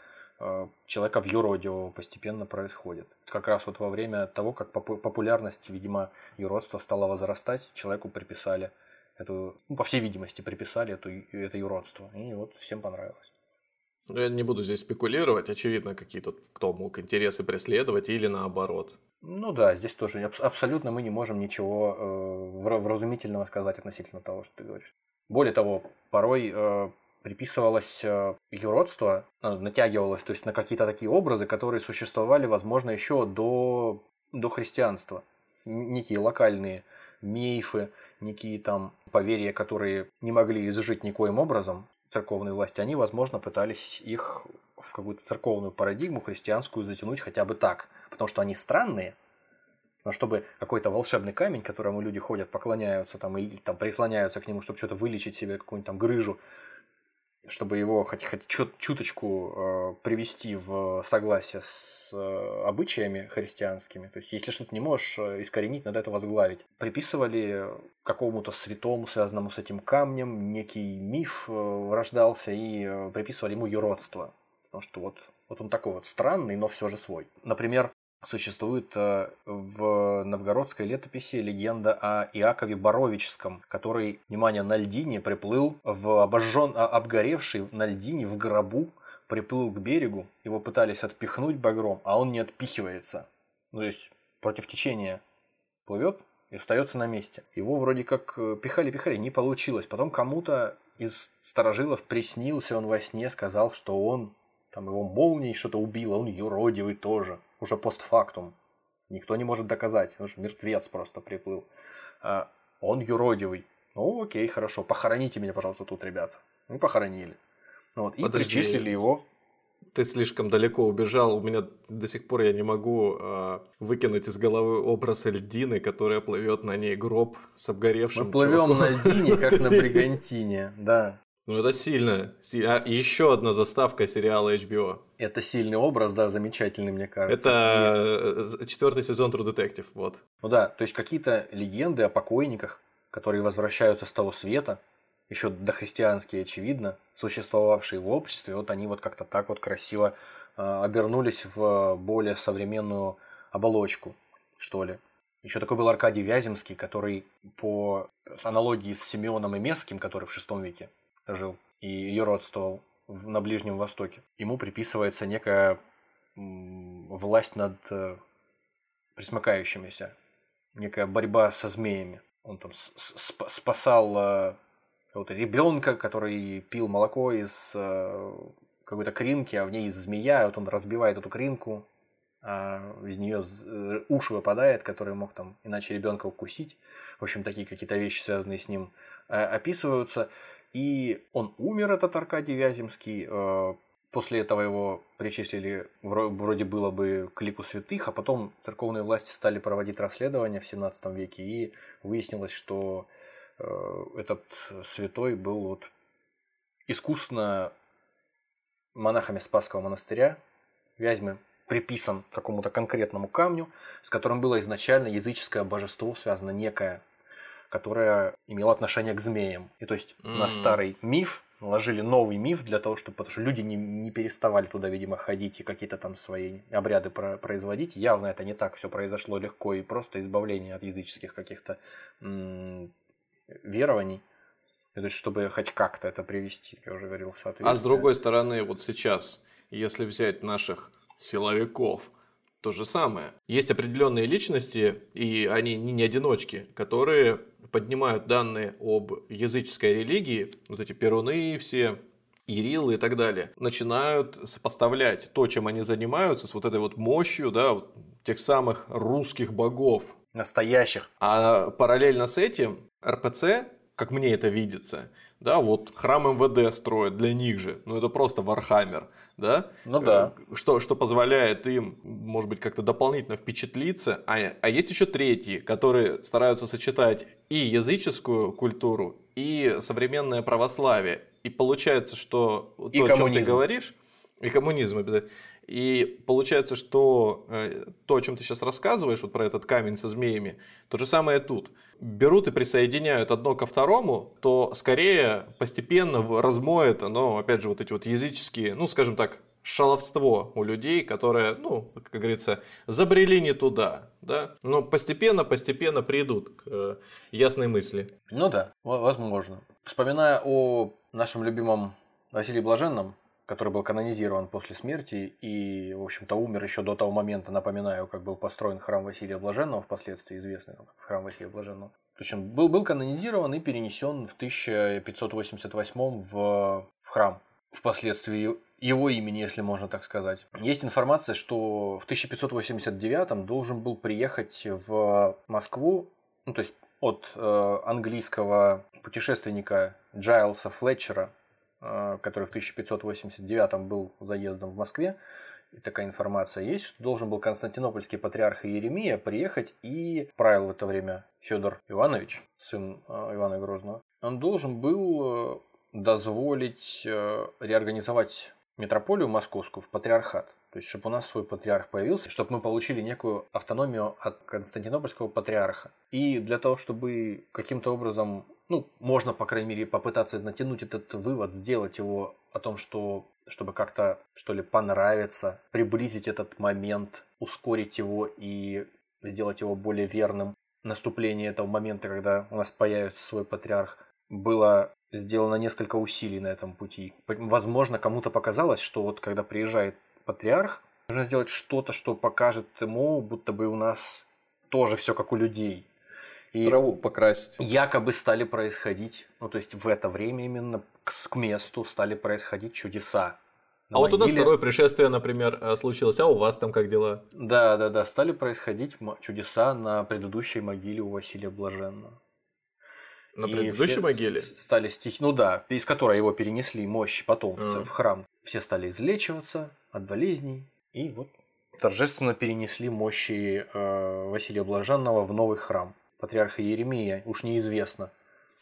человека 0.86 1.20
в 1.20 1.26
юродивого 1.26 1.90
постепенно 1.90 2.46
происходит. 2.46 3.06
Как 3.26 3.46
раз 3.46 3.66
вот 3.66 3.78
во 3.78 3.90
время 3.90 4.26
того, 4.26 4.52
как 4.52 4.72
популярность, 4.72 5.68
видимо, 5.70 6.10
юродства 6.38 6.78
стала 6.78 7.06
возрастать, 7.06 7.70
человеку 7.74 8.08
приписали 8.08 8.70
эту, 9.18 9.56
ну, 9.68 9.76
по 9.76 9.84
всей 9.84 10.00
видимости, 10.00 10.40
приписали 10.40 10.94
эту, 10.94 11.10
это 11.10 11.58
юродство. 11.58 12.10
И 12.14 12.32
вот 12.34 12.54
всем 12.56 12.80
понравилось. 12.80 13.32
Ну, 14.08 14.18
я 14.18 14.28
не 14.28 14.42
буду 14.42 14.62
здесь 14.62 14.80
спекулировать. 14.80 15.50
Очевидно, 15.50 15.94
какие-то 15.94 16.34
кто 16.52 16.72
мог 16.72 16.98
интересы 16.98 17.44
преследовать 17.44 18.08
или 18.08 18.26
наоборот. 18.26 18.98
Ну 19.22 19.52
да, 19.52 19.74
здесь 19.74 19.94
тоже 19.94 20.22
абсолютно 20.22 20.90
мы 20.90 21.02
не 21.02 21.10
можем 21.10 21.38
ничего 21.38 21.94
э, 21.98 22.78
вразумительного 22.78 23.44
сказать 23.44 23.78
относительно 23.78 24.22
того, 24.22 24.42
что 24.42 24.56
ты 24.56 24.64
говоришь. 24.64 24.94
Более 25.28 25.52
того, 25.52 25.82
порой 26.10 26.50
э, 26.52 26.90
приписывалось 27.22 28.00
э, 28.02 28.34
юродство, 28.50 29.24
э, 29.42 29.50
натягивалось 29.50 30.22
то 30.22 30.32
есть 30.32 30.46
на 30.46 30.52
какие-то 30.52 30.86
такие 30.86 31.10
образы, 31.10 31.46
которые 31.46 31.80
существовали, 31.80 32.46
возможно, 32.46 32.90
еще 32.90 33.26
до, 33.26 34.02
до 34.32 34.48
христианства. 34.48 35.22
Некие 35.64 36.18
локальные 36.18 36.84
мифы, 37.20 37.90
некие 38.20 38.58
там 38.58 38.92
поверья, 39.10 39.52
которые 39.52 40.08
не 40.20 40.32
могли 40.32 40.68
изжить 40.68 41.04
никоим 41.04 41.38
образом 41.38 41.86
церковной 42.10 42.52
власти, 42.52 42.80
они, 42.80 42.96
возможно, 42.96 43.38
пытались 43.38 44.00
их 44.00 44.46
в 44.76 44.92
какую-то 44.92 45.24
церковную 45.24 45.70
парадигму 45.70 46.20
христианскую 46.20 46.84
затянуть 46.84 47.20
хотя 47.20 47.44
бы 47.44 47.54
так, 47.54 47.88
потому 48.10 48.28
что 48.28 48.40
они 48.42 48.54
странные, 48.54 49.14
но 50.04 50.12
чтобы 50.12 50.46
какой-то 50.58 50.90
волшебный 50.90 51.32
камень, 51.32 51.62
которому 51.62 52.00
люди 52.00 52.18
ходят, 52.18 52.50
поклоняются 52.50 53.18
там, 53.18 53.36
или 53.36 53.56
там 53.56 53.76
прислоняются 53.76 54.40
к 54.40 54.48
нему, 54.48 54.62
чтобы 54.62 54.78
что-то 54.78 54.94
вылечить 54.94 55.36
себе, 55.36 55.58
какую-нибудь 55.58 55.86
там 55.86 55.98
грыжу, 55.98 56.40
чтобы 57.46 57.78
его 57.78 58.04
хоть, 58.04 58.24
хоть 58.24 58.46
чут, 58.46 58.76
чуточку 58.78 59.54
э, 59.56 59.94
привести 60.02 60.56
в 60.56 61.02
согласие 61.06 61.62
с 61.62 62.10
э, 62.12 62.62
обычаями 62.66 63.26
христианскими, 63.26 64.08
то 64.08 64.18
есть 64.18 64.32
если 64.32 64.50
что-то 64.50 64.74
не 64.74 64.80
можешь 64.80 65.18
э, 65.18 65.42
искоренить, 65.42 65.84
надо 65.84 66.00
это 66.00 66.10
возглавить, 66.10 66.60
приписывали 66.78 67.66
какому-то 68.02 68.52
святому, 68.52 69.06
связанному 69.06 69.50
с 69.50 69.58
этим 69.58 69.80
камнем, 69.80 70.52
некий 70.52 70.98
миф 70.98 71.46
э, 71.48 71.90
рождался 71.92 72.52
и 72.52 72.84
э, 72.84 73.10
приписывали 73.12 73.54
ему 73.54 73.66
юродство. 73.66 74.32
Потому 74.64 74.82
что 74.82 75.00
вот, 75.00 75.18
вот 75.48 75.60
он 75.60 75.68
такой 75.68 75.94
вот 75.94 76.06
странный, 76.06 76.56
но 76.56 76.68
все 76.68 76.88
же 76.88 76.96
свой. 76.96 77.26
Например, 77.42 77.90
Существует 78.24 78.92
э, 78.96 79.30
в 79.46 80.24
новгородской 80.24 80.84
летописи 80.84 81.36
легенда 81.36 81.94
о 81.94 82.28
Иакове 82.34 82.76
Боровическом, 82.76 83.62
который, 83.68 84.20
внимание, 84.28 84.62
на 84.62 84.76
льдине 84.76 85.22
приплыл 85.22 85.76
в 85.84 86.22
обожжен, 86.22 86.74
а, 86.76 86.86
обгоревший 86.86 87.66
на 87.72 87.86
льдине 87.86 88.26
в 88.26 88.36
гробу, 88.36 88.90
приплыл 89.26 89.70
к 89.70 89.78
берегу, 89.78 90.26
его 90.44 90.60
пытались 90.60 91.02
отпихнуть 91.02 91.56
багром, 91.56 92.02
а 92.04 92.18
он 92.18 92.30
не 92.30 92.40
отпихивается. 92.40 93.26
Ну, 93.72 93.78
то 93.78 93.86
есть 93.86 94.12
против 94.42 94.66
течения 94.66 95.22
плывет 95.86 96.20
и 96.50 96.56
остается 96.56 96.98
на 96.98 97.06
месте. 97.06 97.42
Его 97.54 97.78
вроде 97.78 98.04
как 98.04 98.34
пихали-пихали, 98.34 99.16
не 99.16 99.30
получилось. 99.30 99.86
Потом 99.86 100.10
кому-то 100.10 100.76
из 100.98 101.30
старожилов 101.40 102.02
приснился 102.02 102.76
он 102.76 102.86
во 102.86 103.00
сне, 103.00 103.30
сказал, 103.30 103.72
что 103.72 104.04
он 104.04 104.34
там 104.70 104.86
его 104.86 105.04
молнией 105.04 105.54
что-то 105.54 105.78
убило, 105.78 106.16
он 106.16 106.26
юродивый 106.26 106.94
тоже, 106.94 107.38
уже 107.60 107.76
постфактум. 107.76 108.54
Никто 109.08 109.36
не 109.36 109.44
может 109.44 109.66
доказать, 109.66 110.14
он 110.18 110.28
же 110.28 110.40
мертвец 110.40 110.88
просто 110.88 111.20
приплыл. 111.20 111.64
А 112.22 112.50
он 112.80 113.00
юродивый. 113.00 113.66
Ну, 113.94 114.22
окей, 114.22 114.46
хорошо, 114.46 114.82
похороните 114.84 115.40
меня, 115.40 115.52
пожалуйста, 115.52 115.84
тут, 115.84 116.04
ребята. 116.04 116.36
Ну, 116.68 116.76
и 116.76 116.78
похоронили. 116.78 117.36
Вот, 117.96 118.14
и 118.14 118.22
Подожди. 118.22 118.44
причислили 118.44 118.90
его. 118.90 119.24
Ты 119.94 120.04
слишком 120.04 120.50
далеко 120.50 120.86
убежал. 120.86 121.36
У 121.36 121.40
меня 121.40 121.66
до 121.88 122.06
сих 122.06 122.28
пор 122.28 122.42
я 122.42 122.52
не 122.52 122.62
могу 122.62 123.16
э, 123.18 123.60
выкинуть 123.80 124.28
из 124.28 124.38
головы 124.38 124.80
образ 124.80 125.24
льдины, 125.24 125.80
которая 125.80 126.20
плывет 126.20 126.62
на 126.62 126.76
ней 126.76 126.94
гроб 126.94 127.36
с 127.56 127.68
обгоревшим. 127.68 128.26
Мы 128.26 128.30
плывем 128.30 128.66
чуваком. 128.66 128.78
на 128.78 128.88
льдине, 128.90 129.36
как 129.36 129.58
на 129.58 129.68
бригантине, 129.80 130.72
да. 130.76 131.20
Ну 131.50 131.58
это 131.58 131.72
сильно. 131.72 132.32
Си- 132.42 132.62
А, 132.62 132.80
еще 132.86 133.32
одна 133.32 133.52
заставка 133.52 134.06
сериала 134.06 134.54
HBO. 134.54 135.00
Это 135.18 135.42
сильный 135.42 135.76
образ, 135.76 136.12
да, 136.12 136.28
замечательный, 136.28 136.92
мне 136.92 137.08
кажется. 137.08 137.48
Это 137.50 138.56
э, 138.60 138.66
четвертый 138.66 139.02
сезон 139.02 139.32
True 139.32 139.52
Detective. 139.52 139.86
Вот. 139.94 140.14
Ну 140.42 140.48
да, 140.48 140.68
то 140.68 140.82
есть 140.82 140.94
какие-то 140.94 141.48
легенды 141.50 142.04
о 142.04 142.08
покойниках, 142.08 142.80
которые 143.10 143.42
возвращаются 143.42 144.06
с 144.06 144.12
того 144.12 144.30
света, 144.30 144.78
еще 145.28 145.50
дохристианские, 145.50 146.42
очевидно, 146.42 146.96
существовавшие 147.16 147.98
в 147.98 148.08
обществе, 148.08 148.54
вот 148.54 148.70
они 148.70 148.86
вот 148.86 149.00
как-то 149.00 149.24
так 149.24 149.48
вот 149.48 149.58
красиво 149.58 150.14
э, 150.56 150.82
обернулись 150.84 151.46
в 151.52 151.96
более 151.96 152.36
современную 152.36 153.16
оболочку, 153.50 154.14
что 154.56 154.84
ли. 154.84 154.98
Еще 155.42 155.58
такой 155.58 155.76
был 155.76 155.88
Аркадий 155.88 156.22
Вяземский, 156.22 156.76
который 156.76 157.24
по 157.56 158.08
аналогии 158.44 158.94
с 158.94 159.02
Симеоном 159.02 159.56
и 159.56 159.58
Месским, 159.58 159.98
который 159.98 160.26
в 160.28 160.38
VI 160.38 160.62
веке 160.62 160.88
жил 161.34 161.56
и 161.80 161.88
юродствовал 161.88 162.82
в- 163.06 163.28
на 163.28 163.40
Ближнем 163.40 163.76
Востоке, 163.76 164.22
ему 164.38 164.58
приписывается 164.58 165.26
некая 165.26 165.78
власть 166.36 167.56
над 167.56 167.76
э, 167.90 168.16
присмыкающимися, 169.14 170.16
некая 170.74 171.06
борьба 171.06 171.50
со 171.50 171.68
змеями. 171.68 172.20
Он 172.42 172.56
там 172.56 172.70
спасал 172.72 174.16
э, 174.16 174.54
какого-то 175.08 175.34
ребенка, 175.34 175.94
который 175.96 176.60
пил 176.60 176.88
молоко 176.88 177.32
из 177.32 177.72
э, 177.74 178.32
какой-то 178.84 179.12
кринки, 179.12 179.56
а 179.56 179.64
в 179.66 179.70
ней 179.70 179.90
змея, 179.90 180.46
вот 180.46 180.56
он 180.56 180.68
разбивает 180.68 181.18
эту 181.18 181.28
кринку, 181.28 181.84
а 182.42 182.80
из 183.04 183.18
нее 183.18 183.44
уши 184.08 184.32
выпадает, 184.32 184.82
который 184.82 185.14
мог 185.14 185.34
там 185.34 185.56
иначе 185.62 185.94
ребенка 185.94 186.26
укусить. 186.26 186.78
В 187.18 187.24
общем, 187.24 187.42
такие 187.42 187.66
какие-то 187.66 187.96
вещи, 187.96 188.22
связанные 188.22 188.58
с 188.58 188.68
ним, 188.68 188.92
э, 189.28 189.34
описываются. 189.44 190.30
И 190.72 191.26
он 191.32 191.54
умер, 191.58 191.92
этот 191.92 192.14
Аркадий 192.16 192.54
Вяземский. 192.54 193.26
э, 193.28 193.74
После 194.10 194.40
этого 194.40 194.60
его 194.60 195.04
причислили, 195.18 195.88
вро- 196.02 196.28
вроде 196.28 196.64
было 196.64 196.90
бы, 196.90 197.30
к 197.32 197.42
лику 197.42 197.62
святых, 197.62 198.08
а 198.08 198.12
потом 198.12 198.52
церковные 198.64 199.04
власти 199.04 199.30
стали 199.30 199.60
проводить 199.60 200.00
расследования 200.00 200.58
в 200.58 200.66
17 200.66 201.06
веке, 201.14 201.44
и 201.44 201.72
выяснилось, 202.02 202.50
что 202.50 203.06
э, 203.58 204.04
этот 204.16 204.42
святой 204.82 205.36
был 205.36 205.60
вот 205.60 205.88
искусственно 206.88 207.72
монахами 208.94 209.38
Спасского 209.38 209.80
монастыря 209.80 210.36
Вязьмы 210.98 211.38
приписан 211.68 212.24
какому-то 212.32 212.68
конкретному 212.68 213.28
камню, 213.28 213.70
с 214.02 214.10
которым 214.10 214.40
было 214.40 214.58
изначально 214.58 215.06
языческое 215.06 215.62
божество 215.62 216.16
связано 216.16 216.50
некое, 216.50 217.00
которое 217.70 218.34
имело 218.46 218.72
отношение 218.72 219.14
к 219.14 219.20
змеям. 219.20 219.70
И 219.78 219.86
то 219.86 219.94
есть 219.94 220.16
на 220.22 220.44
М. 220.44 220.50
старый 220.50 220.96
миф 221.02 221.42
наложили 221.60 222.00
новый 222.02 222.36
миф 222.36 222.64
для 222.64 222.78
того, 222.78 222.96
чтобы, 222.96 223.16
потому 223.16 223.32
что 223.32 223.40
люди 223.42 223.60
не, 223.62 223.76
не 223.76 224.10
переставали 224.10 224.66
туда, 224.66 224.88
видимо, 224.88 225.16
ходить 225.16 225.60
и 225.60 225.62
какие-то 225.62 225.96
там 225.98 226.16
свои 226.16 226.60
обряды 226.70 227.10
про- 227.10 227.36
производить. 227.38 227.96
Явно 227.96 228.26
это 228.26 228.44
не 228.44 228.54
так 228.54 228.74
все 228.76 228.88
произошло 228.88 229.38
легко 229.38 229.74
и 229.74 229.82
просто 229.82 230.20
избавление 230.20 230.74
от 230.74 230.82
языческих 230.82 231.32
каких-то 231.34 231.78
м, 232.20 232.92
верований. 233.62 234.20
То 234.94 235.02
есть, 235.02 235.14
чтобы 235.14 235.48
хоть 235.50 235.72
как-то 235.72 236.08
это 236.08 236.22
привести, 236.24 236.78
я 236.84 236.92
уже 236.94 237.06
говорил, 237.06 237.30
в 237.30 237.38
соответствие. 237.38 237.70
А 237.72 237.76
с 237.76 237.80
другой 237.80 238.14
стороны, 238.14 238.64
вот 238.64 238.80
сейчас, 238.80 239.40
если 239.70 240.04
взять 240.04 240.42
наших 240.42 240.90
силовиков, 241.18 242.10
то 242.60 242.72
же 242.72 242.84
самое. 242.84 243.32
Есть 243.46 243.70
определенные 243.70 244.26
личности, 244.26 245.02
и 245.14 245.48
они 245.50 245.76
не, 245.76 246.02
одиночки, 246.02 246.66
которые 246.74 247.40
поднимают 247.70 248.26
данные 248.26 248.74
об 248.80 249.12
языческой 249.28 249.94
религии, 249.94 250.52
вот 250.68 250.80
эти 250.80 250.92
перуны 250.92 251.58
все, 251.58 251.98
Ирилы 252.46 252.94
и 252.94 252.96
так 252.96 253.16
далее, 253.16 253.52
начинают 253.56 254.38
сопоставлять 254.44 255.32
то, 255.32 255.46
чем 255.46 255.68
они 255.68 255.82
занимаются, 255.82 256.48
с 256.48 256.54
вот 256.54 256.64
этой 256.64 256.80
вот 256.80 256.96
мощью, 256.96 257.52
да, 257.52 257.74
вот 257.74 257.94
тех 258.24 258.40
самых 258.40 258.86
русских 258.88 259.52
богов. 259.52 260.02
Настоящих. 260.32 261.10
А 261.20 261.70
параллельно 261.70 262.26
с 262.26 262.38
этим 262.38 262.90
РПЦ, 263.06 263.68
как 263.94 264.10
мне 264.10 264.32
это 264.32 264.48
видится, 264.48 265.12
да, 265.38 265.60
вот 265.60 265.92
храм 265.94 266.36
МВД 266.36 266.74
строят 266.74 267.16
для 267.16 267.32
них 267.34 267.60
же, 267.60 267.82
ну 267.84 267.96
это 267.96 268.08
просто 268.08 268.42
Warhammer, 268.42 269.08
да? 269.40 269.70
Ну 269.84 270.00
да. 270.00 270.34
Э, 270.50 270.54
Что, 270.54 270.78
что 270.80 270.94
позволяет 270.94 271.66
им, 271.66 271.98
может 272.04 272.48
быть, 272.48 272.60
как-то 272.60 272.82
дополнительно 272.82 273.36
впечатлиться. 273.36 274.22
А, 274.26 274.36
а 274.60 274.68
есть 274.68 274.90
еще 274.90 275.06
третьи, 275.06 275.58
которые 275.58 276.22
стараются 276.22 276.66
сочетать 276.66 277.26
и 277.48 277.56
языческую 277.56 278.52
культуру, 278.52 279.16
и 279.34 279.78
современное 279.80 280.42
православие. 280.42 281.22
И 281.42 281.48
получается, 281.50 282.14
что 282.16 282.74
И 282.92 282.98
то, 282.98 283.04
о 283.04 283.08
чем 283.08 283.16
ты 283.16 283.22
коммунизм. 283.22 283.48
говоришь, 283.50 283.94
и 284.40 284.50
коммунизм 284.50 284.98
обязательно. 284.98 285.30
И 285.70 286.20
получается, 286.26 286.74
что 286.74 287.46
э, 287.48 287.84
то, 288.06 288.16
о 288.16 288.20
чем 288.20 288.36
ты 288.36 288.42
сейчас 288.42 288.60
рассказываешь, 288.60 289.22
вот 289.22 289.30
про 289.30 289.46
этот 289.46 289.66
камень 289.66 289.96
со 289.96 290.08
змеями, 290.08 290.58
то 290.88 290.98
же 290.98 291.06
самое 291.06 291.38
тут. 291.38 291.70
Берут 292.00 292.48
и 292.48 292.50
присоединяют 292.50 293.30
одно 293.30 293.54
ко 293.54 293.66
второму, 293.66 294.34
то 294.40 294.74
скорее 294.74 295.46
постепенно 295.60 296.42
размоет 296.42 297.04
оно, 297.04 297.38
опять 297.38 297.62
же, 297.62 297.68
вот 297.68 297.80
эти 297.80 297.92
вот 297.92 298.04
языческие, 298.04 298.74
ну, 298.74 298.88
скажем 298.88 299.14
так, 299.14 299.38
шаловство 299.62 300.50
у 300.56 300.64
людей, 300.64 301.02
которые, 301.02 301.54
ну, 301.54 301.88
как 301.94 302.20
говорится, 302.20 302.64
забрели 302.88 303.40
не 303.40 303.52
туда, 303.52 304.10
да, 304.22 304.56
но 304.64 304.82
постепенно-постепенно 304.82 306.02
придут 306.02 306.48
к 306.48 306.62
э, 306.66 306.96
ясной 307.30 307.68
мысли. 307.68 308.18
Ну 308.32 308.48
да, 308.48 308.72
во- 308.82 308.98
возможно. 308.98 309.60
Вспоминая 309.84 310.42
о 310.44 310.94
нашем 311.12 311.44
любимом 311.44 311.94
Василии 312.32 312.60
Блаженном, 312.60 313.14
который 313.50 313.72
был 313.72 313.82
канонизирован 313.82 314.46
после 314.46 314.76
смерти 314.76 315.34
и, 315.40 315.92
в 315.92 316.04
общем-то, 316.04 316.36
умер 316.36 316.62
еще 316.62 316.82
до 316.82 316.94
того 316.94 317.10
момента, 317.10 317.50
напоминаю, 317.50 318.06
как 318.06 318.22
был 318.22 318.36
построен 318.36 318.78
храм 318.78 319.02
Василия 319.02 319.38
Блаженного, 319.38 319.82
впоследствии 319.82 320.36
известный 320.36 320.76
как 320.76 320.86
храм 320.98 321.24
Василия 321.24 321.48
Блаженного. 321.48 321.90
То 321.90 322.20
есть 322.20 322.32
он 322.32 322.44
был, 322.44 322.68
был 322.68 322.84
канонизирован 322.84 323.52
и 323.54 323.58
перенесен 323.58 324.28
в 324.28 324.34
1588 324.34 326.22
в, 326.22 326.86
в 327.02 327.08
храм. 327.08 327.40
Впоследствии 327.72 328.56
его 328.78 329.10
имени, 329.10 329.40
если 329.40 329.62
можно 329.62 329.88
так 329.88 330.04
сказать. 330.04 330.46
Есть 330.60 330.84
информация, 330.84 331.34
что 331.34 331.98
в 331.98 332.04
1589 332.04 333.46
должен 333.46 333.80
был 333.80 333.96
приехать 333.96 334.64
в 334.64 335.36
Москву, 335.48 336.08
ну 336.46 336.54
то 336.54 336.60
есть 336.60 336.74
от 337.00 337.32
э, 337.34 337.78
английского 337.84 338.84
путешественника 339.02 339.96
Джайлса 340.16 340.70
Флетчера, 340.70 341.30
который 341.80 342.44
в 342.44 342.50
1589 342.50 343.80
был 343.80 344.12
заездом 344.20 344.70
в 344.70 344.76
Москве, 344.76 345.16
и 345.72 345.78
такая 345.78 346.06
информация 346.06 346.64
есть, 346.64 346.86
что 346.86 347.02
должен 347.02 347.30
был 347.30 347.38
константинопольский 347.38 348.18
патриарх 348.18 348.64
Иеремия 348.64 349.18
приехать 349.18 349.74
и 349.82 350.28
правил 350.36 350.66
в 350.66 350.70
это 350.70 350.86
время 350.86 351.24
Федор 351.38 351.80
Иванович, 351.88 352.42
сын 352.56 353.02
э, 353.08 353.34
Ивана 353.34 353.58
Грозного. 353.58 354.02
Он 354.20 354.40
должен 354.40 354.80
был 354.80 355.22
э, 355.22 355.58
дозволить 355.92 357.02
э, 357.06 357.46
реорганизовать 357.60 358.52
метрополию 358.78 359.28
московскую 359.28 359.84
в 359.84 359.88
патриархат. 359.88 360.52
То 360.70 360.78
есть, 360.78 360.88
чтобы 360.88 361.08
у 361.08 361.12
нас 361.12 361.26
свой 361.26 361.44
патриарх 361.44 361.88
появился, 361.88 362.30
чтобы 362.30 362.52
мы 362.52 362.60
получили 362.60 363.00
некую 363.00 363.46
автономию 363.52 364.16
от 364.20 364.42
константинопольского 364.44 365.28
патриарха. 365.28 365.92
И 366.10 366.38
для 366.38 366.58
того, 366.58 366.76
чтобы 366.76 367.44
каким-то 367.52 367.92
образом, 367.92 368.44
ну, 368.70 368.88
можно, 369.00 369.34
по 369.34 369.44
крайней 369.44 369.68
мере, 369.68 369.84
попытаться 369.84 370.38
натянуть 370.38 370.82
этот 370.82 371.12
вывод, 371.12 371.52
сделать 371.52 371.98
его 371.98 372.36
о 372.52 372.60
том, 372.60 372.78
что 372.78 373.26
чтобы 373.46 373.72
как-то, 373.72 374.20
что 374.32 374.52
ли, 374.52 374.62
понравиться, 374.62 375.60
приблизить 375.72 376.28
этот 376.28 376.58
момент, 376.60 377.24
ускорить 377.40 377.98
его 377.98 378.28
и 378.36 378.86
сделать 379.22 379.60
его 379.60 379.74
более 379.74 380.06
верным. 380.06 380.54
Наступление 380.84 381.50
этого 381.50 381.66
момента, 381.66 382.08
когда 382.08 382.46
у 382.50 382.56
нас 382.56 382.70
появится 382.70 383.22
свой 383.22 383.44
патриарх, 383.44 383.98
было 384.28 384.92
сделано 385.12 385.56
несколько 385.56 385.96
усилий 385.96 386.38
на 386.38 386.46
этом 386.46 386.72
пути. 386.72 387.12
Возможно, 387.26 387.98
кому-то 387.98 388.30
показалось, 388.30 388.80
что 388.80 389.02
вот 389.02 389.20
когда 389.20 389.42
приезжает 389.42 389.96
патриарх, 390.24 390.82
нужно 391.08 391.24
сделать 391.24 391.48
что-то, 391.48 391.92
что 391.92 392.14
покажет 392.14 392.66
ему, 392.80 393.20
будто 393.20 393.52
бы 393.52 393.66
у 393.66 393.74
нас 393.74 394.24
тоже 394.68 394.96
все 394.96 395.12
как 395.12 395.32
у 395.32 395.36
людей. 395.36 395.89
И 396.52 396.66
Траву 396.66 396.96
покрасить. 396.96 397.56
якобы 397.60 398.12
стали 398.12 398.44
происходить, 398.44 399.28
ну 399.40 399.48
то 399.48 399.58
есть 399.58 399.74
в 399.74 399.86
это 399.86 400.08
время 400.08 400.44
именно 400.44 400.82
к, 401.04 401.12
к 401.28 401.36
месту 401.36 401.84
стали 401.84 402.14
происходить 402.14 402.72
чудеса. 402.74 403.38
на 403.88 403.98
А 403.98 404.00
вот 404.00 404.12
у 404.12 404.18
нас 404.18 404.26
могиле. 404.26 404.40
второе 404.40 404.58
пришествие, 404.58 405.08
например, 405.08 405.58
э, 405.60 405.76
случилось, 405.76 406.18
а 406.18 406.26
у 406.26 406.36
вас 406.36 406.56
там 406.56 406.72
как 406.72 406.88
дела? 406.88 407.22
Да, 407.30 407.76
да, 407.76 407.88
да, 407.88 408.04
стали 408.04 408.32
происходить 408.32 408.96
чудеса 409.20 409.74
на 409.74 410.02
предыдущей 410.02 410.60
могиле 410.60 411.00
у 411.02 411.10
Василия 411.10 411.50
Блаженного. 411.50 412.20
На 413.36 413.46
И 413.46 413.54
предыдущей 413.54 414.00
могиле? 414.00 414.40
Стали 414.40 414.88
стихи, 414.88 415.18
ну 415.20 415.30
да, 415.30 415.64
из 415.68 415.84
которой 415.84 416.16
его 416.16 416.32
перенесли 416.32 416.84
мощи 416.84 417.24
потом 417.24 417.56
А. 417.60 417.84
в 417.84 417.88
храм. 417.88 418.26
Все 418.42 418.60
стали 418.60 418.90
излечиваться 418.90 419.70
от 419.92 420.04
болезней, 420.04 420.64
и 420.92 421.10
вот 421.10 421.28
торжественно 421.80 422.34
перенесли 422.34 422.88
мощи 422.88 423.64
э, 423.72 424.24
Василия 424.28 424.64
Блаженного 424.64 425.24
в 425.24 425.32
новый 425.32 425.56
храм. 425.56 425.94
Патриарха 426.20 426.62
Еремия, 426.62 427.22
уж 427.24 427.42
неизвестно, 427.42 428.10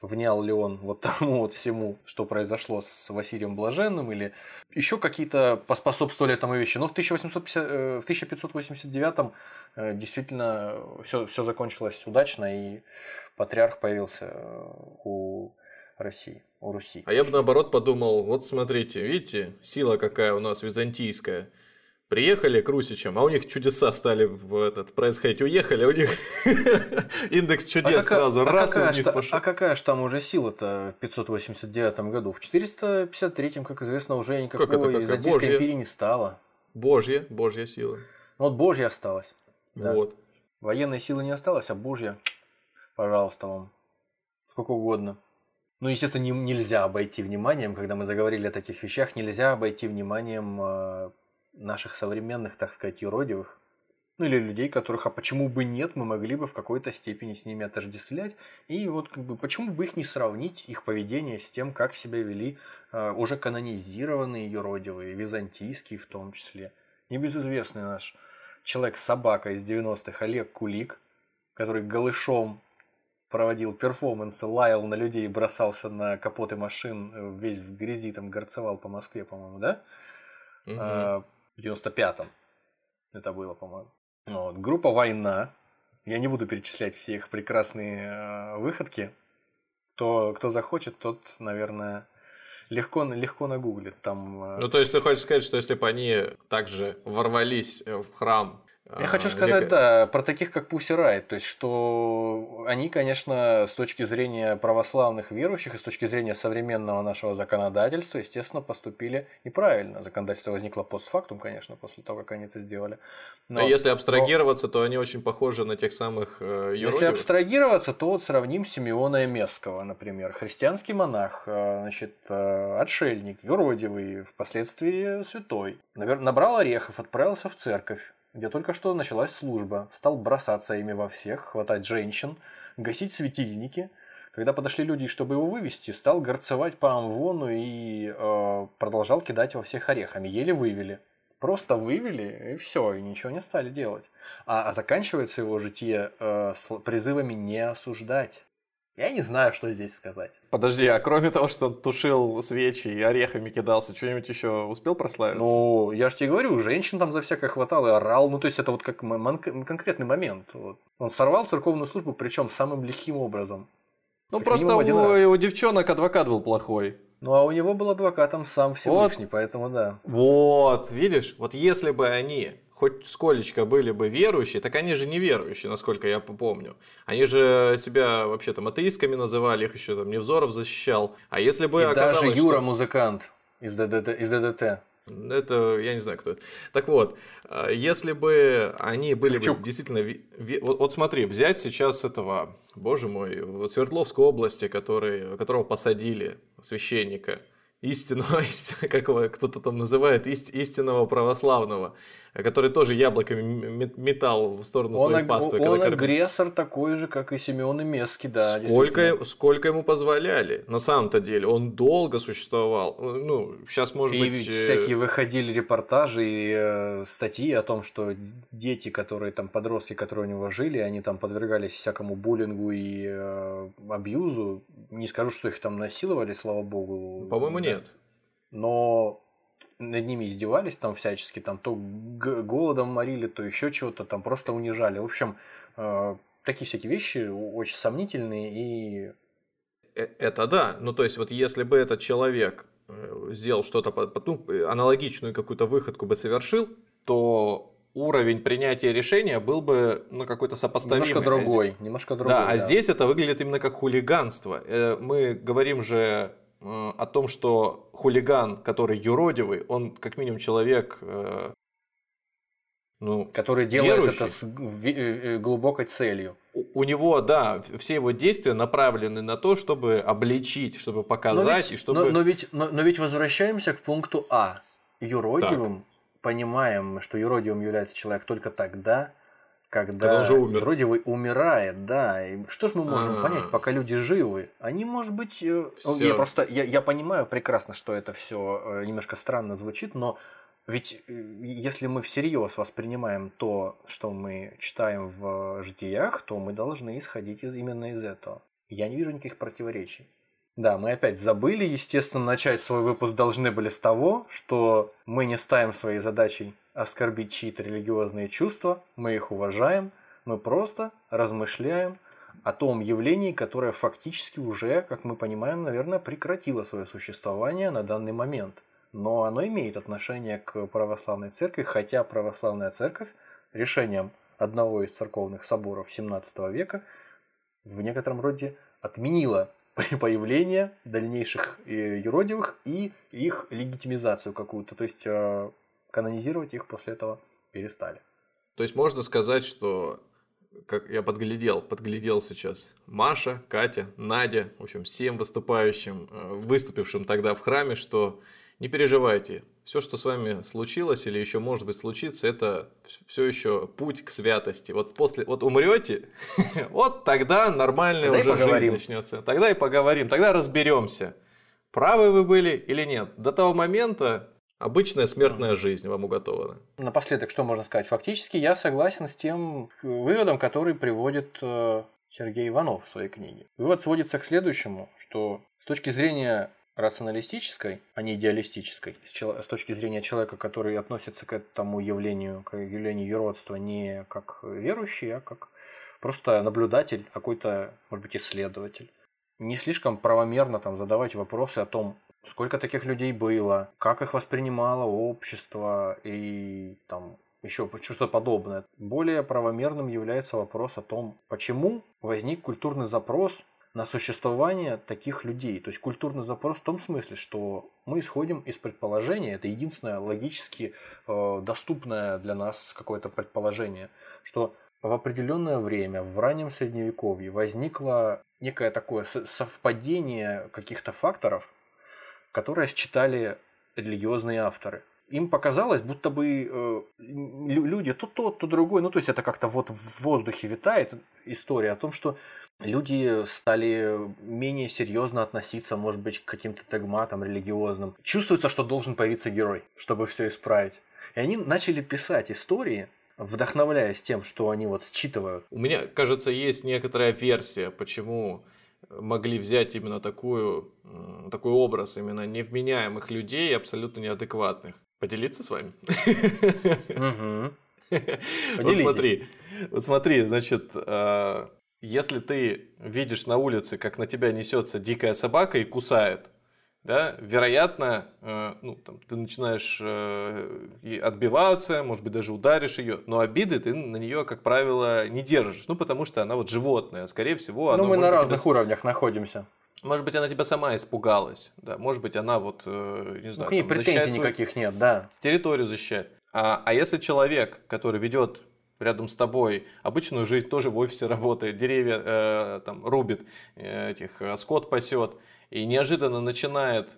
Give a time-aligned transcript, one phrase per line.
[0.01, 4.33] внял ли он вот тому вот всему, что произошло с Василием Блаженным, или
[4.73, 6.79] еще какие-то поспособствовали этому вещи.
[6.79, 9.33] Но в, 1850, э, в 1589
[9.77, 12.81] э, действительно все, все закончилось удачно, и
[13.37, 14.73] патриарх появился э,
[15.05, 15.53] у
[15.99, 17.03] России, у Руси.
[17.07, 21.51] А я бы наоборот подумал, вот смотрите, видите, сила какая у нас византийская.
[22.09, 25.43] Приехали к русичам, а у них чудеса стали в этот происходить.
[25.43, 26.11] Уехали, у них
[27.31, 29.37] индекс чудес какая- сразу а раз и какая вниз пошел.
[29.37, 32.33] а какая же там уже сила-то в 589 году?
[32.33, 34.99] В 453, как известно, уже никакой это какая?
[35.01, 35.57] Византийской Божья?
[35.57, 36.41] империи не стало.
[36.73, 37.97] Божья, божья сила.
[38.39, 39.35] Ну, Вот Божья осталась.
[39.75, 39.93] Да.
[39.93, 40.17] Вот.
[40.63, 42.17] Военной силы не осталось, а Божья,
[42.97, 43.71] пожалуйста вам,
[44.51, 45.19] сколько угодно.
[45.81, 50.59] Ну, естественно, не- нельзя обойти вниманием, когда мы заговорили о таких вещах, нельзя обойти вниманием
[50.61, 51.11] э,
[51.59, 53.59] наших современных, так сказать, юродивых.
[54.19, 57.45] Ну, или людей, которых, а почему бы нет, мы могли бы в какой-то степени с
[57.45, 58.35] ними отождествлять.
[58.67, 62.19] И вот, как бы, почему бы их не сравнить, их поведение с тем, как себя
[62.19, 62.59] вели
[62.91, 66.73] э, уже канонизированные юродивые, византийские в том числе.
[67.11, 68.17] Небезызвестный наш
[68.65, 70.99] человек-собака из 90-х Олег Кулик,
[71.55, 72.61] который голышом
[73.31, 78.79] проводил перформансы, лаял на людей, бросался на капоты машин, э, весь в грязи, там горцевал
[78.79, 79.81] по Москве, по-моему, да?
[80.67, 81.25] Мгм.
[81.59, 82.31] В 95-м
[83.13, 83.91] это было, по-моему.
[84.27, 84.59] Вот.
[84.59, 85.55] Группа «Война».
[86.05, 89.13] Я не буду перечислять все их прекрасные э, выходки.
[89.95, 92.09] Кто, кто захочет, тот, наверное,
[92.71, 94.01] легко, легко нагуглит.
[94.03, 97.97] Там, э, Ну, то есть ты хочешь сказать, что если бы они также ворвались э,
[97.97, 98.63] в храм...
[98.99, 101.28] Я а, хочу сказать, века- да, про таких, как Пусси Райт.
[101.28, 107.03] То есть, что они, конечно, с точки зрения православных верующих и с точки зрения современного
[107.03, 110.03] нашего законодательства, естественно, поступили неправильно.
[110.03, 112.99] Законодательство возникло постфактум, конечно, после того, как они это сделали.
[113.49, 118.09] Но- А если абстрагироваться, то они очень похожи на тех самых э, Если абстрагироваться, то
[118.09, 120.32] вот сравним Симеона Месского, например.
[120.32, 125.78] Христианский монах, э, значит, э, отшельник, юродивый, впоследствии святой.
[125.95, 129.89] Набрал орехов, отправился в церковь, где только что началась служба.
[129.93, 132.37] Стал бросаться ими во всех, хватать женщин,
[132.76, 133.91] гасить светильники.
[134.33, 139.62] Когда подошли люди, чтобы его вывести, стал горцевать по амвону и э, продолжал кидать во
[139.62, 140.29] всех орехами.
[140.29, 141.01] Еле вывели.
[141.41, 144.05] Просто вывели, и все, и ничего не стали делать.
[144.45, 148.45] А, а заканчивается его житие э, с призывами не осуждать.
[148.99, 150.33] Я не знаю, что здесь сказать.
[150.51, 155.39] Подожди, а кроме того, что он тушил свечи и орехами кидался, что-нибудь еще успел прославиться?
[155.39, 158.29] Ну, я же тебе говорю, женщин там за всякое хватало и орал.
[158.29, 160.49] Ну, то есть, это вот как конкретный момент.
[160.53, 160.81] Вот.
[160.99, 163.69] Он сорвал церковную службу, причем самым лихим образом.
[164.33, 166.97] Ну, как просто у, у девчонок адвокат был плохой.
[167.21, 170.01] Ну, а у него был адвокатом сам Всевышний, поэтому да.
[170.03, 175.18] Вот, видишь, вот если бы они хоть сколечко были бы верующие, так они же не
[175.18, 176.76] верующие, насколько я помню.
[177.07, 181.16] Они же себя вообще там атеистками называли, их еще там Невзоров защищал.
[181.29, 184.09] А если бы и оказалось, даже что- Юра музыкант из ДДТ.
[184.20, 184.62] Из ДДТ.
[185.31, 186.41] Это я не знаю, кто это.
[186.72, 187.16] Так вот,
[187.49, 189.99] э, если бы они были бы действительно...
[189.99, 195.64] ви- ви- Вот, вот смотри, взять сейчас этого, боже мой, вот Свердловской области, который, которого
[195.64, 197.41] посадили, священника,
[197.81, 201.95] истинного, истинного, как его кто-то там называет, ист- истинного православного,
[202.43, 205.59] который тоже яблоками метал в сторону Он, своей аг- паствы.
[205.61, 208.61] он когда агрессор такой же, как и Семен и Месский, да.
[208.64, 210.64] Сколько, сколько ему позволяли?
[210.68, 212.97] На самом-то деле, он долго существовал.
[213.01, 214.30] Ну, сейчас, может И быть...
[214.32, 218.14] ведь э, всякие выходили репортажи и э, статьи о том, что
[218.53, 223.68] дети, которые там, подростки, которые у него жили, они там подвергались всякому буллингу и э,
[223.89, 224.62] абьюзу.
[224.91, 227.26] Не скажу, что их там насиловали, слава богу.
[227.28, 227.64] По-моему, Да.
[227.66, 227.93] нет.
[228.51, 229.22] Но
[229.79, 234.99] над ними издевались там всячески, там то голодом морили, то еще чего-то, там просто унижали.
[234.99, 235.37] В общем,
[235.76, 239.12] э, такие всякие вещи очень сомнительные и
[239.95, 240.76] Э, Это да.
[240.81, 243.93] Ну, то есть, вот если бы этот человек э, сделал что-то,
[244.26, 246.68] ну, аналогичную какую-то выходку бы совершил,
[247.05, 251.09] то уровень принятия решения был бы, ну, какой-то сопоставимый.
[251.09, 252.33] немножко А здесь- другой, немножко другой.
[252.33, 254.62] Да, а здесь это выглядит именно как хулиганство.
[254.66, 261.53] Э, Мы говорим же о том, что хулиган, который юродивый, он как минимум человек, э,
[263.01, 264.25] ну, который делает верующий.
[264.25, 266.37] это с э, э, глубокой целью.
[266.53, 271.73] у него, да, все его действия направлены на то, чтобы обличить, чтобы Но показать ведь,
[271.73, 272.05] и чтобы...
[272.05, 274.63] но, но ведь, но, но ведь возвращаемся к пункту А.
[275.01, 275.85] юродивым
[276.21, 279.13] понимаем, что юродивым является человек только тогда,
[279.71, 280.61] когда, Когда уже умер.
[280.61, 282.27] юродивый умирает, да.
[282.27, 283.23] И что ж мы можем А.
[283.23, 284.51] понять, пока люди живы?
[284.59, 285.97] Они, может быть, э, Всё.
[285.97, 290.19] я просто я, я понимаю прекрасно, что это все немножко странно звучит, но
[290.66, 291.12] ведь э,
[291.43, 297.55] если мы всерьез воспринимаем то, что мы читаем в житиях, то мы должны исходить из,
[297.55, 298.43] именно из этого.
[298.69, 300.07] Я не вижу никаких противоречий.
[300.57, 305.39] Да, мы опять забыли, естественно, начать свой выпуск должны были с того, что мы не
[305.39, 309.91] ставим своей задачей оскорбить чьи-то религиозные чувства, мы их уважаем,
[310.24, 311.99] мы просто размышляем
[312.45, 318.12] о том явлении, которое фактически уже, как мы понимаем, наверное, прекратило свое существование на данный
[318.12, 318.62] момент.
[318.93, 323.09] Но оно имеет отношение к православной церкви, хотя православная церковь
[323.53, 326.83] решением одного из церковных соборов XVII века
[327.64, 329.53] в некотором роде отменила
[330.01, 334.76] появление дальнейших э, юродивых и их легитимизацию какую-то.
[334.76, 335.51] То есть э,
[335.91, 337.20] канонизировать их после этого
[337.53, 338.01] перестали.
[338.55, 340.01] То есть можно сказать, что
[340.66, 347.34] как я подглядел, подглядел сейчас Маша, Катя, Надя, в общем, всем выступающим, э, выступившим тогда
[347.34, 348.20] в храме, что
[348.59, 352.70] не переживайте, все, что с вами случилось или еще может быть случится, это
[353.07, 354.72] все еще путь к святости.
[354.72, 356.09] Вот после, вот умрете,
[356.70, 359.22] вот тогда нормальная уже жизнь начнется.
[359.22, 361.14] Тогда и поговорим, тогда разберемся,
[361.70, 363.11] правы вы были или нет.
[363.16, 366.59] До того момента обычная смертная жизнь вам уготована.
[366.77, 367.87] Напоследок, что можно сказать?
[367.87, 373.47] Фактически я согласен с тем выводом, который приводит э, Сергей Иванов в своей книге.
[373.57, 380.01] Вывод сводится к следующему, что с точки зрения рационалистической, а не идеалистической, с точки зрения
[380.01, 385.49] человека, который относится к этому явлению, к явлению юродства не как верующий, а как
[386.01, 388.93] просто наблюдатель, какой-то, может быть, исследователь.
[389.41, 394.85] Не слишком правомерно там задавать вопросы о том, сколько таких людей было, как их воспринимало
[394.85, 398.64] общество и там еще что-то подобное.
[398.79, 403.45] Более правомерным является вопрос о том, почему возник культурный запрос
[403.75, 405.61] на существование таких людей.
[405.61, 410.75] То есть культурный запрос в том смысле, что мы исходим из предположения, это единственное логически
[411.07, 413.91] э, доступное для нас какое-то предположение,
[414.25, 421.53] что в определенное время, в раннем средневековье, возникло некое такое со- совпадение каких-то факторов,
[422.39, 423.36] которое считали
[423.74, 424.84] религиозные авторы.
[425.09, 429.22] Им показалось, будто бы э, лю- люди то тот, то другой, ну то есть это
[429.22, 430.93] как-то вот в воздухе витает
[431.24, 432.16] история о том, что
[432.61, 437.97] люди стали менее серьезно относиться, может быть, к каким-то догматам религиозным.
[438.05, 440.80] Чувствуется, что должен появиться герой, чтобы все исправить.
[441.16, 442.86] И они начали писать истории,
[443.16, 445.45] вдохновляясь тем, что они вот считывают.
[445.51, 448.45] У меня, кажется, есть некоторая версия, почему
[448.91, 450.72] могли взять именно такую,
[451.30, 454.74] такой образ именно невменяемых людей, абсолютно неадекватных.
[454.99, 455.72] Поделиться с вами?
[457.91, 459.28] Вот смотри,
[459.70, 461.49] вот смотри, значит, э,
[461.80, 466.28] если ты видишь на улице, как на тебя несется дикая собака и кусает,
[466.89, 473.20] да, вероятно, э, ну, там, ты начинаешь э, отбиваться, может быть, даже ударишь ее, но
[473.20, 477.36] обиды ты на нее, как правило, не держишь, ну, потому что она вот животное, скорее
[477.36, 479.45] всего, Ну, мы на разных тебя- уровнях находимся.
[479.82, 483.49] может быть, она тебя сама испугалась, да, может быть, она вот, э, не Ну, знаю,
[483.51, 485.11] к ней там, претензий защищает свой- никаких нет, да.
[485.20, 486.09] территорию защищать.
[486.32, 488.41] А, а если человек, который ведет
[488.80, 493.20] рядом с тобой обычную жизнь, тоже в офисе работает, деревья э, там рубит,
[493.57, 495.11] э, этих э, скот пасет,
[495.51, 496.91] и неожиданно начинает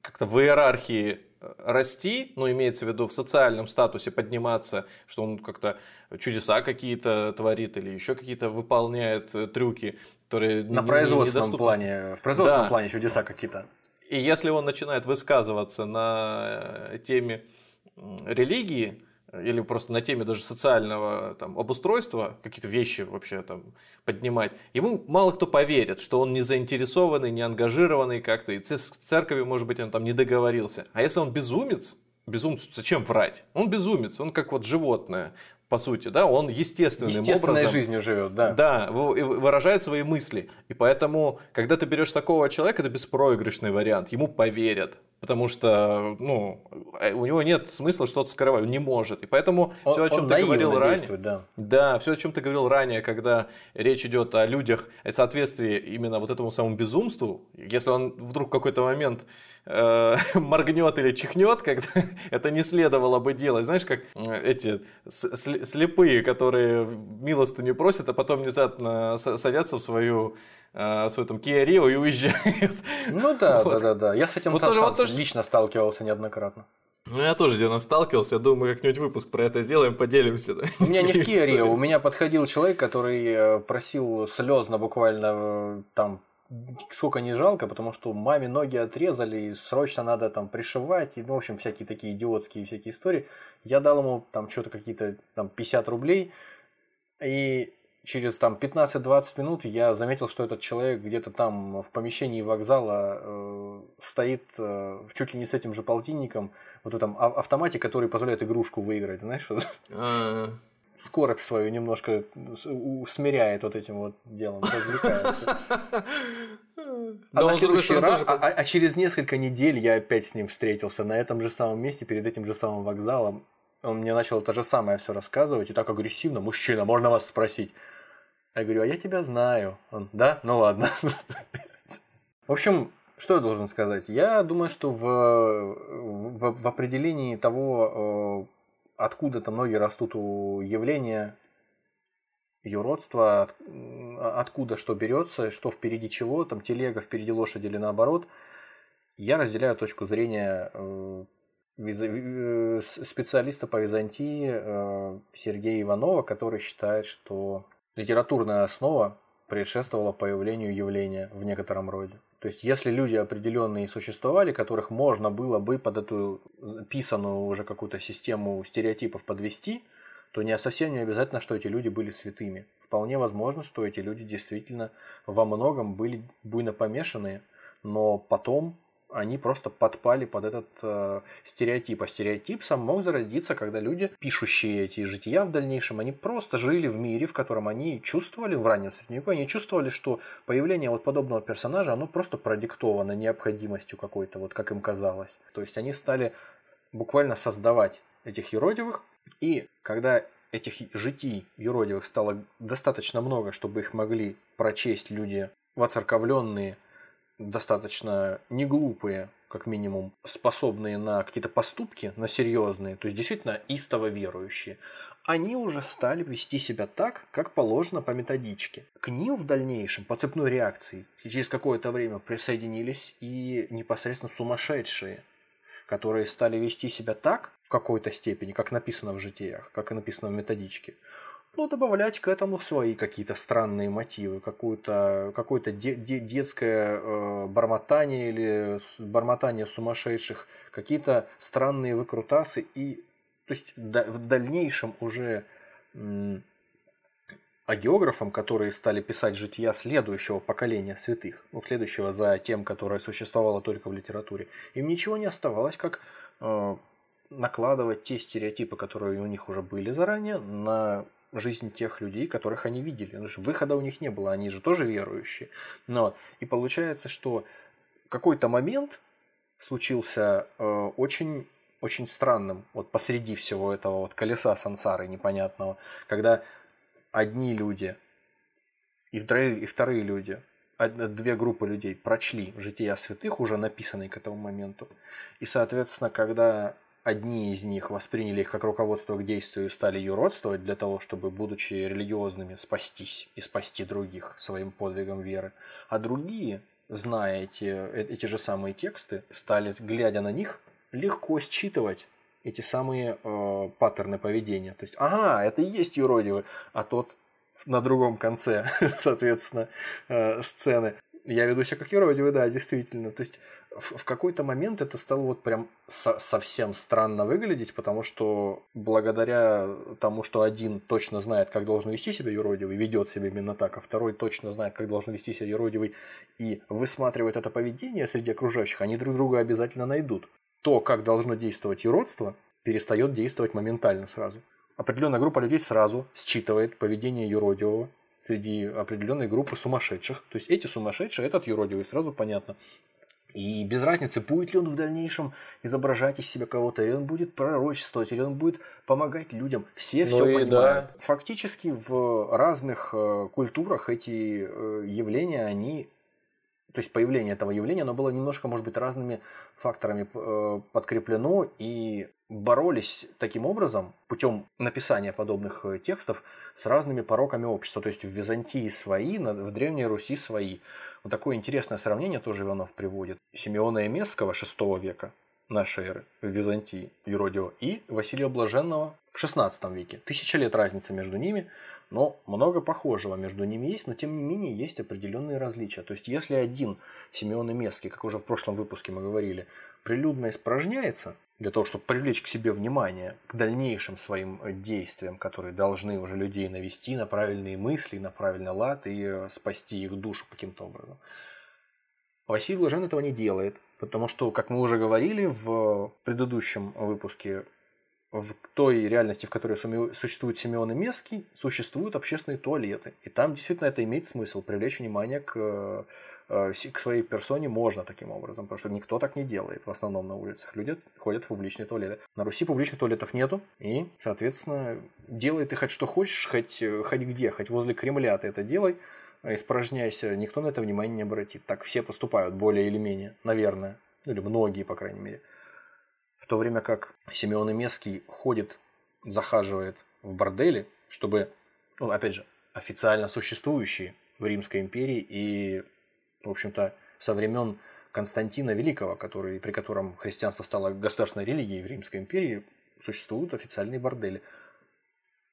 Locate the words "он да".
129.90-130.40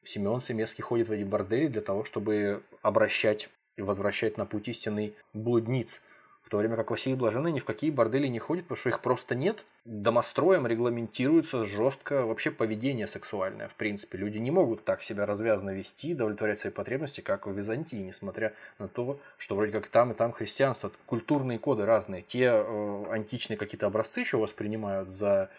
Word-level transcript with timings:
Симеон 0.03 0.41
Семецкий 0.41 0.83
ходит 0.83 1.07
в 1.07 1.11
эти 1.11 1.23
бордели 1.23 1.67
для 1.67 1.81
того, 1.81 2.03
чтобы 2.03 2.61
обращать 2.81 3.49
и 3.77 3.81
возвращать 3.81 4.37
на 4.37 4.45
путь 4.45 4.67
истинный 4.67 5.15
блудниц– 5.33 6.01
в 6.43 6.49
то 6.49 6.57
время 6.57 6.75
как 6.75 6.91
Василий 6.91 7.15
Блаженный 7.15 7.51
ни 7.51 7.59
в 7.59 7.65
какие 7.65 7.89
бордели 7.89 8.27
не 8.27 8.39
ходит, 8.39 8.65
потому 8.65 8.77
что 8.77 8.89
их 8.89 8.99
просто 8.99 9.33
нет. 9.33 9.65
Домостроем 9.85 10.67
регламентируется 10.67 11.65
жестко 11.65 12.25
вообще 12.25 12.51
поведение 12.51 13.07
сексуальное. 13.07 13.67
В 13.69 13.75
принципе, 13.75 14.17
люди 14.17 14.37
не 14.37 14.51
могут 14.51 14.83
так 14.83 15.01
себя 15.01 15.25
развязно 15.25 15.71
вести, 15.71 16.13
удовлетворять 16.13 16.59
свои 16.59 16.71
потребности, 16.71 17.21
как 17.21 17.47
в 17.47 17.51
Византии, 17.51 17.95
несмотря 17.95 18.53
на 18.77 18.87
то, 18.87 19.19
что 19.37 19.55
вроде 19.55 19.71
как 19.71 19.87
там 19.87 20.11
и 20.11 20.13
там 20.13 20.33
христианство, 20.33 20.91
культурные 21.05 21.59
коды 21.59 21.85
разные. 21.85 22.21
Те 22.21 22.51
э, 22.53 23.05
античные 23.09 23.57
какие-то 23.57 23.87
образцы 23.87 24.19
еще 24.19 24.37
воспринимают 24.37 25.09
за 25.09 25.49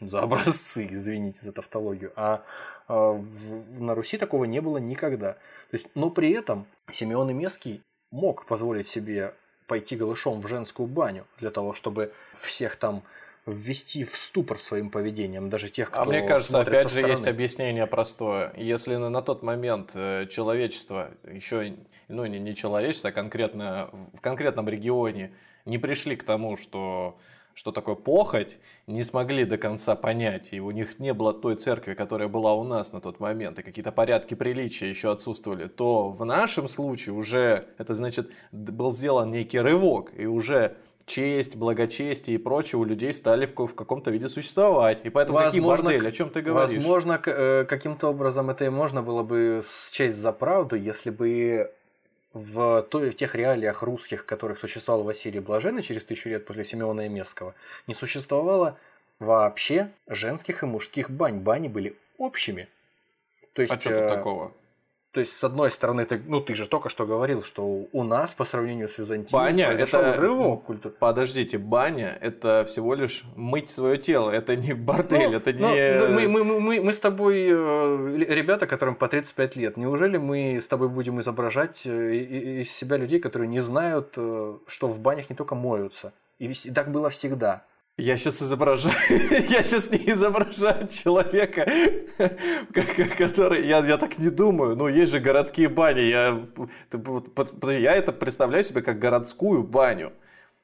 за 0.00 0.20
образцы, 0.20 0.88
извините 0.90 1.40
за 1.42 1.52
тавтологию. 1.52 2.12
А 2.16 2.42
э, 2.88 2.92
в, 2.92 3.80
на 3.80 3.94
Руси 3.94 4.18
такого 4.18 4.44
не 4.44 4.60
было 4.60 4.78
никогда. 4.78 5.34
То 5.70 5.76
есть, 5.76 5.86
но 5.94 6.10
при 6.10 6.32
этом 6.32 6.66
Симеон 6.90 7.30
Имеский 7.30 7.82
мог 8.10 8.44
позволить 8.46 8.88
себе 8.88 9.34
пойти 9.72 9.96
голышом 9.96 10.42
в 10.42 10.48
женскую 10.48 10.86
баню 10.86 11.24
для 11.38 11.50
того, 11.50 11.72
чтобы 11.72 12.12
всех 12.32 12.76
там 12.76 13.02
ввести 13.46 14.04
в 14.04 14.14
ступор 14.16 14.58
своим 14.58 14.90
поведением, 14.90 15.48
даже 15.48 15.70
тех, 15.70 15.90
кто 15.90 16.02
А 16.02 16.04
мне 16.04 16.20
кажется, 16.20 16.60
опять 16.60 16.90
же, 16.90 17.00
есть 17.00 17.26
объяснение 17.26 17.86
простое. 17.86 18.52
Если 18.58 18.96
на, 18.96 19.08
на 19.08 19.22
тот 19.22 19.42
момент 19.42 19.92
э, 19.94 20.26
человечество, 20.26 21.10
еще, 21.24 21.74
ну 22.08 22.26
не, 22.26 22.38
не 22.38 22.54
человечество, 22.54 23.08
а 23.08 23.12
конкретно 23.12 23.88
в 24.12 24.20
конкретном 24.20 24.68
регионе 24.68 25.32
не 25.64 25.78
пришли 25.78 26.16
к 26.16 26.24
тому, 26.24 26.58
что 26.58 27.16
что 27.54 27.72
такое 27.72 27.94
похоть, 27.94 28.58
не 28.86 29.04
смогли 29.04 29.44
до 29.44 29.58
конца 29.58 29.94
понять, 29.94 30.48
и 30.52 30.60
у 30.60 30.70
них 30.70 30.98
не 30.98 31.12
было 31.12 31.34
той 31.34 31.56
церкви, 31.56 31.94
которая 31.94 32.28
была 32.28 32.54
у 32.54 32.64
нас 32.64 32.92
на 32.92 33.00
тот 33.00 33.20
момент, 33.20 33.58
и 33.58 33.62
какие-то 33.62 33.92
порядки 33.92 34.34
приличия 34.34 34.88
еще 34.88 35.10
отсутствовали, 35.10 35.68
то 35.68 36.10
в 36.10 36.24
нашем 36.24 36.68
случае 36.68 37.14
уже, 37.14 37.68
это 37.78 37.94
значит, 37.94 38.30
был 38.52 38.92
сделан 38.92 39.30
некий 39.30 39.60
рывок, 39.60 40.12
и 40.16 40.26
уже 40.26 40.76
честь, 41.06 41.56
благочестие 41.56 42.36
и 42.36 42.38
прочее 42.38 42.80
у 42.80 42.84
людей 42.84 43.12
стали 43.12 43.46
в, 43.46 43.54
в 43.54 43.74
каком-то 43.74 44.10
виде 44.10 44.28
существовать. 44.28 45.00
И 45.04 45.10
поэтому 45.10 45.38
возможно, 45.38 45.76
какие 45.76 45.84
бордели, 45.84 46.08
о 46.08 46.12
чем 46.12 46.30
ты 46.30 46.42
говоришь? 46.42 46.76
Возможно, 46.76 47.20
э, 47.24 47.64
каким-то 47.64 48.08
образом 48.08 48.50
это 48.50 48.64
и 48.64 48.68
можно 48.68 49.02
было 49.02 49.22
бы 49.22 49.62
счесть 49.92 50.16
за 50.16 50.32
правду, 50.32 50.76
если 50.76 51.10
бы 51.10 51.72
в, 52.34 52.82
той, 52.82 53.10
в 53.10 53.16
тех 53.16 53.34
реалиях 53.34 53.82
русских, 53.82 54.26
которых 54.26 54.58
существовал 54.58 55.04
Василий 55.04 55.40
Блаженный 55.40 55.82
через 55.82 56.04
тысячу 56.04 56.28
лет 56.28 56.46
после 56.46 56.64
Симеона 56.64 57.02
Емесского, 57.02 57.54
не 57.86 57.94
существовало 57.94 58.78
вообще 59.18 59.90
женских 60.06 60.62
и 60.62 60.66
мужских 60.66 61.10
бань. 61.10 61.38
Бани 61.38 61.68
были 61.68 61.96
общими. 62.18 62.68
То 63.54 63.62
есть, 63.62 63.74
а 63.74 63.80
что 63.80 63.90
тут 63.90 63.98
э, 63.98 64.08
такого? 64.08 64.52
То 65.12 65.20
есть, 65.20 65.36
с 65.36 65.44
одной 65.44 65.70
стороны, 65.70 66.06
ты, 66.06 66.22
ну 66.26 66.40
ты 66.40 66.54
же 66.54 66.66
только 66.66 66.88
что 66.88 67.04
говорил, 67.04 67.42
что 67.42 67.86
у 67.92 68.02
нас 68.02 68.32
по 68.32 68.46
сравнению 68.46 68.88
с 68.88 68.96
Византией 68.96 69.30
баня 69.30 69.66
это... 69.66 70.14
рывок 70.14 70.64
культуры. 70.64 70.94
Подождите, 70.98 71.58
баня 71.58 72.16
это 72.18 72.64
всего 72.66 72.94
лишь 72.94 73.24
мыть 73.36 73.70
свое 73.70 73.98
тело, 73.98 74.30
это 74.30 74.56
не 74.56 74.72
бордель, 74.72 75.30
ну, 75.30 75.36
это 75.36 75.52
ну, 75.52 75.74
не. 75.74 76.28
Мы, 76.28 76.28
мы, 76.28 76.60
мы, 76.60 76.80
мы 76.80 76.92
с 76.94 76.98
тобой 76.98 77.46
э, 77.46 78.16
ребята, 78.16 78.66
которым 78.66 78.94
по 78.94 79.06
35 79.06 79.56
лет. 79.56 79.76
Неужели 79.76 80.16
мы 80.16 80.58
с 80.58 80.66
тобой 80.66 80.88
будем 80.88 81.20
изображать 81.20 81.82
э, 81.84 82.14
из 82.62 82.72
себя 82.72 82.96
людей, 82.96 83.20
которые 83.20 83.48
не 83.48 83.60
знают, 83.60 84.14
э, 84.16 84.56
что 84.66 84.88
в 84.88 84.98
банях 85.00 85.28
не 85.28 85.36
только 85.36 85.54
моются? 85.54 86.14
И 86.38 86.54
так 86.74 86.90
было 86.90 87.10
всегда. 87.10 87.66
Я 87.98 88.16
сейчас 88.16 88.40
изображаю, 88.42 88.96
я 89.50 89.62
сейчас 89.64 89.90
не 89.90 90.10
изображаю 90.10 90.88
человека, 90.88 91.66
который, 93.18 93.66
я, 93.66 93.84
я 93.86 93.98
так 93.98 94.18
не 94.18 94.30
думаю, 94.30 94.76
ну 94.76 94.88
есть 94.88 95.12
же 95.12 95.20
городские 95.20 95.68
бани, 95.68 96.00
я, 96.00 96.42
я 97.62 97.92
это 97.92 98.12
представляю 98.12 98.64
себе 98.64 98.80
как 98.80 98.98
городскую 98.98 99.62
баню, 99.62 100.14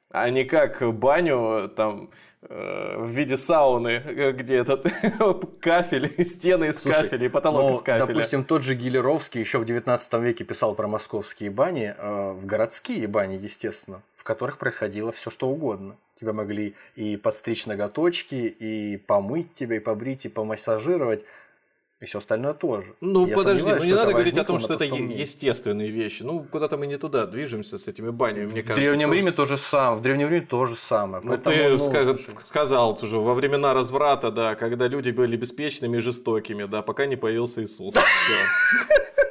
а 0.09 0.31
не 0.31 0.45
как 0.45 0.81
баню 0.95 1.69
там 1.77 2.11
в 2.41 3.09
виде 3.09 3.37
сауны, 3.37 4.33
где 4.33 4.59
этот 4.59 4.87
кафель, 5.61 6.15
стены 6.25 6.67
из 6.67 6.81
Слушай, 6.81 7.03
кафеля 7.03 7.27
и 7.27 7.29
потолок 7.29 7.63
ну, 7.63 7.77
из 7.77 7.83
кафеля. 7.83 8.07
Допустим, 8.07 8.45
тот 8.45 8.63
же 8.63 8.75
Гилеровский 8.75 9.41
еще 9.41 9.59
в 9.59 9.65
19 9.65 10.13
веке 10.15 10.45
писал 10.45 10.75
про 10.75 10.87
московские 10.87 11.51
бани, 11.51 11.95
э, 11.97 12.33
в 12.33 12.47
городские 12.47 13.09
бани, 13.09 13.35
естественно, 13.35 14.03
в 14.15 14.23
которых 14.23 14.59
происходило 14.59 15.11
все 15.11 15.31
что 15.31 15.49
угодно. 15.49 15.97
Тебя 16.21 16.33
могли 16.33 16.75
и 16.97 17.17
подстричь 17.17 17.67
ноготочки, 17.67 18.35
и 18.35 18.97
помыть 18.97 19.55
тебя, 19.55 19.77
и 19.77 19.81
побрить, 19.81 20.25
и 20.25 20.29
помассажировать. 20.29 21.25
И 22.01 22.05
все 22.05 22.19
остальное 22.19 22.55
тоже. 22.55 22.95
Ну, 23.01 23.27
Я 23.27 23.35
подожди, 23.35 23.67
ну 23.67 23.85
не 23.85 23.93
надо 23.93 24.13
говорить 24.13 24.39
о 24.39 24.45
том, 24.45 24.61
что 24.61 24.75
это 24.75 24.85
естественные 24.85 25.91
вещи. 25.91 26.23
Ну, 26.23 26.45
куда-то 26.45 26.77
мы 26.77 26.87
не 26.87 26.97
туда 26.97 27.27
движемся 27.27 27.77
с 27.77 27.89
этими 27.89 28.11
банями, 28.11 28.47
мне 28.47 28.63
в 28.63 28.67
кажется. 28.67 28.75
В 28.75 28.77
Древнем 28.77 29.13
Риме 29.13 29.33
то 29.33 29.47
же 29.47 29.59
самое. 29.59 29.99
В 29.99 30.03
Древнем 30.03 30.29
Риме 30.29 30.47
то 30.47 30.67
же 30.67 30.77
самое. 30.77 31.25
Ну, 31.25 31.31
Поэтому, 31.31 31.57
ты 31.57 31.69
ну, 31.71 31.79
сказ... 31.79 32.27
сказал 32.47 32.99
уже, 33.03 33.19
во 33.19 33.35
времена 33.35 33.75
разврата, 33.75 34.31
да, 34.31 34.55
когда 34.55 34.87
люди 34.87 35.11
были 35.11 35.37
беспечными 35.37 35.97
и 35.97 36.01
жестокими, 36.01 36.67
да, 36.67 36.83
пока 36.83 37.07
не 37.07 37.17
появился 37.17 37.65
Иисус. 37.65 37.95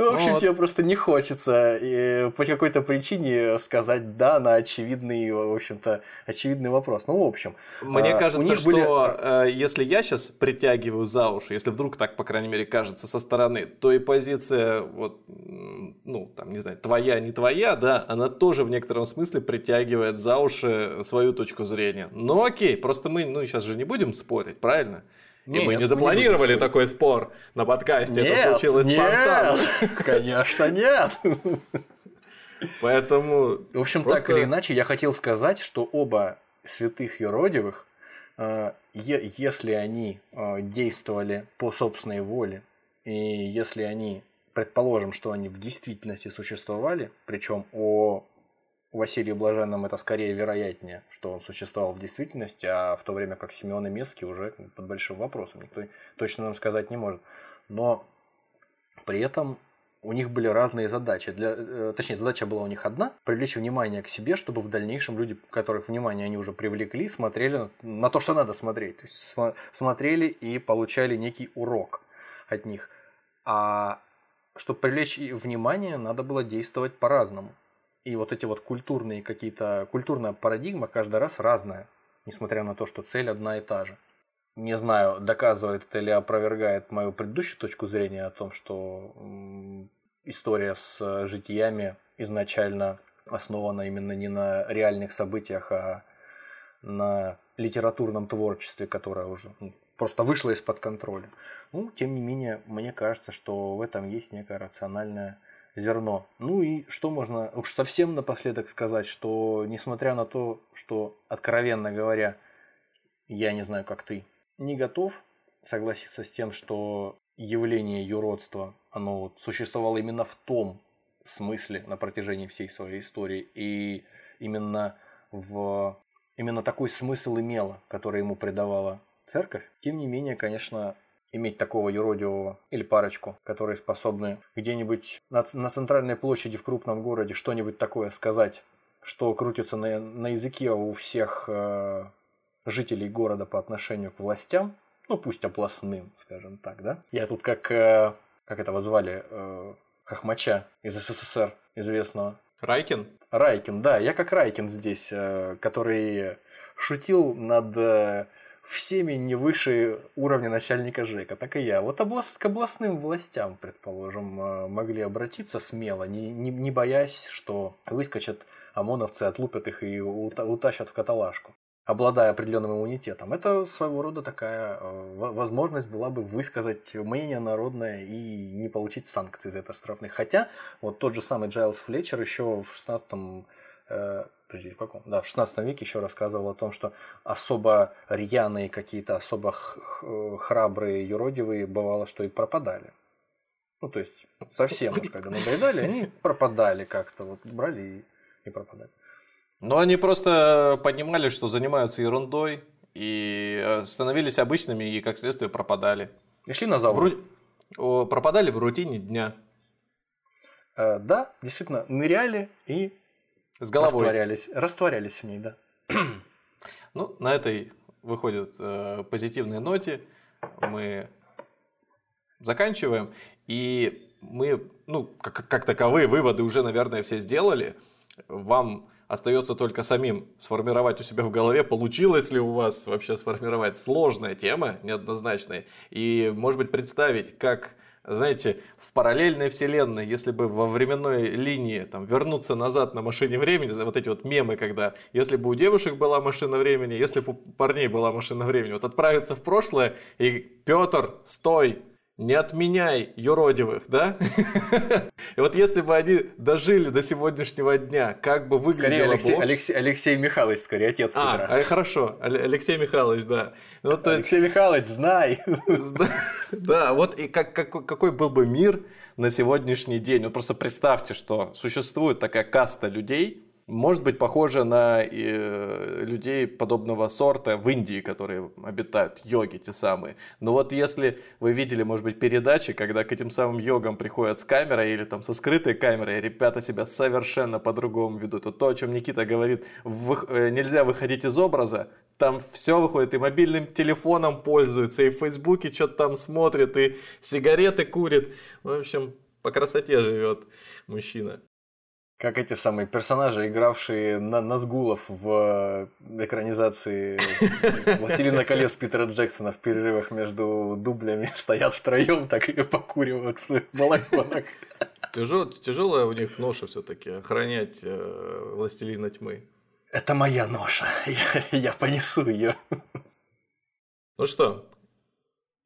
Ну, 0.00 0.12
в 0.12 0.14
общем, 0.14 0.32
вот. 0.32 0.40
тебе 0.40 0.54
просто 0.54 0.82
не 0.82 0.94
хочется 0.94 1.76
и 1.76 2.30
по 2.30 2.46
какой-то 2.46 2.80
причине 2.80 3.58
сказать 3.58 4.16
да 4.16 4.40
на 4.40 4.54
очевидный, 4.54 5.30
в 5.30 5.54
общем-то, 5.54 6.00
очевидный 6.24 6.70
вопрос. 6.70 7.04
Ну, 7.06 7.22
в 7.22 7.26
общем. 7.26 7.54
Мне 7.82 8.14
а, 8.14 8.18
кажется, 8.18 8.56
что 8.56 8.64
были... 8.64 9.46
Э, 9.46 9.50
если 9.50 9.84
я 9.84 10.02
сейчас 10.02 10.28
притягиваю 10.28 11.04
за 11.04 11.28
уши, 11.28 11.52
если 11.52 11.68
вдруг 11.68 11.98
так, 11.98 12.16
по 12.16 12.24
крайней 12.24 12.48
мере, 12.48 12.64
кажется 12.64 13.06
со 13.06 13.18
стороны, 13.18 13.66
то 13.66 13.92
и 13.92 13.98
позиция, 13.98 14.80
вот, 14.80 15.20
ну, 15.26 16.32
там, 16.34 16.50
не 16.50 16.60
знаю, 16.60 16.78
твоя, 16.78 17.20
не 17.20 17.32
твоя, 17.32 17.76
да, 17.76 18.06
она 18.08 18.30
тоже 18.30 18.64
в 18.64 18.70
некотором 18.70 19.04
смысле 19.04 19.42
притягивает 19.42 20.18
за 20.18 20.38
уши 20.38 21.02
свою 21.04 21.34
точку 21.34 21.64
зрения. 21.64 22.08
Ну, 22.12 22.42
окей, 22.42 22.74
просто 22.78 23.10
мы, 23.10 23.26
ну, 23.26 23.44
сейчас 23.44 23.64
же 23.64 23.76
не 23.76 23.84
будем 23.84 24.14
спорить, 24.14 24.60
правильно? 24.60 25.02
Нет, 25.50 25.64
и 25.64 25.66
мы 25.66 25.74
не 25.74 25.86
запланировали 25.86 26.54
не 26.54 26.60
такой 26.60 26.86
спор 26.86 27.32
на 27.54 27.64
подкасте, 27.64 28.22
нет, 28.22 28.38
это 28.38 28.50
случилось 28.50 28.86
нет, 28.86 28.98
спонтанно. 28.98 29.94
Конечно, 30.04 30.70
нет. 30.70 31.20
Поэтому... 32.80 33.58
В 33.72 33.80
общем, 33.80 34.04
просто... 34.04 34.22
так 34.22 34.30
или 34.30 34.44
иначе, 34.44 34.74
я 34.74 34.84
хотел 34.84 35.12
сказать, 35.12 35.58
что 35.58 35.88
оба 35.90 36.38
святых 36.64 37.20
юродивых, 37.20 37.86
э, 38.38 38.72
если 38.94 39.72
они 39.72 40.20
э, 40.30 40.60
действовали 40.60 41.46
по 41.58 41.72
собственной 41.72 42.20
воле, 42.20 42.62
и 43.04 43.12
если 43.12 43.82
они, 43.82 44.22
предположим, 44.52 45.12
что 45.12 45.32
они 45.32 45.48
в 45.48 45.58
действительности 45.58 46.28
существовали, 46.28 47.10
причем 47.26 47.64
о 47.72 48.24
Василию 48.92 49.36
Блаженном 49.36 49.86
это 49.86 49.96
скорее 49.96 50.32
вероятнее, 50.32 51.02
что 51.10 51.32
он 51.32 51.40
существовал 51.40 51.92
в 51.92 51.98
действительности, 51.98 52.66
а 52.66 52.96
в 52.96 53.04
то 53.04 53.12
время 53.12 53.36
как 53.36 53.52
Симеон 53.52 53.86
и 53.86 53.90
Месский 53.90 54.26
уже 54.26 54.52
под 54.74 54.86
большим 54.86 55.16
вопросом. 55.16 55.62
Никто 55.62 55.82
точно 56.16 56.44
нам 56.44 56.54
сказать 56.54 56.90
не 56.90 56.96
может. 56.96 57.20
Но 57.68 58.04
при 59.04 59.20
этом 59.20 59.58
у 60.02 60.12
них 60.12 60.30
были 60.30 60.48
разные 60.48 60.88
задачи. 60.88 61.30
Для, 61.30 61.54
э, 61.56 61.92
точнее, 61.96 62.16
задача 62.16 62.46
была 62.46 62.62
у 62.62 62.66
них 62.66 62.86
одна– 62.86 63.12
привлечь 63.24 63.56
внимание 63.56 64.02
к 64.02 64.08
себе, 64.08 64.34
чтобы 64.34 64.62
в 64.62 64.68
дальнейшем 64.68 65.18
люди, 65.18 65.36
которых 65.50 65.88
внимание 65.88 66.26
они 66.26 66.38
уже 66.38 66.52
привлекли, 66.52 67.08
смотрели 67.08 67.68
на 67.82 68.10
то, 68.10 68.18
что 68.18 68.34
надо 68.34 68.54
смотреть. 68.54 68.96
То 68.96 69.06
есть 69.06 69.36
смотрели 69.72 70.26
и 70.26 70.58
получали 70.58 71.16
некий 71.16 71.50
урок 71.54 72.00
от 72.48 72.64
них. 72.64 72.88
А 73.44 74.00
чтобы 74.56 74.80
привлечь 74.80 75.18
внимание, 75.18 75.96
надо 75.96 76.22
было 76.22 76.42
действовать 76.42 76.98
по-разному. 76.98 77.54
И 78.04 78.16
вот 78.16 78.32
эти 78.32 78.46
вот 78.46 78.60
культурные 78.60 79.22
какие-то, 79.22 79.86
культурная 79.90 80.32
парадигма 80.32 80.86
каждый 80.86 81.16
раз 81.16 81.38
разная, 81.38 81.86
несмотря 82.26 82.64
на 82.64 82.74
то, 82.74 82.86
что 82.86 83.02
цель 83.02 83.30
одна 83.30 83.58
и 83.58 83.60
та 83.60 83.84
же. 83.84 83.98
Не 84.56 84.76
знаю, 84.78 85.20
доказывает 85.20 85.84
это 85.84 85.98
или 85.98 86.10
опровергает 86.10 86.90
мою 86.90 87.12
предыдущую 87.12 87.58
точку 87.58 87.86
зрения 87.86 88.24
о 88.24 88.30
том, 88.30 88.50
что 88.52 89.14
история 90.24 90.74
с 90.74 91.26
житиями 91.26 91.96
изначально 92.16 92.98
основана 93.26 93.82
именно 93.82 94.12
не 94.12 94.28
на 94.28 94.66
реальных 94.68 95.12
событиях, 95.12 95.70
а 95.72 96.02
на 96.82 97.38
литературном 97.56 98.26
творчестве, 98.26 98.86
которое 98.86 99.26
уже 99.26 99.54
ну, 99.60 99.72
просто 99.96 100.22
вышло 100.22 100.50
из-под 100.50 100.80
контроля. 100.80 101.28
Ну, 101.72 101.90
тем 101.90 102.14
не 102.14 102.20
менее, 102.20 102.62
мне 102.66 102.92
кажется, 102.92 103.32
что 103.32 103.76
в 103.76 103.82
этом 103.82 104.08
есть 104.08 104.32
некое 104.32 104.58
рациональное 104.58 105.38
зерно. 105.80 106.26
Ну 106.38 106.62
и 106.62 106.84
что 106.88 107.10
можно 107.10 107.50
уж 107.54 107.72
совсем 107.72 108.14
напоследок 108.14 108.68
сказать, 108.68 109.06
что 109.06 109.64
несмотря 109.66 110.14
на 110.14 110.24
то, 110.24 110.60
что, 110.74 111.16
откровенно 111.28 111.92
говоря, 111.92 112.36
я 113.28 113.52
не 113.52 113.64
знаю, 113.64 113.84
как 113.84 114.02
ты, 114.02 114.24
не 114.58 114.76
готов 114.76 115.22
согласиться 115.64 116.24
с 116.24 116.30
тем, 116.30 116.52
что 116.52 117.18
явление 117.36 118.04
юродства, 118.04 118.74
оно 118.90 119.32
существовало 119.38 119.98
именно 119.98 120.24
в 120.24 120.34
том 120.34 120.80
смысле 121.24 121.84
на 121.86 121.96
протяжении 121.96 122.46
всей 122.46 122.68
своей 122.68 123.00
истории, 123.00 123.48
и 123.54 124.04
именно 124.38 124.96
в 125.30 125.98
именно 126.36 126.62
такой 126.62 126.88
смысл 126.88 127.38
имело, 127.38 127.82
который 127.88 128.20
ему 128.20 128.34
придавала 128.34 129.00
церковь. 129.26 129.70
Тем 129.80 129.98
не 129.98 130.06
менее, 130.06 130.36
конечно, 130.36 130.96
иметь 131.32 131.58
такого 131.58 131.88
юродивого 131.88 132.58
или 132.70 132.82
парочку, 132.82 133.38
которые 133.44 133.76
способны 133.76 134.38
где-нибудь 134.56 135.22
на, 135.30 135.44
на 135.52 135.70
центральной 135.70 136.16
площади 136.16 136.56
в 136.56 136.62
крупном 136.62 137.02
городе 137.02 137.34
что-нибудь 137.34 137.78
такое 137.78 138.10
сказать, 138.10 138.62
что 139.02 139.32
крутится 139.34 139.76
на, 139.76 139.98
на 139.98 140.28
языке 140.28 140.70
у 140.70 140.92
всех 140.92 141.44
э, 141.48 142.04
жителей 142.66 143.08
города 143.08 143.46
по 143.46 143.58
отношению 143.58 144.10
к 144.10 144.18
властям, 144.18 144.74
ну 145.08 145.16
пусть 145.16 145.44
областным, 145.44 146.12
скажем 146.16 146.58
так, 146.58 146.82
да. 146.82 147.02
Я 147.12 147.26
тут 147.26 147.42
как, 147.42 147.70
э, 147.70 148.12
как 148.44 148.58
этого 148.58 148.80
звали, 148.80 149.24
э, 149.28 149.74
Хохмача 150.04 150.66
из 150.82 150.94
СССР 150.94 151.54
известного. 151.76 152.36
Райкин? 152.60 153.06
Райкин, 153.30 153.80
да, 153.80 153.98
я 153.98 154.12
как 154.12 154.32
Райкин 154.32 154.68
здесь, 154.68 155.10
э, 155.12 155.56
который 155.60 156.36
шутил 156.74 157.34
над 157.34 157.76
э, 157.76 158.26
всеми 158.62 159.14
не 159.14 159.34
выше 159.34 160.00
уровня 160.16 160.48
начальника 160.48 161.04
ЖЭКа, 161.04 161.36
так 161.36 161.56
и 161.56 161.60
я. 161.60 161.80
Вот 161.82 162.00
област, 162.00 162.38
к 162.38 162.46
областным 162.46 162.98
властям, 162.98 163.56
предположим, 163.60 164.40
э, 164.40 164.68
могли 164.68 165.02
обратиться 165.02 165.58
смело, 165.58 166.04
не, 166.04 166.30
не, 166.30 166.50
не 166.50 166.70
боясь, 166.70 167.26
что 167.30 167.76
выскочат 167.86 168.46
ОМОНовцы, 168.74 169.24
отлупят 169.24 169.68
их 169.68 169.82
и 169.82 170.00
утащат 170.00 170.88
в 170.88 170.92
каталажку 170.92 171.52
обладая 171.90 172.30
определенным 172.30 172.72
иммунитетом. 172.72 173.32
Это 173.32 173.64
своего 173.64 174.02
рода 174.02 174.22
такая 174.22 174.78
э, 174.80 175.14
возможность 175.16 175.88
была 175.88 176.08
бы 176.08 176.22
высказать 176.22 176.94
мнение 176.94 177.40
народное 177.40 178.02
и 178.02 178.46
не 178.52 178.68
получить 178.68 179.08
санкций 179.08 179.50
за 179.50 179.58
это 179.58 179.74
штрафных. 179.74 180.12
Хотя 180.12 180.48
вот 180.80 181.00
тот 181.00 181.14
же 181.14 181.22
самый 181.22 181.48
Джайлс 181.48 181.76
Флетчер 181.78 182.20
еще 182.20 182.62
в 182.62 182.72
16 182.72 183.06
э, 183.88 184.24
подожди, 184.50 184.70
в 184.70 184.76
каком? 184.76 185.02
Да, 185.06 185.20
в 185.20 185.26
16 185.26 185.58
веке 185.58 185.84
еще 185.84 186.00
рассказывал 186.00 186.48
о 186.50 186.54
том, 186.54 186.72
что 186.72 186.92
особо 187.24 187.94
рьяные 188.08 188.68
какие-то, 188.68 189.16
особо 189.16 189.52
храбрые 189.52 191.08
юродивые 191.08 191.66
бывало, 191.66 192.06
что 192.06 192.24
и 192.24 192.28
пропадали. 192.28 192.92
Ну, 193.80 193.88
то 193.88 194.00
есть, 194.00 194.26
совсем 194.50 194.98
уж 194.98 195.08
когда 195.10 195.30
надоедали, 195.30 195.80
они 195.80 196.06
пропадали 196.22 196.84
как-то, 196.84 197.24
вот 197.24 197.40
брали 197.44 197.80
и, 198.44 198.48
и 198.48 198.50
пропадали. 198.50 198.90
Но 199.60 199.78
они 199.78 199.96
просто 199.96 200.80
понимали, 200.82 201.28
что 201.28 201.46
занимаются 201.46 202.02
ерундой, 202.02 202.64
и 202.94 203.82
становились 203.84 204.38
обычными, 204.38 204.84
и 204.84 205.00
как 205.00 205.16
следствие 205.16 205.48
пропадали. 205.48 206.10
И 206.46 206.52
шли 206.52 206.66
на 206.66 206.78
завод. 206.78 207.14
Ру... 207.76 208.06
Пропадали 208.06 208.50
в 208.50 208.58
рутине 208.58 208.98
дня. 208.98 209.36
Э, 210.76 210.98
да, 210.98 211.32
действительно, 211.40 211.84
ныряли 211.88 212.48
и 212.66 212.99
с 213.60 213.70
головой. 213.70 214.06
Растворялись, 214.06 214.48
растворялись 214.52 215.22
в 215.22 215.24
ней, 215.24 215.38
да. 215.38 215.56
Ну, 216.92 217.14
на 217.20 217.32
этой 217.32 217.72
выходит 218.02 218.56
э, 218.58 219.04
позитивной 219.08 219.60
ноте 219.60 220.00
мы 220.60 221.08
заканчиваем. 222.40 223.12
И 223.46 224.10
мы, 224.20 224.68
ну, 224.86 225.04
как, 225.04 225.46
как 225.46 225.64
таковые 225.64 226.06
выводы 226.06 226.42
уже, 226.42 226.62
наверное, 226.62 227.02
все 227.02 227.18
сделали. 227.18 227.76
Вам 228.28 228.88
остается 229.08 229.54
только 229.54 229.82
самим 229.82 230.28
сформировать 230.38 231.00
у 231.00 231.02
себя 231.02 231.24
в 231.24 231.30
голове, 231.30 231.64
получилось 231.64 232.30
ли 232.30 232.38
у 232.38 232.52
вас 232.52 232.86
вообще 232.86 233.16
сформировать 233.16 233.78
сложная 233.78 234.34
тема, 234.34 234.76
неоднозначная, 234.84 235.64
и, 235.90 236.32
может 236.34 236.58
быть, 236.58 236.70
представить, 236.70 237.36
как 237.36 237.70
знаете, 238.04 238.60
в 238.78 238.92
параллельной 238.92 239.50
вселенной, 239.50 240.06
если 240.06 240.30
бы 240.30 240.48
во 240.48 240.66
временной 240.66 241.24
линии 241.30 241.80
там, 241.80 242.06
вернуться 242.06 242.54
назад 242.54 242.94
на 242.94 243.02
машине 243.02 243.38
времени, 243.38 243.70
вот 243.72 243.96
эти 243.96 244.08
вот 244.08 244.24
мемы, 244.24 244.56
когда 244.56 244.94
если 245.12 245.36
бы 245.36 245.50
у 245.50 245.54
девушек 245.54 245.96
была 245.96 246.20
машина 246.20 246.56
времени, 246.56 246.94
если 246.94 247.20
бы 247.20 247.32
у 247.32 247.34
парней 247.34 247.88
была 247.88 248.10
машина 248.10 248.46
времени, 248.46 248.72
вот 248.72 248.84
отправиться 248.84 249.34
в 249.34 249.42
прошлое 249.42 249.96
и 250.18 250.38
Петр, 250.38 251.14
стой, 251.24 251.82
не 252.20 252.34
отменяй 252.34 253.14
юродивых, 253.16 253.84
да? 253.88 254.16
И 255.36 255.40
вот 255.40 255.54
если 255.54 255.80
бы 255.80 255.96
они 255.96 256.26
дожили 256.36 256.90
до 256.90 257.02
сегодняшнего 257.02 257.78
дня, 257.78 258.12
как 258.12 258.46
бы 258.46 258.58
выглядело 258.58 259.12
Алексей, 259.12 259.36
бы... 259.36 259.42
Алексей, 259.42 259.72
Алексей 259.72 260.16
Михайлович, 260.16 260.60
скорее, 260.60 260.90
отец 260.90 261.12
а, 261.14 261.38
Петра. 261.38 261.54
А, 261.56 261.62
хорошо, 261.62 262.18
Алексей 262.20 262.76
Михайлович, 262.76 263.24
да. 263.24 263.54
Ну, 263.82 263.92
вот 263.92 264.06
Алексей. 264.06 264.40
Михайлович, 264.40 264.84
знай! 264.84 265.40
Да, 266.52 266.92
вот 266.94 267.18
и 267.18 267.28
как, 267.28 267.54
как, 267.54 267.86
какой 267.86 268.10
был 268.10 268.28
бы 268.28 268.44
мир 268.44 268.82
на 269.16 269.30
сегодняшний 269.30 269.98
день. 269.98 270.22
Ну, 270.22 270.30
просто 270.30 270.52
представьте, 270.52 271.14
что 271.14 271.54
существует 271.54 272.18
такая 272.18 272.44
каста 272.44 272.88
людей, 272.88 273.49
может 273.70 274.02
быть 274.02 274.18
похоже 274.18 274.64
на 274.64 275.02
э, 275.02 276.04
людей 276.04 276.46
подобного 276.46 277.08
сорта 277.08 277.56
в 277.56 277.68
Индии, 277.68 278.00
которые 278.00 278.50
обитают, 278.62 279.20
йоги 279.24 279.58
те 279.58 279.72
самые. 279.72 280.16
Но 280.40 280.52
вот 280.52 280.72
если 280.72 281.20
вы 281.38 281.52
видели, 281.52 281.82
может 281.82 282.04
быть, 282.04 282.18
передачи, 282.18 282.72
когда 282.72 283.04
к 283.04 283.12
этим 283.12 283.30
самым 283.30 283.58
йогам 283.58 283.96
приходят 283.96 284.40
с 284.40 284.44
камерой 284.44 284.92
или 284.92 285.04
там 285.04 285.22
со 285.22 285.32
скрытой 285.32 285.74
камерой, 285.74 286.20
ребята 286.20 286.60
себя 286.60 286.84
совершенно 286.84 287.58
по-другому 287.58 288.18
ведут. 288.18 288.44
Вот 288.44 288.58
то, 288.58 288.68
о 288.68 288.74
чем 288.74 288.92
Никита 288.92 289.24
говорит, 289.24 289.64
вы, 289.84 290.18
э, 290.28 290.50
нельзя 290.50 290.84
выходить 290.84 291.24
из 291.24 291.38
образа, 291.38 291.88
там 292.18 292.42
все 292.52 292.80
выходит, 292.80 293.14
и 293.14 293.18
мобильным 293.18 293.66
телефоном 293.66 294.42
пользуются, 294.42 295.04
и 295.04 295.10
в 295.10 295.18
Фейсбуке 295.20 295.72
что-то 295.72 295.94
там 295.94 296.16
смотрит, 296.16 296.76
и 296.76 296.98
сигареты 297.20 297.84
курит. 297.84 298.34
В 298.62 298.80
общем, 298.80 299.14
по 299.42 299.50
красоте 299.50 300.00
живет 300.02 300.40
мужчина. 300.86 301.40
Как 302.20 302.36
эти 302.36 302.52
самые 302.52 302.86
персонажи, 302.86 303.48
игравшие 303.48 304.18
на 304.18 304.42
Назгулов 304.42 305.08
в 305.08 305.88
э, 306.00 306.22
экранизации 306.22 307.18
«Властелина 307.98 308.44
колец» 308.44 308.76
Питера 308.76 309.06
Джексона 309.06 309.52
в 309.52 309.56
перерывах 309.56 310.10
между 310.10 310.76
дублями 310.76 311.30
стоят 311.34 311.74
втроем, 311.74 312.28
так 312.28 312.50
и 312.50 312.62
покуривают 312.62 313.38
в 313.48 313.62
балахонах. 313.72 314.44
Тяжел, 315.14 315.46
тяжелая 315.46 316.04
у 316.04 316.12
них 316.12 316.38
ноша 316.38 316.66
все-таки 316.66 317.08
охранять 317.08 317.78
э, 317.84 318.52
Властелина 318.54 319.08
тьмы. 319.08 319.48
Это 319.90 320.14
моя 320.14 320.46
ноша. 320.46 320.88
Я, 321.06 321.58
я 321.58 321.72
понесу 321.72 322.28
ее. 322.28 322.54
Ну 324.18 324.26
что, 324.26 324.70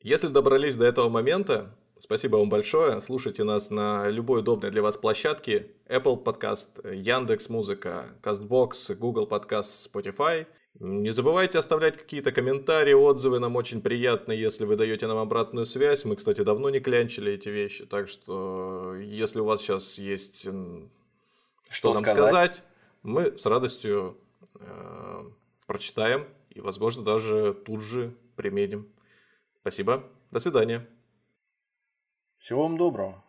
если 0.02 0.28
добрались 0.28 0.76
до 0.76 0.85
этого 0.85 1.09
момента, 1.09 1.74
Спасибо 1.98 2.36
вам 2.36 2.50
большое. 2.50 3.00
Слушайте 3.00 3.44
нас 3.44 3.70
на 3.70 4.08
любой 4.08 4.40
удобной 4.40 4.70
для 4.70 4.82
вас 4.82 4.96
площадке. 4.96 5.70
Apple 5.86 6.22
Podcast, 6.22 6.94
Яндекс 6.94 7.48
Музыка, 7.48 8.06
CastBox, 8.22 8.94
Google 8.96 9.28
Podcast, 9.28 9.88
Spotify. 9.92 10.46
Не 10.80 11.10
забывайте 11.10 11.58
оставлять 11.58 11.96
какие-то 11.96 12.32
комментарии, 12.32 12.92
отзывы. 12.92 13.38
Нам 13.38 13.54
очень 13.54 13.80
приятно, 13.80 14.32
если 14.32 14.64
вы 14.64 14.74
даете 14.74 15.06
нам 15.06 15.18
обратную 15.18 15.66
связь. 15.66 16.04
Мы, 16.04 16.16
кстати, 16.16 16.42
давно 16.42 16.68
не 16.68 16.80
клянчили 16.80 17.32
эти 17.32 17.48
вещи. 17.48 17.86
Так 17.86 18.08
что, 18.08 18.96
если 18.96 19.38
у 19.38 19.44
вас 19.44 19.60
сейчас 19.60 19.98
есть 19.98 20.40
что, 20.40 20.88
что 21.70 21.94
нам 21.94 22.04
сказать, 22.04 22.28
сказать 22.28 22.62
мы 23.04 23.38
с 23.38 23.46
радостью 23.46 24.18
э, 24.58 25.30
прочитаем 25.66 26.26
и, 26.50 26.60
возможно, 26.60 27.04
даже 27.04 27.54
тут 27.54 27.80
же 27.80 28.12
применим. 28.34 28.88
Спасибо. 29.60 30.04
До 30.32 30.40
свидания. 30.40 30.88
Всего 32.44 32.64
вам 32.64 32.76
доброго. 32.76 33.23